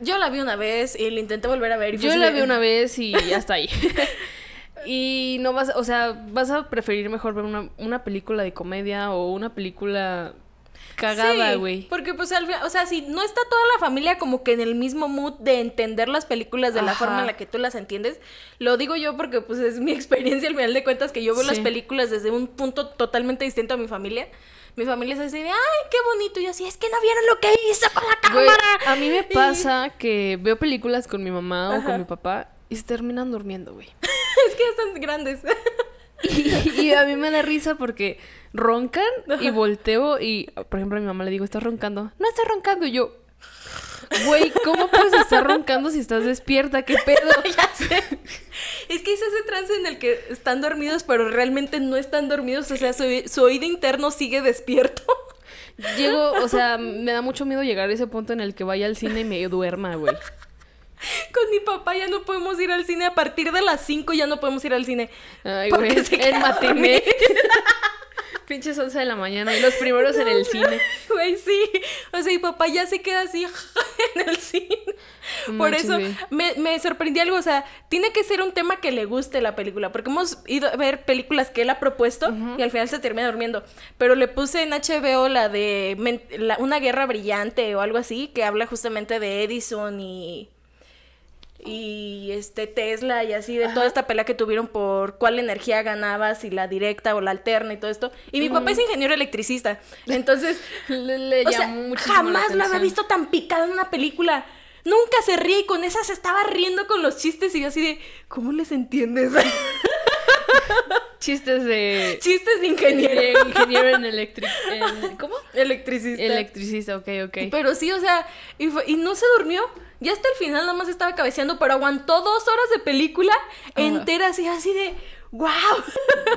Yo 0.00 0.18
la 0.18 0.30
vi 0.30 0.40
una 0.40 0.56
vez 0.56 0.98
y 0.98 1.10
la 1.10 1.20
intenté 1.20 1.48
volver 1.48 1.72
a 1.72 1.76
ver. 1.76 1.94
Y 1.94 1.98
Yo 1.98 2.16
la 2.16 2.30
vi 2.30 2.40
una 2.40 2.58
vez 2.58 2.98
y 2.98 3.14
hasta 3.32 3.54
ahí. 3.54 3.68
y 4.86 5.38
no 5.40 5.52
vas, 5.52 5.72
o 5.74 5.84
sea, 5.84 6.12
vas 6.32 6.50
a 6.50 6.68
preferir 6.70 7.08
mejor 7.10 7.34
ver 7.34 7.44
una, 7.44 7.68
una 7.78 8.04
película 8.04 8.42
de 8.42 8.52
comedia 8.52 9.12
o 9.12 9.32
una 9.32 9.54
película 9.54 10.34
cagada, 10.98 11.52
Sí, 11.52 11.58
güey. 11.58 11.82
porque 11.88 12.12
pues 12.14 12.32
al 12.32 12.46
fin- 12.46 12.56
o 12.64 12.68
sea, 12.70 12.84
si 12.86 13.02
no 13.02 13.22
está 13.22 13.40
toda 13.48 13.62
la 13.74 13.80
familia 13.80 14.18
como 14.18 14.42
que 14.42 14.52
en 14.52 14.60
el 14.60 14.74
mismo 14.74 15.08
mood 15.08 15.34
de 15.40 15.60
entender 15.60 16.08
las 16.08 16.26
películas 16.26 16.74
de 16.74 16.82
la 16.82 16.94
forma 16.94 17.20
en 17.20 17.26
la 17.26 17.36
que 17.36 17.46
tú 17.46 17.58
las 17.58 17.74
entiendes, 17.74 18.20
lo 18.58 18.76
digo 18.76 18.96
yo 18.96 19.16
porque 19.16 19.40
pues 19.40 19.58
es 19.60 19.80
mi 19.80 19.92
experiencia 19.98 20.48
al 20.48 20.54
final 20.56 20.74
de 20.74 20.84
cuentas 20.84 21.12
que 21.12 21.22
yo 21.22 21.34
veo 21.34 21.44
las 21.44 21.56
Sí. 21.56 21.62
películas 21.62 22.10
desde 22.10 22.30
un 22.30 22.46
punto 22.46 22.88
totalmente 22.88 23.44
distinto 23.44 23.74
a 23.74 23.76
mi 23.76 23.88
familia. 23.88 24.28
Mi 24.76 24.84
familia 24.84 25.14
es 25.14 25.20
así 25.20 25.38
de, 25.42 25.48
ay, 25.48 25.80
qué 25.90 25.96
bonito. 26.14 26.38
Y 26.38 26.44
yo 26.44 26.50
así, 26.50 26.64
es 26.64 26.76
que 26.76 26.88
no 26.88 27.00
vieron 27.00 27.26
lo 27.26 27.40
que 27.40 27.48
hizo 27.70 27.88
con 27.92 28.04
la 28.08 28.16
cámara. 28.20 28.54
a 28.86 28.94
mí 28.94 29.08
me 29.08 29.24
pasa 29.24 29.90
que 29.98 30.38
veo 30.40 30.56
películas 30.56 31.08
con 31.08 31.24
mi 31.24 31.30
mamá 31.32 31.78
o 31.78 31.82
con 31.84 31.98
mi 31.98 32.04
papá 32.04 32.50
y 32.68 32.76
se 32.76 32.84
terminan 32.84 33.32
durmiendo, 33.32 33.72
güey. 33.74 33.88
es 34.48 34.54
que 34.54 34.62
ya 34.62 34.70
están 34.70 35.00
grandes. 35.00 35.40
Y, 36.22 36.80
y 36.80 36.92
a 36.92 37.04
mí 37.04 37.16
me 37.16 37.30
da 37.30 37.42
risa 37.42 37.76
porque 37.76 38.18
roncan 38.52 39.04
y 39.40 39.50
volteo 39.50 40.20
y, 40.20 40.50
por 40.68 40.78
ejemplo, 40.78 40.98
a 40.98 41.00
mi 41.00 41.06
mamá 41.06 41.24
le 41.24 41.30
digo, 41.30 41.44
¿estás 41.44 41.62
roncando? 41.62 42.10
No 42.18 42.28
estoy 42.28 42.44
roncando. 42.46 42.86
Y 42.86 42.92
yo, 42.92 43.14
Güey, 44.26 44.52
¿cómo 44.64 44.88
puedes 44.88 45.12
estar 45.12 45.46
roncando 45.46 45.90
si 45.90 46.00
estás 46.00 46.24
despierta? 46.24 46.82
¿Qué 46.82 46.96
pedo? 47.04 47.30
ya 47.56 47.70
sé. 47.74 48.02
Es 48.88 49.02
que 49.02 49.12
es 49.12 49.20
ese 49.22 49.42
trance 49.46 49.74
en 49.74 49.86
el 49.86 49.98
que 49.98 50.24
están 50.30 50.60
dormidos, 50.60 51.04
pero 51.04 51.28
realmente 51.28 51.80
no 51.80 51.96
están 51.96 52.28
dormidos. 52.28 52.70
O 52.70 52.76
sea, 52.76 52.92
su, 52.92 53.04
su 53.26 53.42
oído 53.42 53.66
interno 53.66 54.10
sigue 54.10 54.40
despierto. 54.40 55.02
Llego, 55.96 56.32
o 56.42 56.48
sea, 56.48 56.76
me 56.78 57.12
da 57.12 57.22
mucho 57.22 57.44
miedo 57.44 57.62
llegar 57.62 57.88
a 57.88 57.92
ese 57.92 58.06
punto 58.06 58.32
en 58.32 58.40
el 58.40 58.54
que 58.54 58.64
vaya 58.64 58.86
al 58.86 58.96
cine 58.96 59.20
y 59.20 59.24
me 59.24 59.46
duerma, 59.46 59.94
güey. 59.94 60.14
Con 61.32 61.50
mi 61.50 61.60
papá 61.60 61.96
ya 61.96 62.08
no 62.08 62.22
podemos 62.22 62.58
ir 62.60 62.70
al 62.72 62.84
cine. 62.84 63.06
A 63.06 63.14
partir 63.14 63.52
de 63.52 63.62
las 63.62 63.80
5 63.84 64.12
ya 64.14 64.26
no 64.26 64.40
podemos 64.40 64.64
ir 64.64 64.74
al 64.74 64.84
cine. 64.84 65.10
Ay, 65.44 65.70
Porque 65.70 65.92
güey, 65.92 66.04
se 66.04 66.14
en 66.16 66.20
queda 66.20 66.38
matiné. 66.40 67.02
Pinches 68.46 68.78
11 68.78 68.98
de 69.00 69.04
la 69.04 69.14
mañana 69.14 69.54
y 69.54 69.60
los 69.60 69.74
primeros 69.74 70.16
en 70.16 70.26
el 70.26 70.46
cine. 70.46 70.80
Güey, 71.10 71.36
sí. 71.36 71.70
O 72.14 72.22
sea, 72.22 72.32
mi 72.32 72.38
papá 72.38 72.66
ya 72.66 72.86
se 72.86 73.02
queda 73.02 73.20
así 73.20 73.44
en 74.14 74.26
el 74.28 74.36
cine. 74.38 74.78
Por 75.58 75.74
eso 75.74 75.98
me, 76.30 76.54
me 76.56 76.78
sorprendió 76.80 77.22
algo. 77.22 77.36
O 77.36 77.42
sea, 77.42 77.66
tiene 77.90 78.10
que 78.10 78.24
ser 78.24 78.40
un 78.40 78.52
tema 78.52 78.80
que 78.80 78.90
le 78.90 79.04
guste 79.04 79.42
la 79.42 79.54
película. 79.54 79.92
Porque 79.92 80.08
hemos 80.08 80.38
ido 80.46 80.66
a 80.68 80.76
ver 80.76 81.04
películas 81.04 81.50
que 81.50 81.60
él 81.62 81.68
ha 81.70 81.78
propuesto 81.78 82.34
y 82.56 82.62
al 82.62 82.70
final 82.70 82.88
se 82.88 82.98
termina 82.98 83.26
durmiendo. 83.28 83.64
Pero 83.98 84.14
le 84.14 84.28
puse 84.28 84.62
en 84.62 84.70
HBO 84.70 85.28
la 85.28 85.50
de 85.50 85.96
la- 86.38 86.56
Una 86.58 86.78
guerra 86.80 87.04
brillante 87.04 87.74
o 87.76 87.82
algo 87.82 87.98
así, 87.98 88.28
que 88.28 88.44
habla 88.44 88.64
justamente 88.66 89.20
de 89.20 89.44
Edison 89.44 90.00
y. 90.00 90.48
Y 91.64 92.30
este 92.32 92.66
Tesla 92.66 93.24
y 93.24 93.32
así, 93.32 93.56
de 93.56 93.68
toda 93.68 93.86
esta 93.86 94.06
pelea 94.06 94.24
que 94.24 94.34
tuvieron 94.34 94.68
por 94.68 95.18
cuál 95.18 95.38
energía 95.38 95.82
ganaba, 95.82 96.34
si 96.34 96.50
la 96.50 96.68
directa 96.68 97.16
o 97.16 97.20
la 97.20 97.32
alterna 97.32 97.72
y 97.72 97.76
todo 97.78 97.90
esto. 97.90 98.12
Y 98.30 98.40
mi 98.40 98.48
papá 98.48 98.70
es 98.70 98.78
ingeniero 98.78 99.12
electricista. 99.12 99.80
Entonces, 100.06 100.60
Le, 100.88 101.18
le 101.18 101.46
o 101.46 101.50
sea, 101.50 101.74
jamás 101.96 102.54
lo 102.54 102.64
había 102.64 102.78
visto 102.78 103.06
tan 103.06 103.26
picado 103.26 103.64
en 103.64 103.72
una 103.72 103.90
película. 103.90 104.46
Nunca 104.84 105.16
se 105.26 105.36
ríe 105.36 105.60
y 105.60 105.66
con 105.66 105.84
esa 105.84 106.02
se 106.04 106.12
estaba 106.12 106.44
riendo 106.44 106.86
con 106.86 107.02
los 107.02 107.18
chistes 107.18 107.54
y 107.54 107.60
yo 107.60 107.68
así 107.68 107.82
de, 107.82 108.00
¿cómo 108.28 108.52
les 108.52 108.72
entiendes? 108.72 109.32
Chistes 111.20 111.64
de... 111.64 112.18
chistes 112.22 112.60
de 112.60 112.66
ingeniero. 112.68 113.20
de 113.42 113.48
ingeniero 113.48 113.88
en 113.96 114.04
electric... 114.04 114.48
en- 114.70 115.16
¿Cómo? 115.18 115.34
Electricista. 115.52 116.22
Electricista, 116.22 116.96
ok, 116.96 117.08
ok. 117.26 117.38
Pero 117.50 117.74
sí, 117.74 117.90
o 117.92 118.00
sea, 118.00 118.26
y, 118.56 118.68
fue- 118.68 118.84
y 118.86 118.94
no 118.96 119.14
se 119.14 119.26
durmió. 119.36 119.62
Ya 120.00 120.12
hasta 120.12 120.28
el 120.28 120.34
final 120.36 120.60
nada 120.62 120.74
más 120.74 120.88
estaba 120.88 121.14
cabeceando, 121.16 121.58
pero 121.58 121.74
aguantó 121.74 122.20
dos 122.22 122.46
horas 122.46 122.70
de 122.72 122.78
película 122.78 123.32
enteras 123.74 124.38
y 124.38 124.46
así 124.46 124.72
de, 124.72 124.94
wow. 125.32 125.48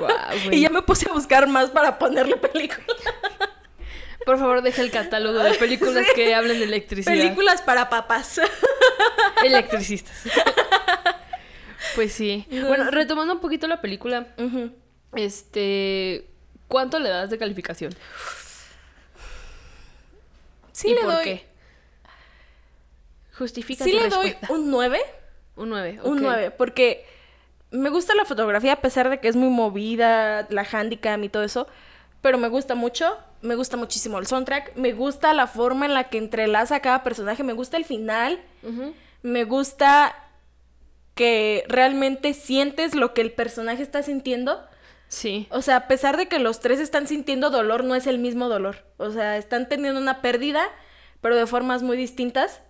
Güey. 0.00 0.58
y 0.58 0.60
ya 0.62 0.68
me 0.70 0.82
puse 0.82 1.08
a 1.08 1.12
buscar 1.12 1.46
más 1.46 1.70
para 1.70 1.96
ponerle 1.98 2.36
película. 2.36 2.84
Por 4.26 4.38
favor, 4.38 4.62
deja 4.62 4.82
el 4.82 4.90
catálogo 4.90 5.38
de 5.40 5.54
películas 5.54 6.04
Sí. 6.08 6.12
que 6.16 6.34
hablen 6.34 6.58
de 6.58 6.64
electricidad. 6.64 7.12
Películas 7.14 7.62
para 7.62 7.88
papás. 7.88 8.40
Electricistas. 9.44 10.16
Pues 11.94 12.12
sí. 12.12 12.46
Bueno, 12.50 12.90
retomando 12.90 13.34
un 13.34 13.40
poquito 13.40 13.66
la 13.66 13.80
película, 13.80 14.28
este... 15.14 16.28
¿Cuánto 16.68 16.98
le 16.98 17.10
das 17.10 17.28
de 17.28 17.36
calificación? 17.36 17.94
Sí 20.72 20.88
¿Y 20.88 20.94
le 20.94 21.02
por 21.02 21.12
doy, 21.12 21.24
qué? 21.24 21.46
Justifica 23.36 23.84
sí 23.84 23.90
tu 23.90 23.96
le 23.98 24.08
doy 24.08 24.34
un 24.48 24.70
9. 24.70 25.00
Un 25.56 25.68
9. 25.68 26.00
Un 26.04 26.22
9, 26.22 26.50
porque 26.52 27.04
me 27.70 27.90
gusta 27.90 28.14
la 28.14 28.24
fotografía 28.24 28.72
a 28.72 28.80
pesar 28.80 29.10
de 29.10 29.20
que 29.20 29.28
es 29.28 29.36
muy 29.36 29.50
movida, 29.50 30.46
la 30.48 30.66
handicam 30.70 31.22
y 31.24 31.28
todo 31.28 31.42
eso, 31.42 31.66
pero 32.22 32.38
me 32.38 32.48
gusta 32.48 32.74
mucho, 32.74 33.18
me 33.42 33.54
gusta 33.54 33.76
muchísimo 33.76 34.18
el 34.18 34.26
soundtrack, 34.26 34.74
me 34.76 34.92
gusta 34.92 35.34
la 35.34 35.46
forma 35.46 35.84
en 35.84 35.92
la 35.92 36.04
que 36.04 36.16
entrelaza 36.16 36.76
a 36.76 36.80
cada 36.80 37.02
personaje, 37.02 37.42
me 37.42 37.52
gusta 37.52 37.76
el 37.76 37.84
final, 37.84 38.40
me 39.22 39.44
gusta 39.44 40.16
que 41.14 41.64
realmente 41.68 42.34
sientes 42.34 42.94
lo 42.94 43.14
que 43.14 43.20
el 43.20 43.32
personaje 43.32 43.82
está 43.82 44.02
sintiendo. 44.02 44.64
Sí. 45.08 45.46
O 45.50 45.60
sea, 45.60 45.76
a 45.76 45.88
pesar 45.88 46.16
de 46.16 46.26
que 46.26 46.38
los 46.38 46.60
tres 46.60 46.80
están 46.80 47.06
sintiendo 47.06 47.50
dolor, 47.50 47.84
no 47.84 47.94
es 47.94 48.06
el 48.06 48.18
mismo 48.18 48.48
dolor. 48.48 48.78
O 48.96 49.10
sea, 49.10 49.36
están 49.36 49.68
teniendo 49.68 50.00
una 50.00 50.22
pérdida, 50.22 50.64
pero 51.20 51.36
de 51.36 51.46
formas 51.46 51.82
muy 51.82 51.96
distintas. 51.96 52.60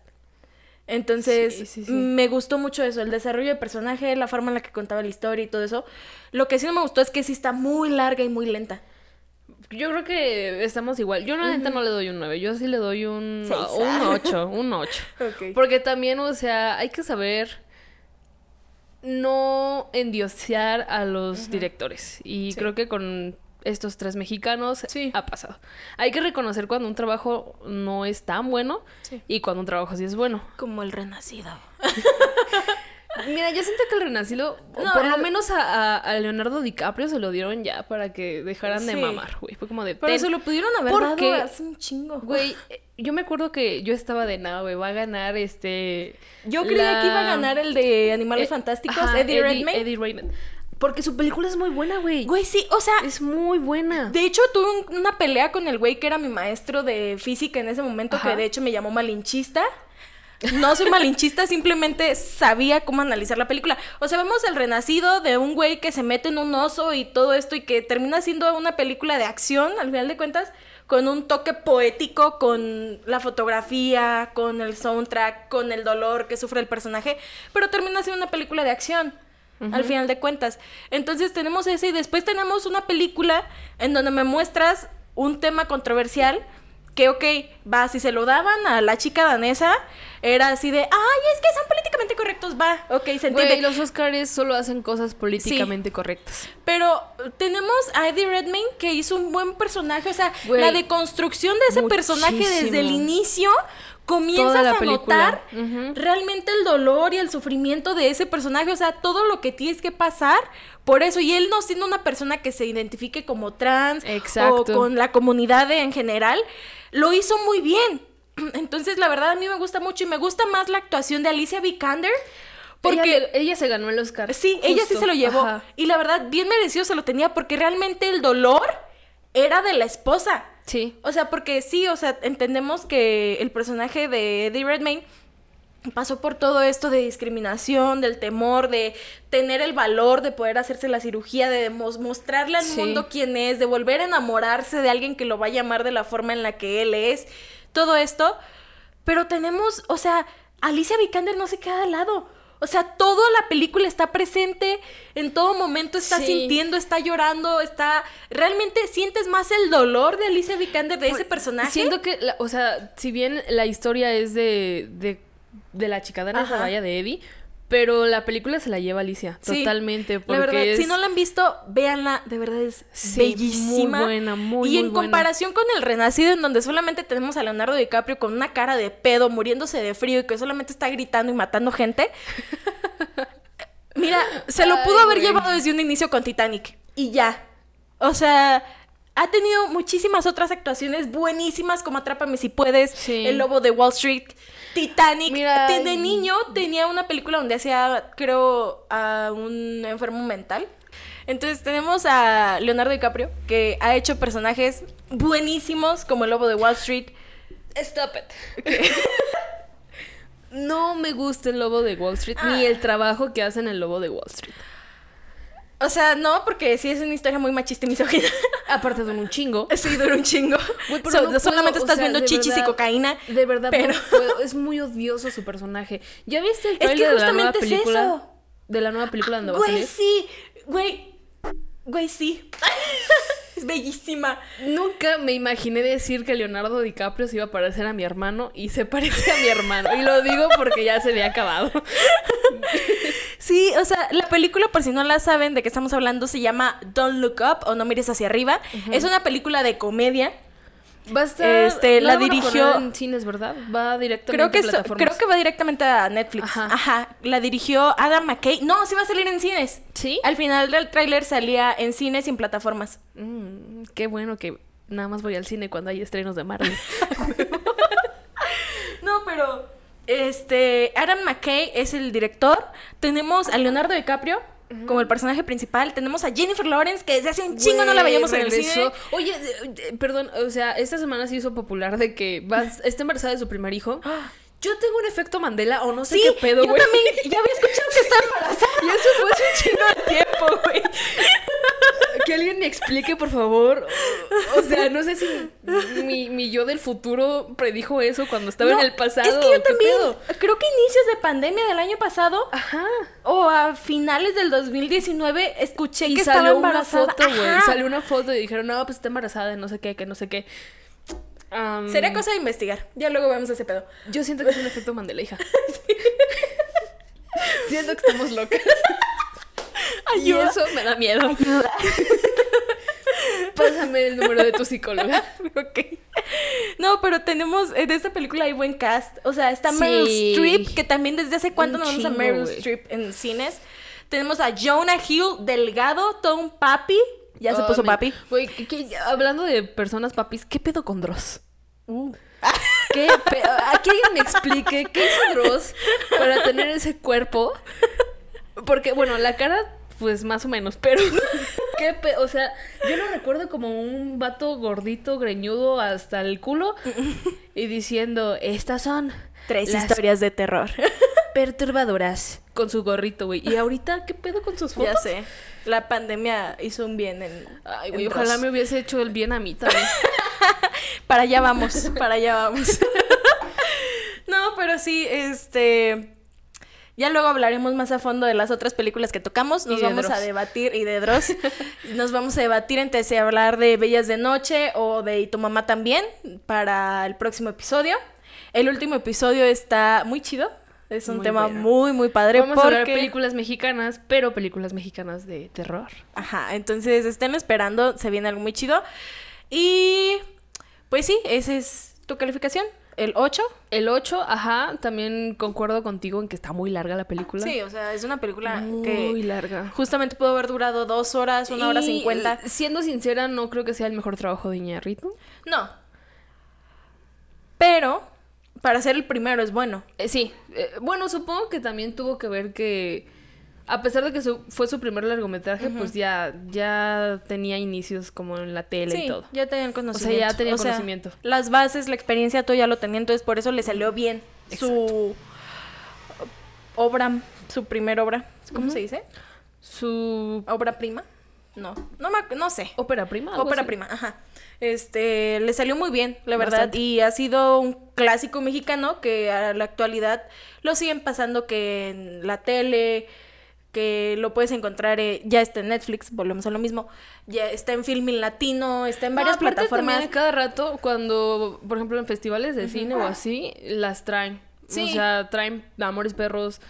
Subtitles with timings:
[0.88, 1.92] Entonces, Sí, sí, sí.
[1.92, 5.08] me gustó mucho eso, el desarrollo de personaje, la forma en la que contaba la
[5.08, 5.84] historia y todo eso.
[6.32, 8.80] Lo que sí no me gustó es que sí está muy larga y muy lenta.
[9.70, 11.24] Yo creo que estamos igual.
[11.24, 12.40] Yo, neta, no le doy un 9.
[12.40, 14.48] Yo sí le doy un, un 8.
[14.48, 15.02] Un 8.
[15.20, 15.54] Ok.
[15.54, 17.62] Porque también, o sea, hay que saber
[19.02, 22.20] no endiosear a los directores.
[22.24, 22.58] Y Sí.
[22.58, 25.10] creo que con estos tres mexicanos Sí.
[25.14, 25.58] ha pasado.
[25.96, 29.22] Hay que reconocer cuando un trabajo no es tan bueno Sí.
[29.28, 30.42] y cuando un trabajo sí es bueno.
[30.56, 31.50] Como el renacido.
[33.26, 37.18] Mira, yo siento que el Renacido, o No, por lo menos a, Leonardo DiCaprio se
[37.18, 39.54] lo dieron ya para que dejaran de mamar, güey.
[39.54, 39.94] Fue como de...
[39.94, 40.20] Pero "Ten".
[40.20, 42.20] se lo pudieron haber Porque, dado hace un chingo.
[42.20, 42.56] Güey,
[42.96, 46.16] yo me acuerdo que yo estaba de nada, güey, va a ganar este...
[46.44, 49.80] Yo creía que iba a ganar el de Animales eh, Fantásticos, ajá, Eddie, Redmayne.
[49.80, 50.32] Eddie Redmayne.
[50.78, 52.24] Porque su película es muy buena, güey.
[52.24, 54.10] Güey, sí, o sea, Es muy buena.
[54.10, 57.60] De hecho, tuve un- una pelea con el güey que era mi maestro de física
[57.60, 58.30] en ese momento, Ajá.
[58.30, 59.62] que de hecho me llamó malinchista.
[60.52, 63.78] No soy malinchista, simplemente sabía cómo analizar la película.
[64.00, 67.04] O sea, vemos el renacido de un güey que se mete en un oso y
[67.04, 70.52] todo esto y que termina siendo una película de acción, al final de cuentas,
[70.86, 76.60] con un toque poético, con la fotografía, con el soundtrack, con el dolor que sufre
[76.60, 77.16] el personaje,
[77.52, 79.14] pero termina siendo una película de acción
[79.70, 80.58] al final de cuentas.
[80.90, 83.46] Entonces tenemos ese y después tenemos una película
[83.78, 86.44] en donde me muestras un tema controversial
[86.94, 87.24] que, ok,
[87.72, 89.74] va, si se lo daban a la chica danesa,
[90.20, 93.44] era así de, ay, es que son políticamente correctos, va, ok, se entiende.
[93.44, 96.48] Güey, los Oscars solo hacen cosas políticamente correctas.
[96.64, 97.02] Pero
[97.38, 101.66] tenemos a Eddie Redmayne que hizo un buen personaje, o sea, Güey, la deconstrucción de
[101.70, 103.50] ese personaje desde el inicio
[104.06, 105.44] comienzas a notar
[105.94, 109.80] realmente el dolor y el sufrimiento de ese personaje, o sea, todo lo que tienes
[109.80, 110.38] que pasar
[110.84, 114.54] por eso y él no siendo una persona que se identifique como trans Exacto.
[114.54, 116.40] o con la comunidad en general,
[116.90, 118.02] lo hizo muy bien.
[118.54, 121.28] Entonces, la verdad a mí me gusta mucho y me gusta más la actuación de
[121.28, 122.12] Alicia Vikander
[122.80, 124.34] porque ella, ella se ganó el Oscar.
[124.34, 125.42] Sí, ella sí se lo llevó.
[125.42, 125.62] Ajá.
[125.76, 128.66] Y la verdad, bien merecido se lo tenía porque realmente el dolor
[129.34, 130.44] era de la esposa.
[130.66, 130.96] Sí.
[131.02, 135.04] O sea, porque sí, o sea, entendemos que el personaje de Eddie Redmayne
[135.94, 138.94] pasó por todo esto de discriminación, del temor, de
[139.30, 142.78] tener el valor de poder hacerse la cirugía, de mos- mostrarle al Sí.
[142.78, 145.90] mundo quién es, de volver a enamorarse de alguien que lo va a llamar de
[145.90, 147.26] la forma en la que él es,
[147.72, 148.36] todo esto.
[149.04, 150.26] Pero tenemos, o sea,
[150.60, 152.28] Alicia Vikander no se queda de lado.
[152.62, 154.78] O sea, toda la película está presente,
[155.16, 156.26] en todo momento está Sí.
[156.26, 158.04] sintiendo, está llorando, está...
[158.30, 161.70] Realmente sientes más el dolor de Alicia Vikander, de ese personaje.
[161.72, 165.18] Siento que, la- o sea, si bien la historia es de, de,
[165.72, 166.58] de la chicadana Ajá.
[166.60, 167.20] vaya de Eddie,
[167.72, 170.20] pero la película se la lleva Alicia, Sí, totalmente.
[170.20, 173.98] Porque La verdad, es- si no la han visto, véanla, de verdad es Sí, bellísima.
[174.00, 175.06] muy buena, muy, Y muy en buena.
[175.08, 178.90] comparación con El Renacido, en donde solamente tenemos a Leonardo DiCaprio con una cara de
[178.90, 182.10] pedo, muriéndose de frío y que solamente está gritando y matando gente.
[183.94, 184.18] Mira,
[184.48, 185.26] se lo Ay, pudo haber güey.
[185.28, 186.76] llevado desde un inicio con Titanic.
[186.94, 187.42] Y ya.
[187.98, 188.62] O sea,
[189.14, 193.26] ha tenido muchísimas otras actuaciones buenísimas como Atrápame si puedes, Sí.
[193.26, 194.24] El Lobo de Wall Street,
[194.74, 195.32] Titanic.
[195.32, 200.66] Mira, De, niño tenía una película donde hacía, creo, a un enfermo mental.
[201.26, 206.72] Entonces tenemos a Leonardo DiCaprio, que ha hecho personajes buenísimos como El Lobo de Wall
[206.74, 207.10] Street.
[207.74, 208.66] Stop it.
[210.50, 212.48] no me gusta el lobo de Wall Street, Ah.
[212.56, 214.54] ni el trabajo que hacen el lobo de Wall Street.
[215.84, 218.28] O sea, no, porque sí es una historia muy machista y misógina.
[218.68, 219.68] Aparte de un chingo.
[219.76, 220.56] sí, dura un chingo.
[220.88, 223.16] Güey, pero So- no puedo, solamente o estás sea, viendo chichis y cocaína.
[223.28, 223.92] De verdad, pero...
[223.94, 224.40] no puedo.
[224.42, 226.00] Es muy odioso su personaje.
[226.26, 228.02] ¿Ya viste el Es que trailer de la nueva justamente es película?
[228.04, 228.28] eso.
[228.68, 229.86] De la nueva película donde va a Güey, salir.
[229.86, 230.26] sí.
[230.66, 231.14] Güey.
[231.84, 232.48] Güey, sí.
[233.56, 234.38] es bellísima.
[234.66, 238.68] Nunca me imaginé decir que Leonardo DiCaprio se iba a parecer a mi hermano y
[238.70, 239.90] se parece a mi hermano.
[239.96, 241.70] Y lo digo porque ya se había acabado.
[243.52, 246.40] Sí, o sea, la película, por si no la saben de qué estamos hablando, se
[246.40, 248.60] llama Don't Look Up o No Mires Hacia Arriba.
[248.90, 250.32] Es una película de comedia.
[251.14, 251.46] Va a estar.
[251.46, 253.54] Este, no la dirigió- en cines, ¿verdad?
[253.74, 255.06] Va directamente Creo que, a es- plataformas.
[255.06, 256.44] creo que va directamente a Netflix.
[256.44, 256.68] Ajá.
[256.72, 257.08] Ajá.
[257.22, 258.60] La dirigió Adam McKay.
[258.62, 259.82] No, sí va a salir en cines.
[259.94, 260.18] ¿Sí?
[260.24, 263.00] Al final del tráiler salía en cines y en plataformas.
[263.16, 264.56] Mm, qué bueno que
[264.88, 266.72] nada más voy al cine cuando hay estrenos de Marvel.
[269.02, 269.66] No, pero
[270.06, 272.64] este Adam McKay es el director.
[273.00, 274.40] Tenemos a Leonardo DiCaprio
[274.86, 275.92] como el personaje principal.
[275.92, 278.90] Tenemos a Jennifer Lawrence que desde hace un chingo no la veíamos en el cine.
[279.10, 279.34] Oye,
[279.98, 283.48] perdón, o sea, esta semana se hizo popular de que va, está embarazada de su
[283.48, 284.00] primer hijo.
[284.62, 286.80] Yo tengo un efecto Mandela o no sé Sí, qué pedo, yo güey.
[286.80, 288.72] también ya había escuchado que está embarazada.
[288.80, 290.82] Y eso fue hace un chingo de tiempo, güey.
[292.26, 293.86] Que alguien me explique, por favor.
[294.56, 295.26] O sea, no sé si
[296.04, 299.28] mi, mi yo del futuro predijo eso cuando estaba No, en el pasado.
[299.28, 300.18] Es que yo ¿qué también, pedo?
[300.38, 302.84] creo que inicios de pandemia del año pasado Ajá.
[303.24, 307.06] o a finales del 2019 escuché Y que salió estaba una embarazada.
[307.08, 307.60] foto, güey.
[307.66, 310.14] Salió una foto y dijeron, no, pues está embarazada de no sé qué, que no
[310.14, 310.46] sé qué.
[311.90, 312.88] Sería cosa de investigar.
[312.94, 313.84] Ya luego vemos ese pedo.
[314.10, 315.36] Yo siento que es un efecto Mandela, hija.
[317.68, 318.60] siento que estamos locas.
[320.16, 320.50] Y Ayuda.
[320.50, 321.30] eso me da miedo.
[323.54, 325.22] Pásame el número de tu psicóloga.
[325.54, 325.98] Ok.
[326.78, 329.18] No, pero tenemos, en esta película hay buen cast.
[329.24, 329.78] O sea, está Sí.
[329.80, 332.42] Meryl Streep, que también desde hace cuánto no vemos a Meryl.
[332.48, 333.58] Streep en cines.
[334.08, 336.98] Tenemos a Jonah Hill, delgado, todo un papi.
[337.40, 338.12] Ya se puso papi.
[338.30, 341.40] Güey, ¿qué- qué- hablando de personas papis, ¿qué pedo con Dross?
[342.92, 345.74] ¿Qué pe- a alguien me explique qué hizo Dross
[346.18, 347.52] para tener ese cuerpo.
[348.66, 351.00] Porque, bueno, la cara, pues más o menos, pero.
[351.78, 352.52] ¿Qué pe- O sea,
[352.88, 356.74] yo lo recuerdo como un vato gordito, greñudo hasta el culo
[357.54, 359.12] y diciendo: Estas son
[359.48, 360.70] Tres las historias de terror.
[361.34, 363.40] perturbadoras con su gorrito, güey.
[363.48, 364.92] Y ahorita, ¿qué pedo con sus fotos?
[364.94, 365.24] ya sé.
[365.64, 367.48] La pandemia hizo un bien en.
[367.64, 369.82] Ay, güey, ojalá me hubiese hecho el bien a mí también.
[371.06, 372.78] Para allá vamos, para allá vamos.
[374.26, 376.14] no, pero sí, este.
[376.96, 379.66] Ya luego hablaremos más a fondo de las otras películas que tocamos.
[379.66, 381.32] Nos vamos a debatir, y de Dross.
[381.94, 385.38] Nos vamos a debatir entre si hablar de Bellas de Noche o de Y tu
[385.38, 386.04] mamá también
[386.44, 387.96] para el próximo episodio.
[388.52, 390.50] El último episodio está muy chido.
[390.90, 392.40] Es un Muy tema muy, muy padre.
[392.40, 395.88] Vamos a hablar porque- películas mexicanas, pero películas mexicanas de terror.
[396.14, 398.82] Ajá, entonces estén esperando, se viene algo muy chido.
[399.48, 400.18] Y
[400.90, 402.66] pues sí, esa es tu calificación,
[402.96, 403.42] el 8.
[403.70, 407.42] El 8, ajá, también concuerdo contigo en que está muy larga la película.
[407.42, 409.72] Sí, o sea, es una película muy que larga.
[409.74, 412.38] justamente pudo haber durado dos horas, una hora cincuenta.
[412.44, 415.14] Siendo sincera, no creo que sea el mejor trabajo de Iñárritu.
[415.46, 415.70] No.
[417.56, 418.02] Pero,
[418.60, 419.82] para ser el primero es bueno.
[419.98, 423.06] Eh, sí, eh, bueno, supongo que también tuvo que ver que,
[423.66, 428.36] a pesar de que su- fue su primer largometraje, pues ya, ya tenía inicios como
[428.38, 429.24] en la tele Sí, y todo.
[429.32, 430.20] ya tenían conocimiento.
[430.20, 431.10] ya tenía O sea, conocimiento.
[431.22, 434.22] las bases, la experiencia, todo ya lo tenía, entonces por eso le salió bien
[434.58, 435.14] su
[436.76, 437.12] obra,
[437.48, 438.26] su primer obra.
[438.54, 439.02] ¿Cómo se dice?
[439.60, 440.44] Su...
[440.48, 441.04] Obra prima.
[441.54, 442.70] No, no, me, no sé.
[442.76, 443.38] Ópera prima.
[443.40, 444.16] Ópera prima, ajá.
[444.60, 446.78] Este, le salió muy bien, la verdad, Bastante.
[446.78, 450.22] y ha sido un clásico mexicano que a la actualidad
[450.62, 453.06] lo siguen pasando que en la tele,
[453.72, 456.88] que lo puedes encontrar, eh, ya está en Netflix, volvemos a lo mismo,
[457.26, 459.94] ya está en Filmin Latino, está en No, varias plataformas.
[459.94, 464.40] también cada rato, cuando, por ejemplo, en festivales de cine o así, las traen.
[464.68, 464.84] Sí.
[464.84, 466.60] O sea, traen Amores Perros.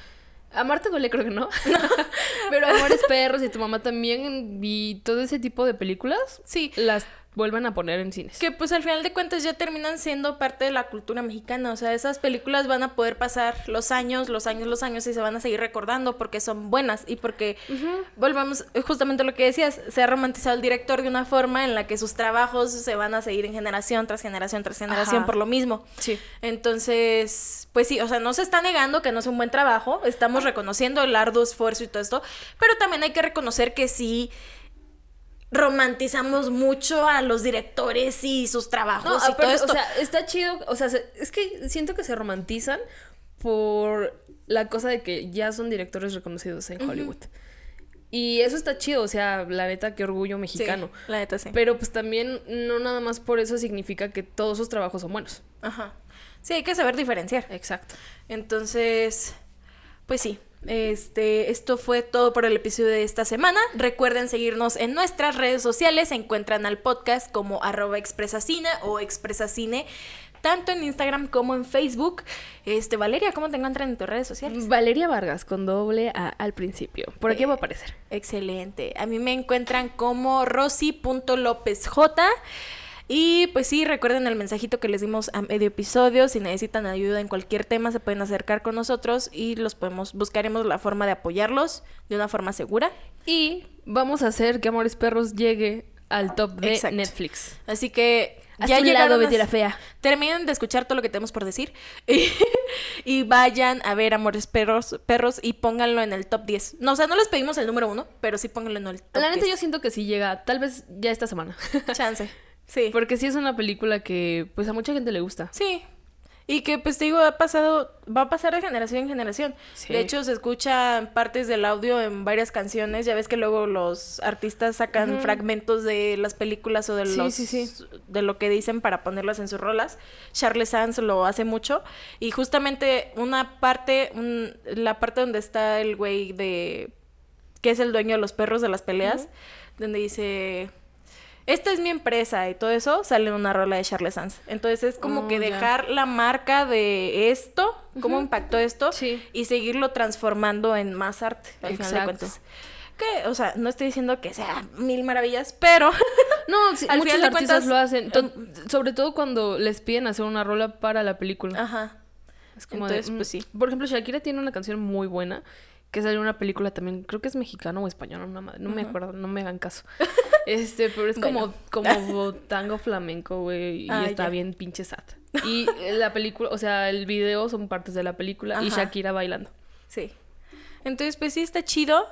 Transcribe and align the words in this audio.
A 0.55 0.65
Marta 0.65 0.91
duele, 0.91 1.09
creo 1.09 1.25
que 1.25 1.31
no. 1.31 1.49
Pero 2.51 2.67
Amores 2.67 3.01
Perros 3.09 3.43
y 3.43 3.49
tu 3.49 3.59
mamá 3.59 3.81
también 3.83 4.61
y 4.63 5.01
todo 5.05 5.23
ese 5.23 5.39
tipo 5.39 5.65
de 5.65 5.73
películas 5.75 6.43
Sí, 6.45 6.73
las 6.77 7.07
vuelven 7.35 7.65
a 7.65 7.75
poner 7.75 8.01
en 8.01 8.13
cines. 8.13 8.39
Que 8.39 8.51
pues 8.51 8.73
al 8.73 8.83
final 8.83 9.03
de 9.03 9.13
cuentas 9.13 9.43
ya 9.43 9.55
terminan 9.55 9.99
siendo 9.99 10.39
parte 10.39 10.67
de 10.67 10.71
la 10.71 10.85
cultura 10.85 11.23
mexicana. 11.23 11.73
O 11.73 11.77
sea, 11.77 11.95
esas 11.95 12.19
películas 12.19 12.67
van 12.67 12.83
a 12.83 12.95
poder 12.95 13.17
pasar 13.17 13.57
los 13.69 13.91
años, 13.91 14.29
los 14.29 14.47
años, 14.47 14.69
los 14.69 14.83
años 14.83 15.07
y 15.07 15.15
se 15.15 15.21
van 15.21 15.37
a 15.37 15.41
seguir 15.41 15.61
recordando 15.61 16.19
porque 16.19 16.41
son 16.41 16.71
buenas 16.71 17.05
y 17.07 17.17
porque 17.17 17.57
volvemos 18.17 18.67
justamente 18.87 19.23
a 19.23 19.27
lo 19.27 19.35
que 19.35 19.45
decías, 19.45 19.81
se 19.89 20.03
ha 20.03 20.07
romantizado 20.07 20.57
el 20.57 20.63
director 20.63 21.03
de 21.03 21.09
una 21.09 21.25
forma 21.25 21.65
en 21.65 21.75
la 21.75 21.87
que 21.87 21.97
sus 21.97 22.15
trabajos 22.15 22.73
se 22.73 22.95
van 22.97 23.15
a 23.15 23.23
seguir 23.23 23.47
en 23.47 23.53
generación 23.53 24.07
tras 24.07 24.21
generación 24.21 24.63
tras 24.63 24.79
generación 24.79 25.19
Ajá. 25.19 25.27
por 25.27 25.37
lo 25.37 25.47
mismo. 25.47 25.85
Sí. 25.99 26.19
Entonces, 26.43 27.69
pues 27.73 27.89
sí, 27.89 28.01
o 28.01 28.09
sea, 28.09 28.21
no 28.21 28.35
se 28.35 28.43
está 28.43 28.61
negando 28.61 29.01
que 29.01 29.13
no 29.13 29.21
es 29.21 29.27
un 29.27 29.37
buen 29.37 29.51
trabajo, 29.51 30.03
estamos 30.05 30.45
reconociendo 30.45 31.03
el 31.03 31.17
arduo 31.17 31.43
esfuerzo 31.43 31.85
y 31.85 31.89
todo 31.89 32.03
esto, 32.03 32.23
pero 32.59 32.77
también 32.77 33.03
hay 33.03 33.13
que 33.13 33.23
reconocer 33.23 33.73
que 33.73 33.89
sí 33.89 34.31
romantizamos 35.53 36.51
mucho 36.51 37.07
a 37.07 37.23
los 37.23 37.43
directores 37.43 38.25
y 38.25 38.49
sus 38.49 38.71
trabajos 38.71 39.23
No, 39.23 39.31
y 39.31 39.35
todo 39.37 39.51
esto. 39.51 39.67
o 39.67 39.73
sea, 39.73 39.85
está 40.01 40.27
chido. 40.27 40.59
O 40.67 40.75
sea, 40.77 40.89
se- 40.89 41.05
es 41.21 41.31
que 41.31 41.69
siento 41.69 41.95
que 41.95 42.03
se 42.03 42.15
romantizan 42.17 42.81
por 43.39 44.25
la 44.47 44.69
cosa 44.69 44.89
de 44.89 45.03
que 45.03 45.31
ya 45.31 45.53
son 45.53 45.71
directores 45.71 46.15
reconocidos 46.15 46.69
en 46.71 46.89
Hollywood. 46.89 47.17
Y 48.11 48.41
eso 48.43 48.57
está 48.57 48.77
chido, 48.77 49.03
o 49.03 49.09
sea, 49.09 49.45
la 49.49 49.67
neta, 49.67 49.95
qué 49.95 50.05
orgullo 50.05 50.37
Sí, 50.37 50.41
mexicano. 50.41 50.91
la 51.09 51.19
neta 51.19 51.39
sí. 51.39 51.49
Pero 51.53 51.79
pues 51.79 51.91
también 51.93 52.41
no 52.47 52.79
nada 52.79 53.01
más 53.01 53.21
por 53.21 53.39
eso 53.39 53.57
significa 53.57 54.11
que 54.11 54.23
todos 54.23 54.59
sus 54.59 54.69
trabajos 54.69 55.01
son 55.03 55.13
buenos. 55.13 55.43
Ajá. 55.63 55.95
Sí, 56.43 56.53
hay 56.55 56.63
que 56.63 56.75
saber 56.75 56.95
diferenciar. 56.97 57.47
Exacto. 57.51 57.95
Entonces, 58.29 59.35
pues 60.07 60.21
sí. 60.21 60.39
Este, 60.67 61.51
esto 61.51 61.77
fue 61.77 62.03
todo 62.03 62.33
por 62.33 62.45
el 62.45 62.55
episodio 62.55 62.89
de 62.91 63.03
esta 63.03 63.25
semana. 63.25 63.59
Recuerden 63.75 64.29
seguirnos 64.29 64.77
en 64.77 64.95
nuestras 64.95 65.37
redes 65.37 65.63
sociales. 65.63 66.09
Se 66.11 66.15
encuentran 66.15 66.67
al 66.67 66.79
podcast 66.79 67.31
como 67.33 67.63
arroba 67.65 67.99
expresacine 67.99 68.69
o 68.83 69.01
expresacine, 69.01 69.87
tanto 70.41 70.73
en 70.73 70.85
Instagram 70.85 71.27
como 71.29 71.55
en 71.55 71.65
Facebook. 71.65 72.23
Este, 72.65 72.97
Valeria, 72.97 73.33
¿cómo 73.33 73.51
te 73.51 73.57
encuentran 73.57 73.91
en 73.91 73.97
tus 73.97 74.09
redes 74.09 74.29
sociales? 74.29 74.69
Valeria 74.69 75.09
Vargas 75.09 75.45
con 75.45 75.67
doble 75.67 76.11
A 76.15 76.29
al 76.29 76.53
principio. 76.53 77.07
Por 77.19 77.31
aquí 77.33 77.43
Eh, 77.43 77.47
va 77.47 77.55
a 77.55 77.57
aparecer. 77.57 77.95
Excelente. 78.11 78.95
A 78.97 79.07
mí 79.07 79.19
me 79.19 79.33
encuentran 79.33 79.89
como 79.89 80.45
rosy.lopezj. 80.45 81.89
Y 83.15 83.49
pues 83.49 83.67
sí, 83.67 83.85
recuerden 83.85 84.27
el 84.27 84.37
mensajito 84.37 84.81
que 84.81 84.89
les 84.89 85.03
dimos 85.03 85.31
a 85.35 85.43
medio 85.43 85.69
episodio. 85.69 86.29
Si 86.29 86.41
necesitan 86.41 86.87
ayuda 86.87 87.21
en 87.21 87.29
cualquier 87.29 87.67
tema, 87.67 87.93
se 87.93 88.01
pueden 88.01 88.23
acercar 88.23 88.63
con 88.63 88.75
nosotros 88.75 89.29
y 89.35 89.55
los 89.57 89.75
podemos, 89.75 90.15
buscaremos 90.15 90.65
la 90.65 90.79
forma 90.79 91.05
de 91.05 91.13
apoyarlos 91.13 91.83
de 92.09 92.17
una 92.17 92.29
forma 92.29 92.55
segura. 92.55 92.91
Y 93.27 93.67
vamos 93.85 94.23
a 94.23 94.29
hacer 94.29 94.61
que 94.63 94.69
Amores 94.69 94.97
Perros 94.97 95.35
llegue 95.35 95.85
al 96.09 96.35
top 96.35 96.53
de 96.53 96.73
Exacto. 96.73 96.97
Netflix. 96.97 97.59
Así 97.67 97.91
que 97.91 98.41
Haz 98.59 98.71
ya 98.71 98.81
llegaron 98.81 99.21
lado, 99.21 99.43
a- 99.43 99.47
Fea. 99.47 99.79
Terminen 100.01 100.47
de 100.47 100.53
escuchar 100.53 100.87
todo 100.87 100.97
lo 100.97 101.03
que 101.03 101.11
tenemos 101.11 101.33
por 101.33 101.45
decir 101.45 101.75
y, 102.07 102.29
y 103.05 103.25
vayan 103.25 103.83
a 103.85 103.95
ver 103.95 104.15
Amores 104.15 104.47
Perros, 104.47 104.99
Perros 105.05 105.39
y 105.43 105.53
pónganlo 105.53 106.01
en 106.01 106.15
el 106.15 106.27
top 106.27 106.47
10. 106.47 106.77
No, 106.81 106.93
o 106.93 106.97
sea, 106.97 107.07
no 107.09 107.17
les 107.17 107.29
pedimos 107.29 107.59
el 107.59 107.67
número 107.67 107.89
uno, 107.89 108.07
pero 108.23 108.39
sí 108.39 108.49
pónganlo 108.49 108.79
en 108.79 108.87
el 108.87 109.03
top 109.03 109.17
La 109.21 109.29
neta 109.29 109.45
10. 109.45 109.51
yo 109.51 109.57
siento 109.59 109.83
que 109.83 109.91
sí 109.91 110.07
llega, 110.07 110.45
tal 110.45 110.61
vez 110.61 110.85
ya 110.99 111.11
esta 111.11 111.27
semana. 111.27 111.55
Chance. 111.93 112.31
Sí. 112.73 112.89
Porque 112.93 113.17
sí 113.17 113.27
es 113.27 113.35
una 113.35 113.55
película 113.57 114.01
que 114.01 114.51
pues 114.55 114.67
a 114.69 114.73
mucha 114.73 114.93
gente 114.95 115.13
le 115.13 115.21
gusta. 115.21 115.49
Sí. 115.53 115.83
Y 116.47 116.63
que 116.63 116.79
pues 116.79 116.99
te 116.99 117.05
digo, 117.05 117.19
ha 117.21 117.39
pasado, 117.39 117.93
va 118.15 118.23
a 118.23 118.29
pasar 118.29 118.53
de 118.55 118.61
generación 118.61 119.03
en 119.03 119.09
generación. 119.09 119.55
Sí. 119.75 119.93
De 119.93 120.01
hecho, 120.01 120.25
se 120.25 120.33
escuchan 120.33 121.13
partes 121.15 121.47
del 121.49 121.65
audio 121.65 122.01
en 122.01 122.25
varias 122.25 122.51
canciones. 122.51 123.07
Ya 123.07 123.15
ves 123.15 123.29
que 123.29 123.37
luego 123.37 123.67
los 123.67 124.21
artistas 124.21 124.77
sacan 124.77 125.21
fragmentos 125.21 125.85
de 125.85 126.17
las 126.17 126.35
películas 126.35 126.89
o 126.91 126.97
de 126.97 127.07
Sí, 127.07 127.17
los 127.17 127.35
sí, 127.35 127.69
de 128.09 128.23
lo 128.23 128.39
que 128.39 128.49
dicen 128.49 128.81
para 128.81 129.05
ponerlas 129.05 129.39
en 129.39 129.49
sus 129.49 129.61
rolas. 129.61 129.99
Charles 130.33 130.71
Sands 130.71 130.99
lo 130.99 131.27
hace 131.27 131.45
mucho. 131.45 131.83
Y 132.21 132.33
justamente 132.33 133.13
una 133.17 133.61
parte, 133.61 134.11
un- 134.15 134.57
la 134.65 134.99
parte 134.99 135.21
donde 135.21 135.39
está 135.39 135.81
el 135.81 135.95
güey 135.95 136.33
de 136.33 136.91
que 137.61 137.71
es 137.71 137.79
el 137.81 137.93
dueño 137.93 138.17
de 138.17 138.21
los 138.21 138.33
perros 138.33 138.61
de 138.63 138.69
las 138.69 138.83
peleas, 138.83 139.29
donde 139.79 140.01
dice 140.01 140.71
esta 141.47 141.73
es 141.73 141.81
mi 141.81 141.91
empresa 141.91 142.49
y 142.49 142.55
todo 142.55 142.71
eso, 142.71 143.05
sale 143.05 143.29
en 143.29 143.35
una 143.35 143.53
rola 143.53 143.77
de 143.77 143.83
Charles 143.83 144.15
Sands. 144.15 144.41
Entonces 144.47 144.83
es 144.85 144.99
como 144.99 145.23
Oh, 145.23 145.29
que 145.29 145.39
dejar 145.41 145.89
la 145.89 146.07
marca 146.07 146.65
de 146.67 147.31
esto, 147.31 147.75
cómo 148.01 148.21
impactó 148.21 148.59
esto, 148.59 148.93
Sí. 148.93 149.23
y 149.33 149.45
seguirlo 149.47 149.91
transformando 149.91 150.77
en 150.77 150.95
más 150.95 151.23
arte, 151.23 151.51
al 151.63 151.77
final 151.77 151.79
de 151.79 151.99
Exacto. 151.99 152.05
cuentas. 152.05 152.41
Que, 152.99 153.27
o 153.27 153.35
sea, 153.35 153.55
no 153.57 153.69
estoy 153.69 153.87
diciendo 153.87 154.21
que 154.21 154.35
sea 154.35 154.65
mil 154.77 155.03
maravillas, 155.03 155.55
pero 155.59 155.91
No, 156.49 156.77
sí, 156.77 156.87
Al 156.91 156.99
muchos 156.99 157.15
final 157.15 157.31
de 157.31 157.37
artistas 157.37 157.65
cuentas, 157.65 157.67
lo 157.67 157.77
hacen. 157.77 158.11
To- 158.11 158.69
sobre 158.69 158.93
todo 158.93 159.15
cuando 159.15 159.59
les 159.59 159.81
piden 159.81 160.07
hacer 160.07 160.25
una 160.25 160.45
rola 160.45 160.79
para 160.81 161.03
la 161.03 161.19
película. 161.19 161.63
Ajá. 161.63 161.97
Es 162.57 162.67
como 162.67 162.87
Entonces, 162.87 163.07
de, 163.07 163.13
mm, 163.13 163.17
pues 163.17 163.29
sí. 163.29 163.45
Por 163.59 163.69
ejemplo, 163.69 163.87
Shakira 163.89 164.21
tiene 164.21 164.39
una 164.39 164.53
canción 164.53 164.79
muy 164.79 165.07
buena 165.07 165.43
que 165.91 166.01
salió 166.03 166.17
en 166.17 166.23
una 166.23 166.39
película 166.39 166.71
también, 166.71 167.03
creo 167.03 167.21
que 167.21 167.29
es 167.29 167.37
mexicano 167.37 167.83
o 167.83 167.87
español, 167.89 168.27
madre, 168.29 168.59
no 168.61 168.71
me 168.71 168.83
acuerdo, 168.83 169.13
no 169.13 169.29
me 169.29 169.41
hagan 169.43 169.59
caso. 169.59 169.85
Este, 170.47 170.89
pero 170.91 171.09
es 171.09 171.19
como, 171.19 171.55
como 171.71 172.35
tango 172.49 172.79
flamenco, 172.79 173.43
güey, 173.43 173.83
y 173.87 173.91
Ah, 173.91 174.05
está 174.07 174.25
ya. 174.25 174.29
bien 174.31 174.55
pinche 174.55 174.85
sad. 174.85 175.05
Y 175.47 175.67
eh, 175.81 175.93
la 175.93 176.13
película, 176.13 176.51
o 176.51 176.59
sea, 176.59 176.91
el 176.91 177.07
video 177.07 177.49
son 177.49 177.69
partes 177.69 177.95
de 177.95 178.03
la 178.03 178.17
película 178.17 178.63
y. 178.63 178.69
Shakira 178.71 179.13
bailando. 179.13 179.51
Sí. 179.89 180.11
Entonces, 180.85 181.17
pues 181.17 181.33
sí, 181.35 181.41
está 181.41 181.63
chido. 181.65 182.07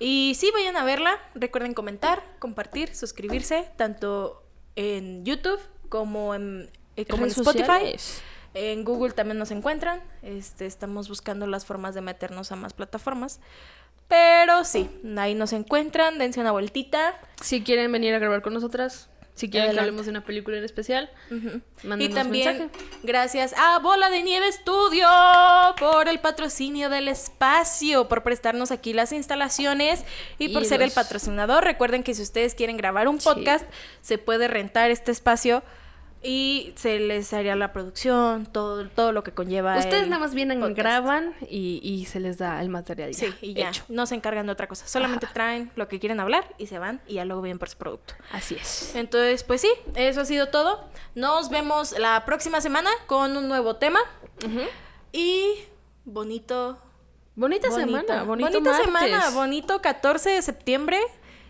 Y 0.00 0.34
sí, 0.36 0.50
vayan 0.52 0.76
a 0.76 0.84
verla. 0.84 1.18
Recuerden 1.34 1.74
comentar, 1.74 2.22
compartir, 2.38 2.94
suscribirse, 2.94 3.68
tanto 3.76 4.42
en 4.76 5.24
YouTube 5.24 5.60
como 5.88 6.34
en, 6.34 6.70
eh, 6.96 7.04
como 7.04 7.24
en 7.24 7.30
Spotify. 7.30 7.66
sociales. 7.66 8.22
En 8.54 8.84
Google 8.84 9.12
también 9.12 9.38
nos 9.38 9.50
encuentran. 9.50 10.00
Este, 10.22 10.66
estamos 10.66 11.08
buscando 11.08 11.46
las 11.46 11.66
formas 11.66 11.94
de 11.94 12.00
meternos 12.00 12.50
a 12.50 12.56
más 12.56 12.72
plataformas. 12.72 13.40
Pero 14.08 14.64
sí, 14.64 14.88
ahí 15.18 15.34
nos 15.34 15.52
encuentran. 15.52 16.18
Dense 16.18 16.40
una 16.40 16.52
vueltita. 16.52 17.14
Si 17.42 17.62
quieren 17.62 17.92
venir 17.92 18.14
a 18.14 18.18
grabar 18.18 18.40
con 18.42 18.54
nosotras, 18.54 19.10
si 19.34 19.50
quieren 19.50 19.68
Adelante. 19.68 19.76
que 19.76 19.80
hablemos 19.90 20.06
de 20.06 20.10
una 20.10 20.24
película 20.24 20.56
en 20.56 20.64
especial, 20.64 21.10
Ujú. 21.30 21.60
Y 21.84 21.86
mándenos 21.86 22.14
también 22.16 22.58
mensaje. 22.58 22.84
gracias 23.04 23.54
a 23.56 23.78
Bola 23.80 24.08
de 24.10 24.22
Nieve 24.22 24.50
Studio 24.50 25.06
por 25.78 26.08
el 26.08 26.18
patrocinio 26.20 26.88
del 26.88 27.06
espacio, 27.06 28.08
por 28.08 28.22
prestarnos 28.24 28.70
aquí 28.72 28.94
las 28.94 29.12
instalaciones 29.12 30.04
y 30.38 30.48
por 30.48 30.62
Y 30.62 30.66
ser 30.66 30.82
el 30.82 30.90
patrocinador. 30.90 31.62
Recuerden 31.64 32.02
que 32.02 32.14
si 32.14 32.22
ustedes 32.22 32.54
quieren 32.54 32.76
grabar 32.78 33.06
un 33.08 33.20
Sí. 33.20 33.28
podcast, 33.28 33.64
se 34.00 34.18
puede 34.18 34.48
rentar 34.48 34.90
este 34.90 35.12
espacio 35.12 35.62
y 36.22 36.72
se 36.76 36.98
les 36.98 37.32
haría 37.32 37.54
la 37.56 37.72
producción, 37.72 38.46
todo, 38.46 38.88
todo 38.88 39.12
lo 39.12 39.22
que 39.22 39.32
conlleva. 39.32 39.78
Ustedes 39.78 40.02
el 40.04 40.10
nada 40.10 40.20
más 40.20 40.34
vienen, 40.34 40.58
podcast. 40.60 40.78
graban 40.78 41.34
y, 41.48 41.80
y 41.82 42.06
se 42.06 42.18
les 42.20 42.38
da 42.38 42.60
el 42.60 42.68
material 42.68 43.12
ya 43.12 43.18
Sí, 43.28 43.34
y 43.40 43.54
ya, 43.54 43.68
hecho. 43.68 43.84
no 43.88 44.04
se 44.06 44.14
encargan 44.16 44.46
de 44.46 44.52
otra 44.52 44.66
cosa. 44.66 44.86
Solamente 44.88 45.26
Ajá. 45.26 45.34
traen 45.34 45.70
lo 45.76 45.86
que 45.88 45.98
quieren 46.00 46.18
hablar 46.20 46.54
y 46.58 46.66
se 46.66 46.78
van 46.78 47.00
y 47.06 47.14
ya 47.14 47.24
luego 47.24 47.42
vienen 47.42 47.58
por 47.58 47.68
su 47.68 47.76
producto. 47.78 48.14
Así 48.32 48.56
es. 48.56 48.94
Entonces, 48.96 49.44
pues 49.44 49.60
sí, 49.60 49.70
eso 49.94 50.20
ha 50.22 50.24
sido 50.24 50.48
todo. 50.48 50.88
Nos 51.14 51.50
vemos 51.50 51.96
la 51.98 52.24
próxima 52.24 52.60
semana 52.60 52.90
con 53.06 53.36
un 53.36 53.46
nuevo 53.48 53.76
tema 53.76 54.00
y 55.12 55.54
bonito. 56.04 56.78
Bonita 57.36 57.68
bonito- 57.68 57.86
semana, 57.86 58.24
bonito 58.24 58.50
bonita 58.50 58.70
martes. 58.72 58.84
semana, 58.86 59.30
bonito 59.30 59.80
14 59.80 60.30
de 60.30 60.42
septiembre 60.42 60.98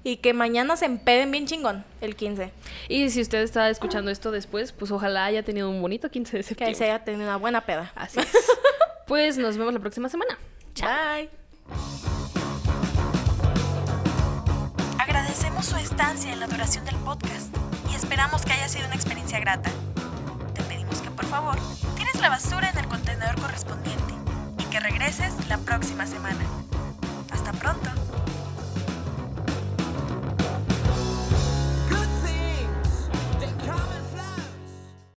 y 0.04 0.16
que 0.18 0.32
mañana 0.32 0.76
se 0.76 0.86
empeden 0.86 1.30
bien 1.30 1.46
chingón, 1.46 1.84
el 2.00 2.16
15. 2.16 2.52
Y 2.88 3.10
si 3.10 3.20
usted 3.20 3.42
está 3.42 3.68
escuchando 3.70 4.10
esto 4.10 4.30
después, 4.30 4.72
pues 4.72 4.90
ojalá 4.90 5.24
haya 5.24 5.42
tenido 5.42 5.68
un 5.70 5.80
bonito 5.82 6.10
15 6.10 6.36
de 6.36 6.42
Que 6.42 6.48
septiembre. 6.48 6.74
se 6.76 6.84
haya 6.84 7.04
tenido 7.04 7.24
una 7.24 7.36
buena 7.36 7.62
peda. 7.66 7.92
Así 7.94 8.20
es. 8.20 8.28
pues 9.06 9.36
nos 9.38 9.56
vemos 9.56 9.74
la 9.74 9.80
próxima 9.80 10.08
semana. 10.08 10.38
Bye. 10.80 11.28
Agradecemos 14.98 15.66
su 15.66 15.76
estancia 15.76 16.32
en 16.32 16.40
la 16.40 16.46
duración 16.46 16.84
del 16.84 16.96
podcast 16.96 17.54
y 17.90 17.94
esperamos 17.94 18.42
que 18.44 18.52
haya 18.52 18.68
sido 18.68 18.86
una 18.86 18.94
experiencia 18.94 19.38
grata. 19.40 19.70
Te 20.54 20.62
pedimos 20.62 21.00
que 21.00 21.10
por 21.10 21.26
favor 21.26 21.56
tires 21.96 22.20
la 22.20 22.28
basura 22.28 22.70
en 22.70 22.78
el 22.78 22.86
contenedor 22.88 23.40
correspondiente 23.40 24.14
y 24.58 24.64
que 24.64 24.80
regreses 24.80 25.32
la 25.48 25.58
próxima 25.58 26.06
semana. 26.06 26.44
Hasta 27.30 27.52
pronto. 27.52 27.90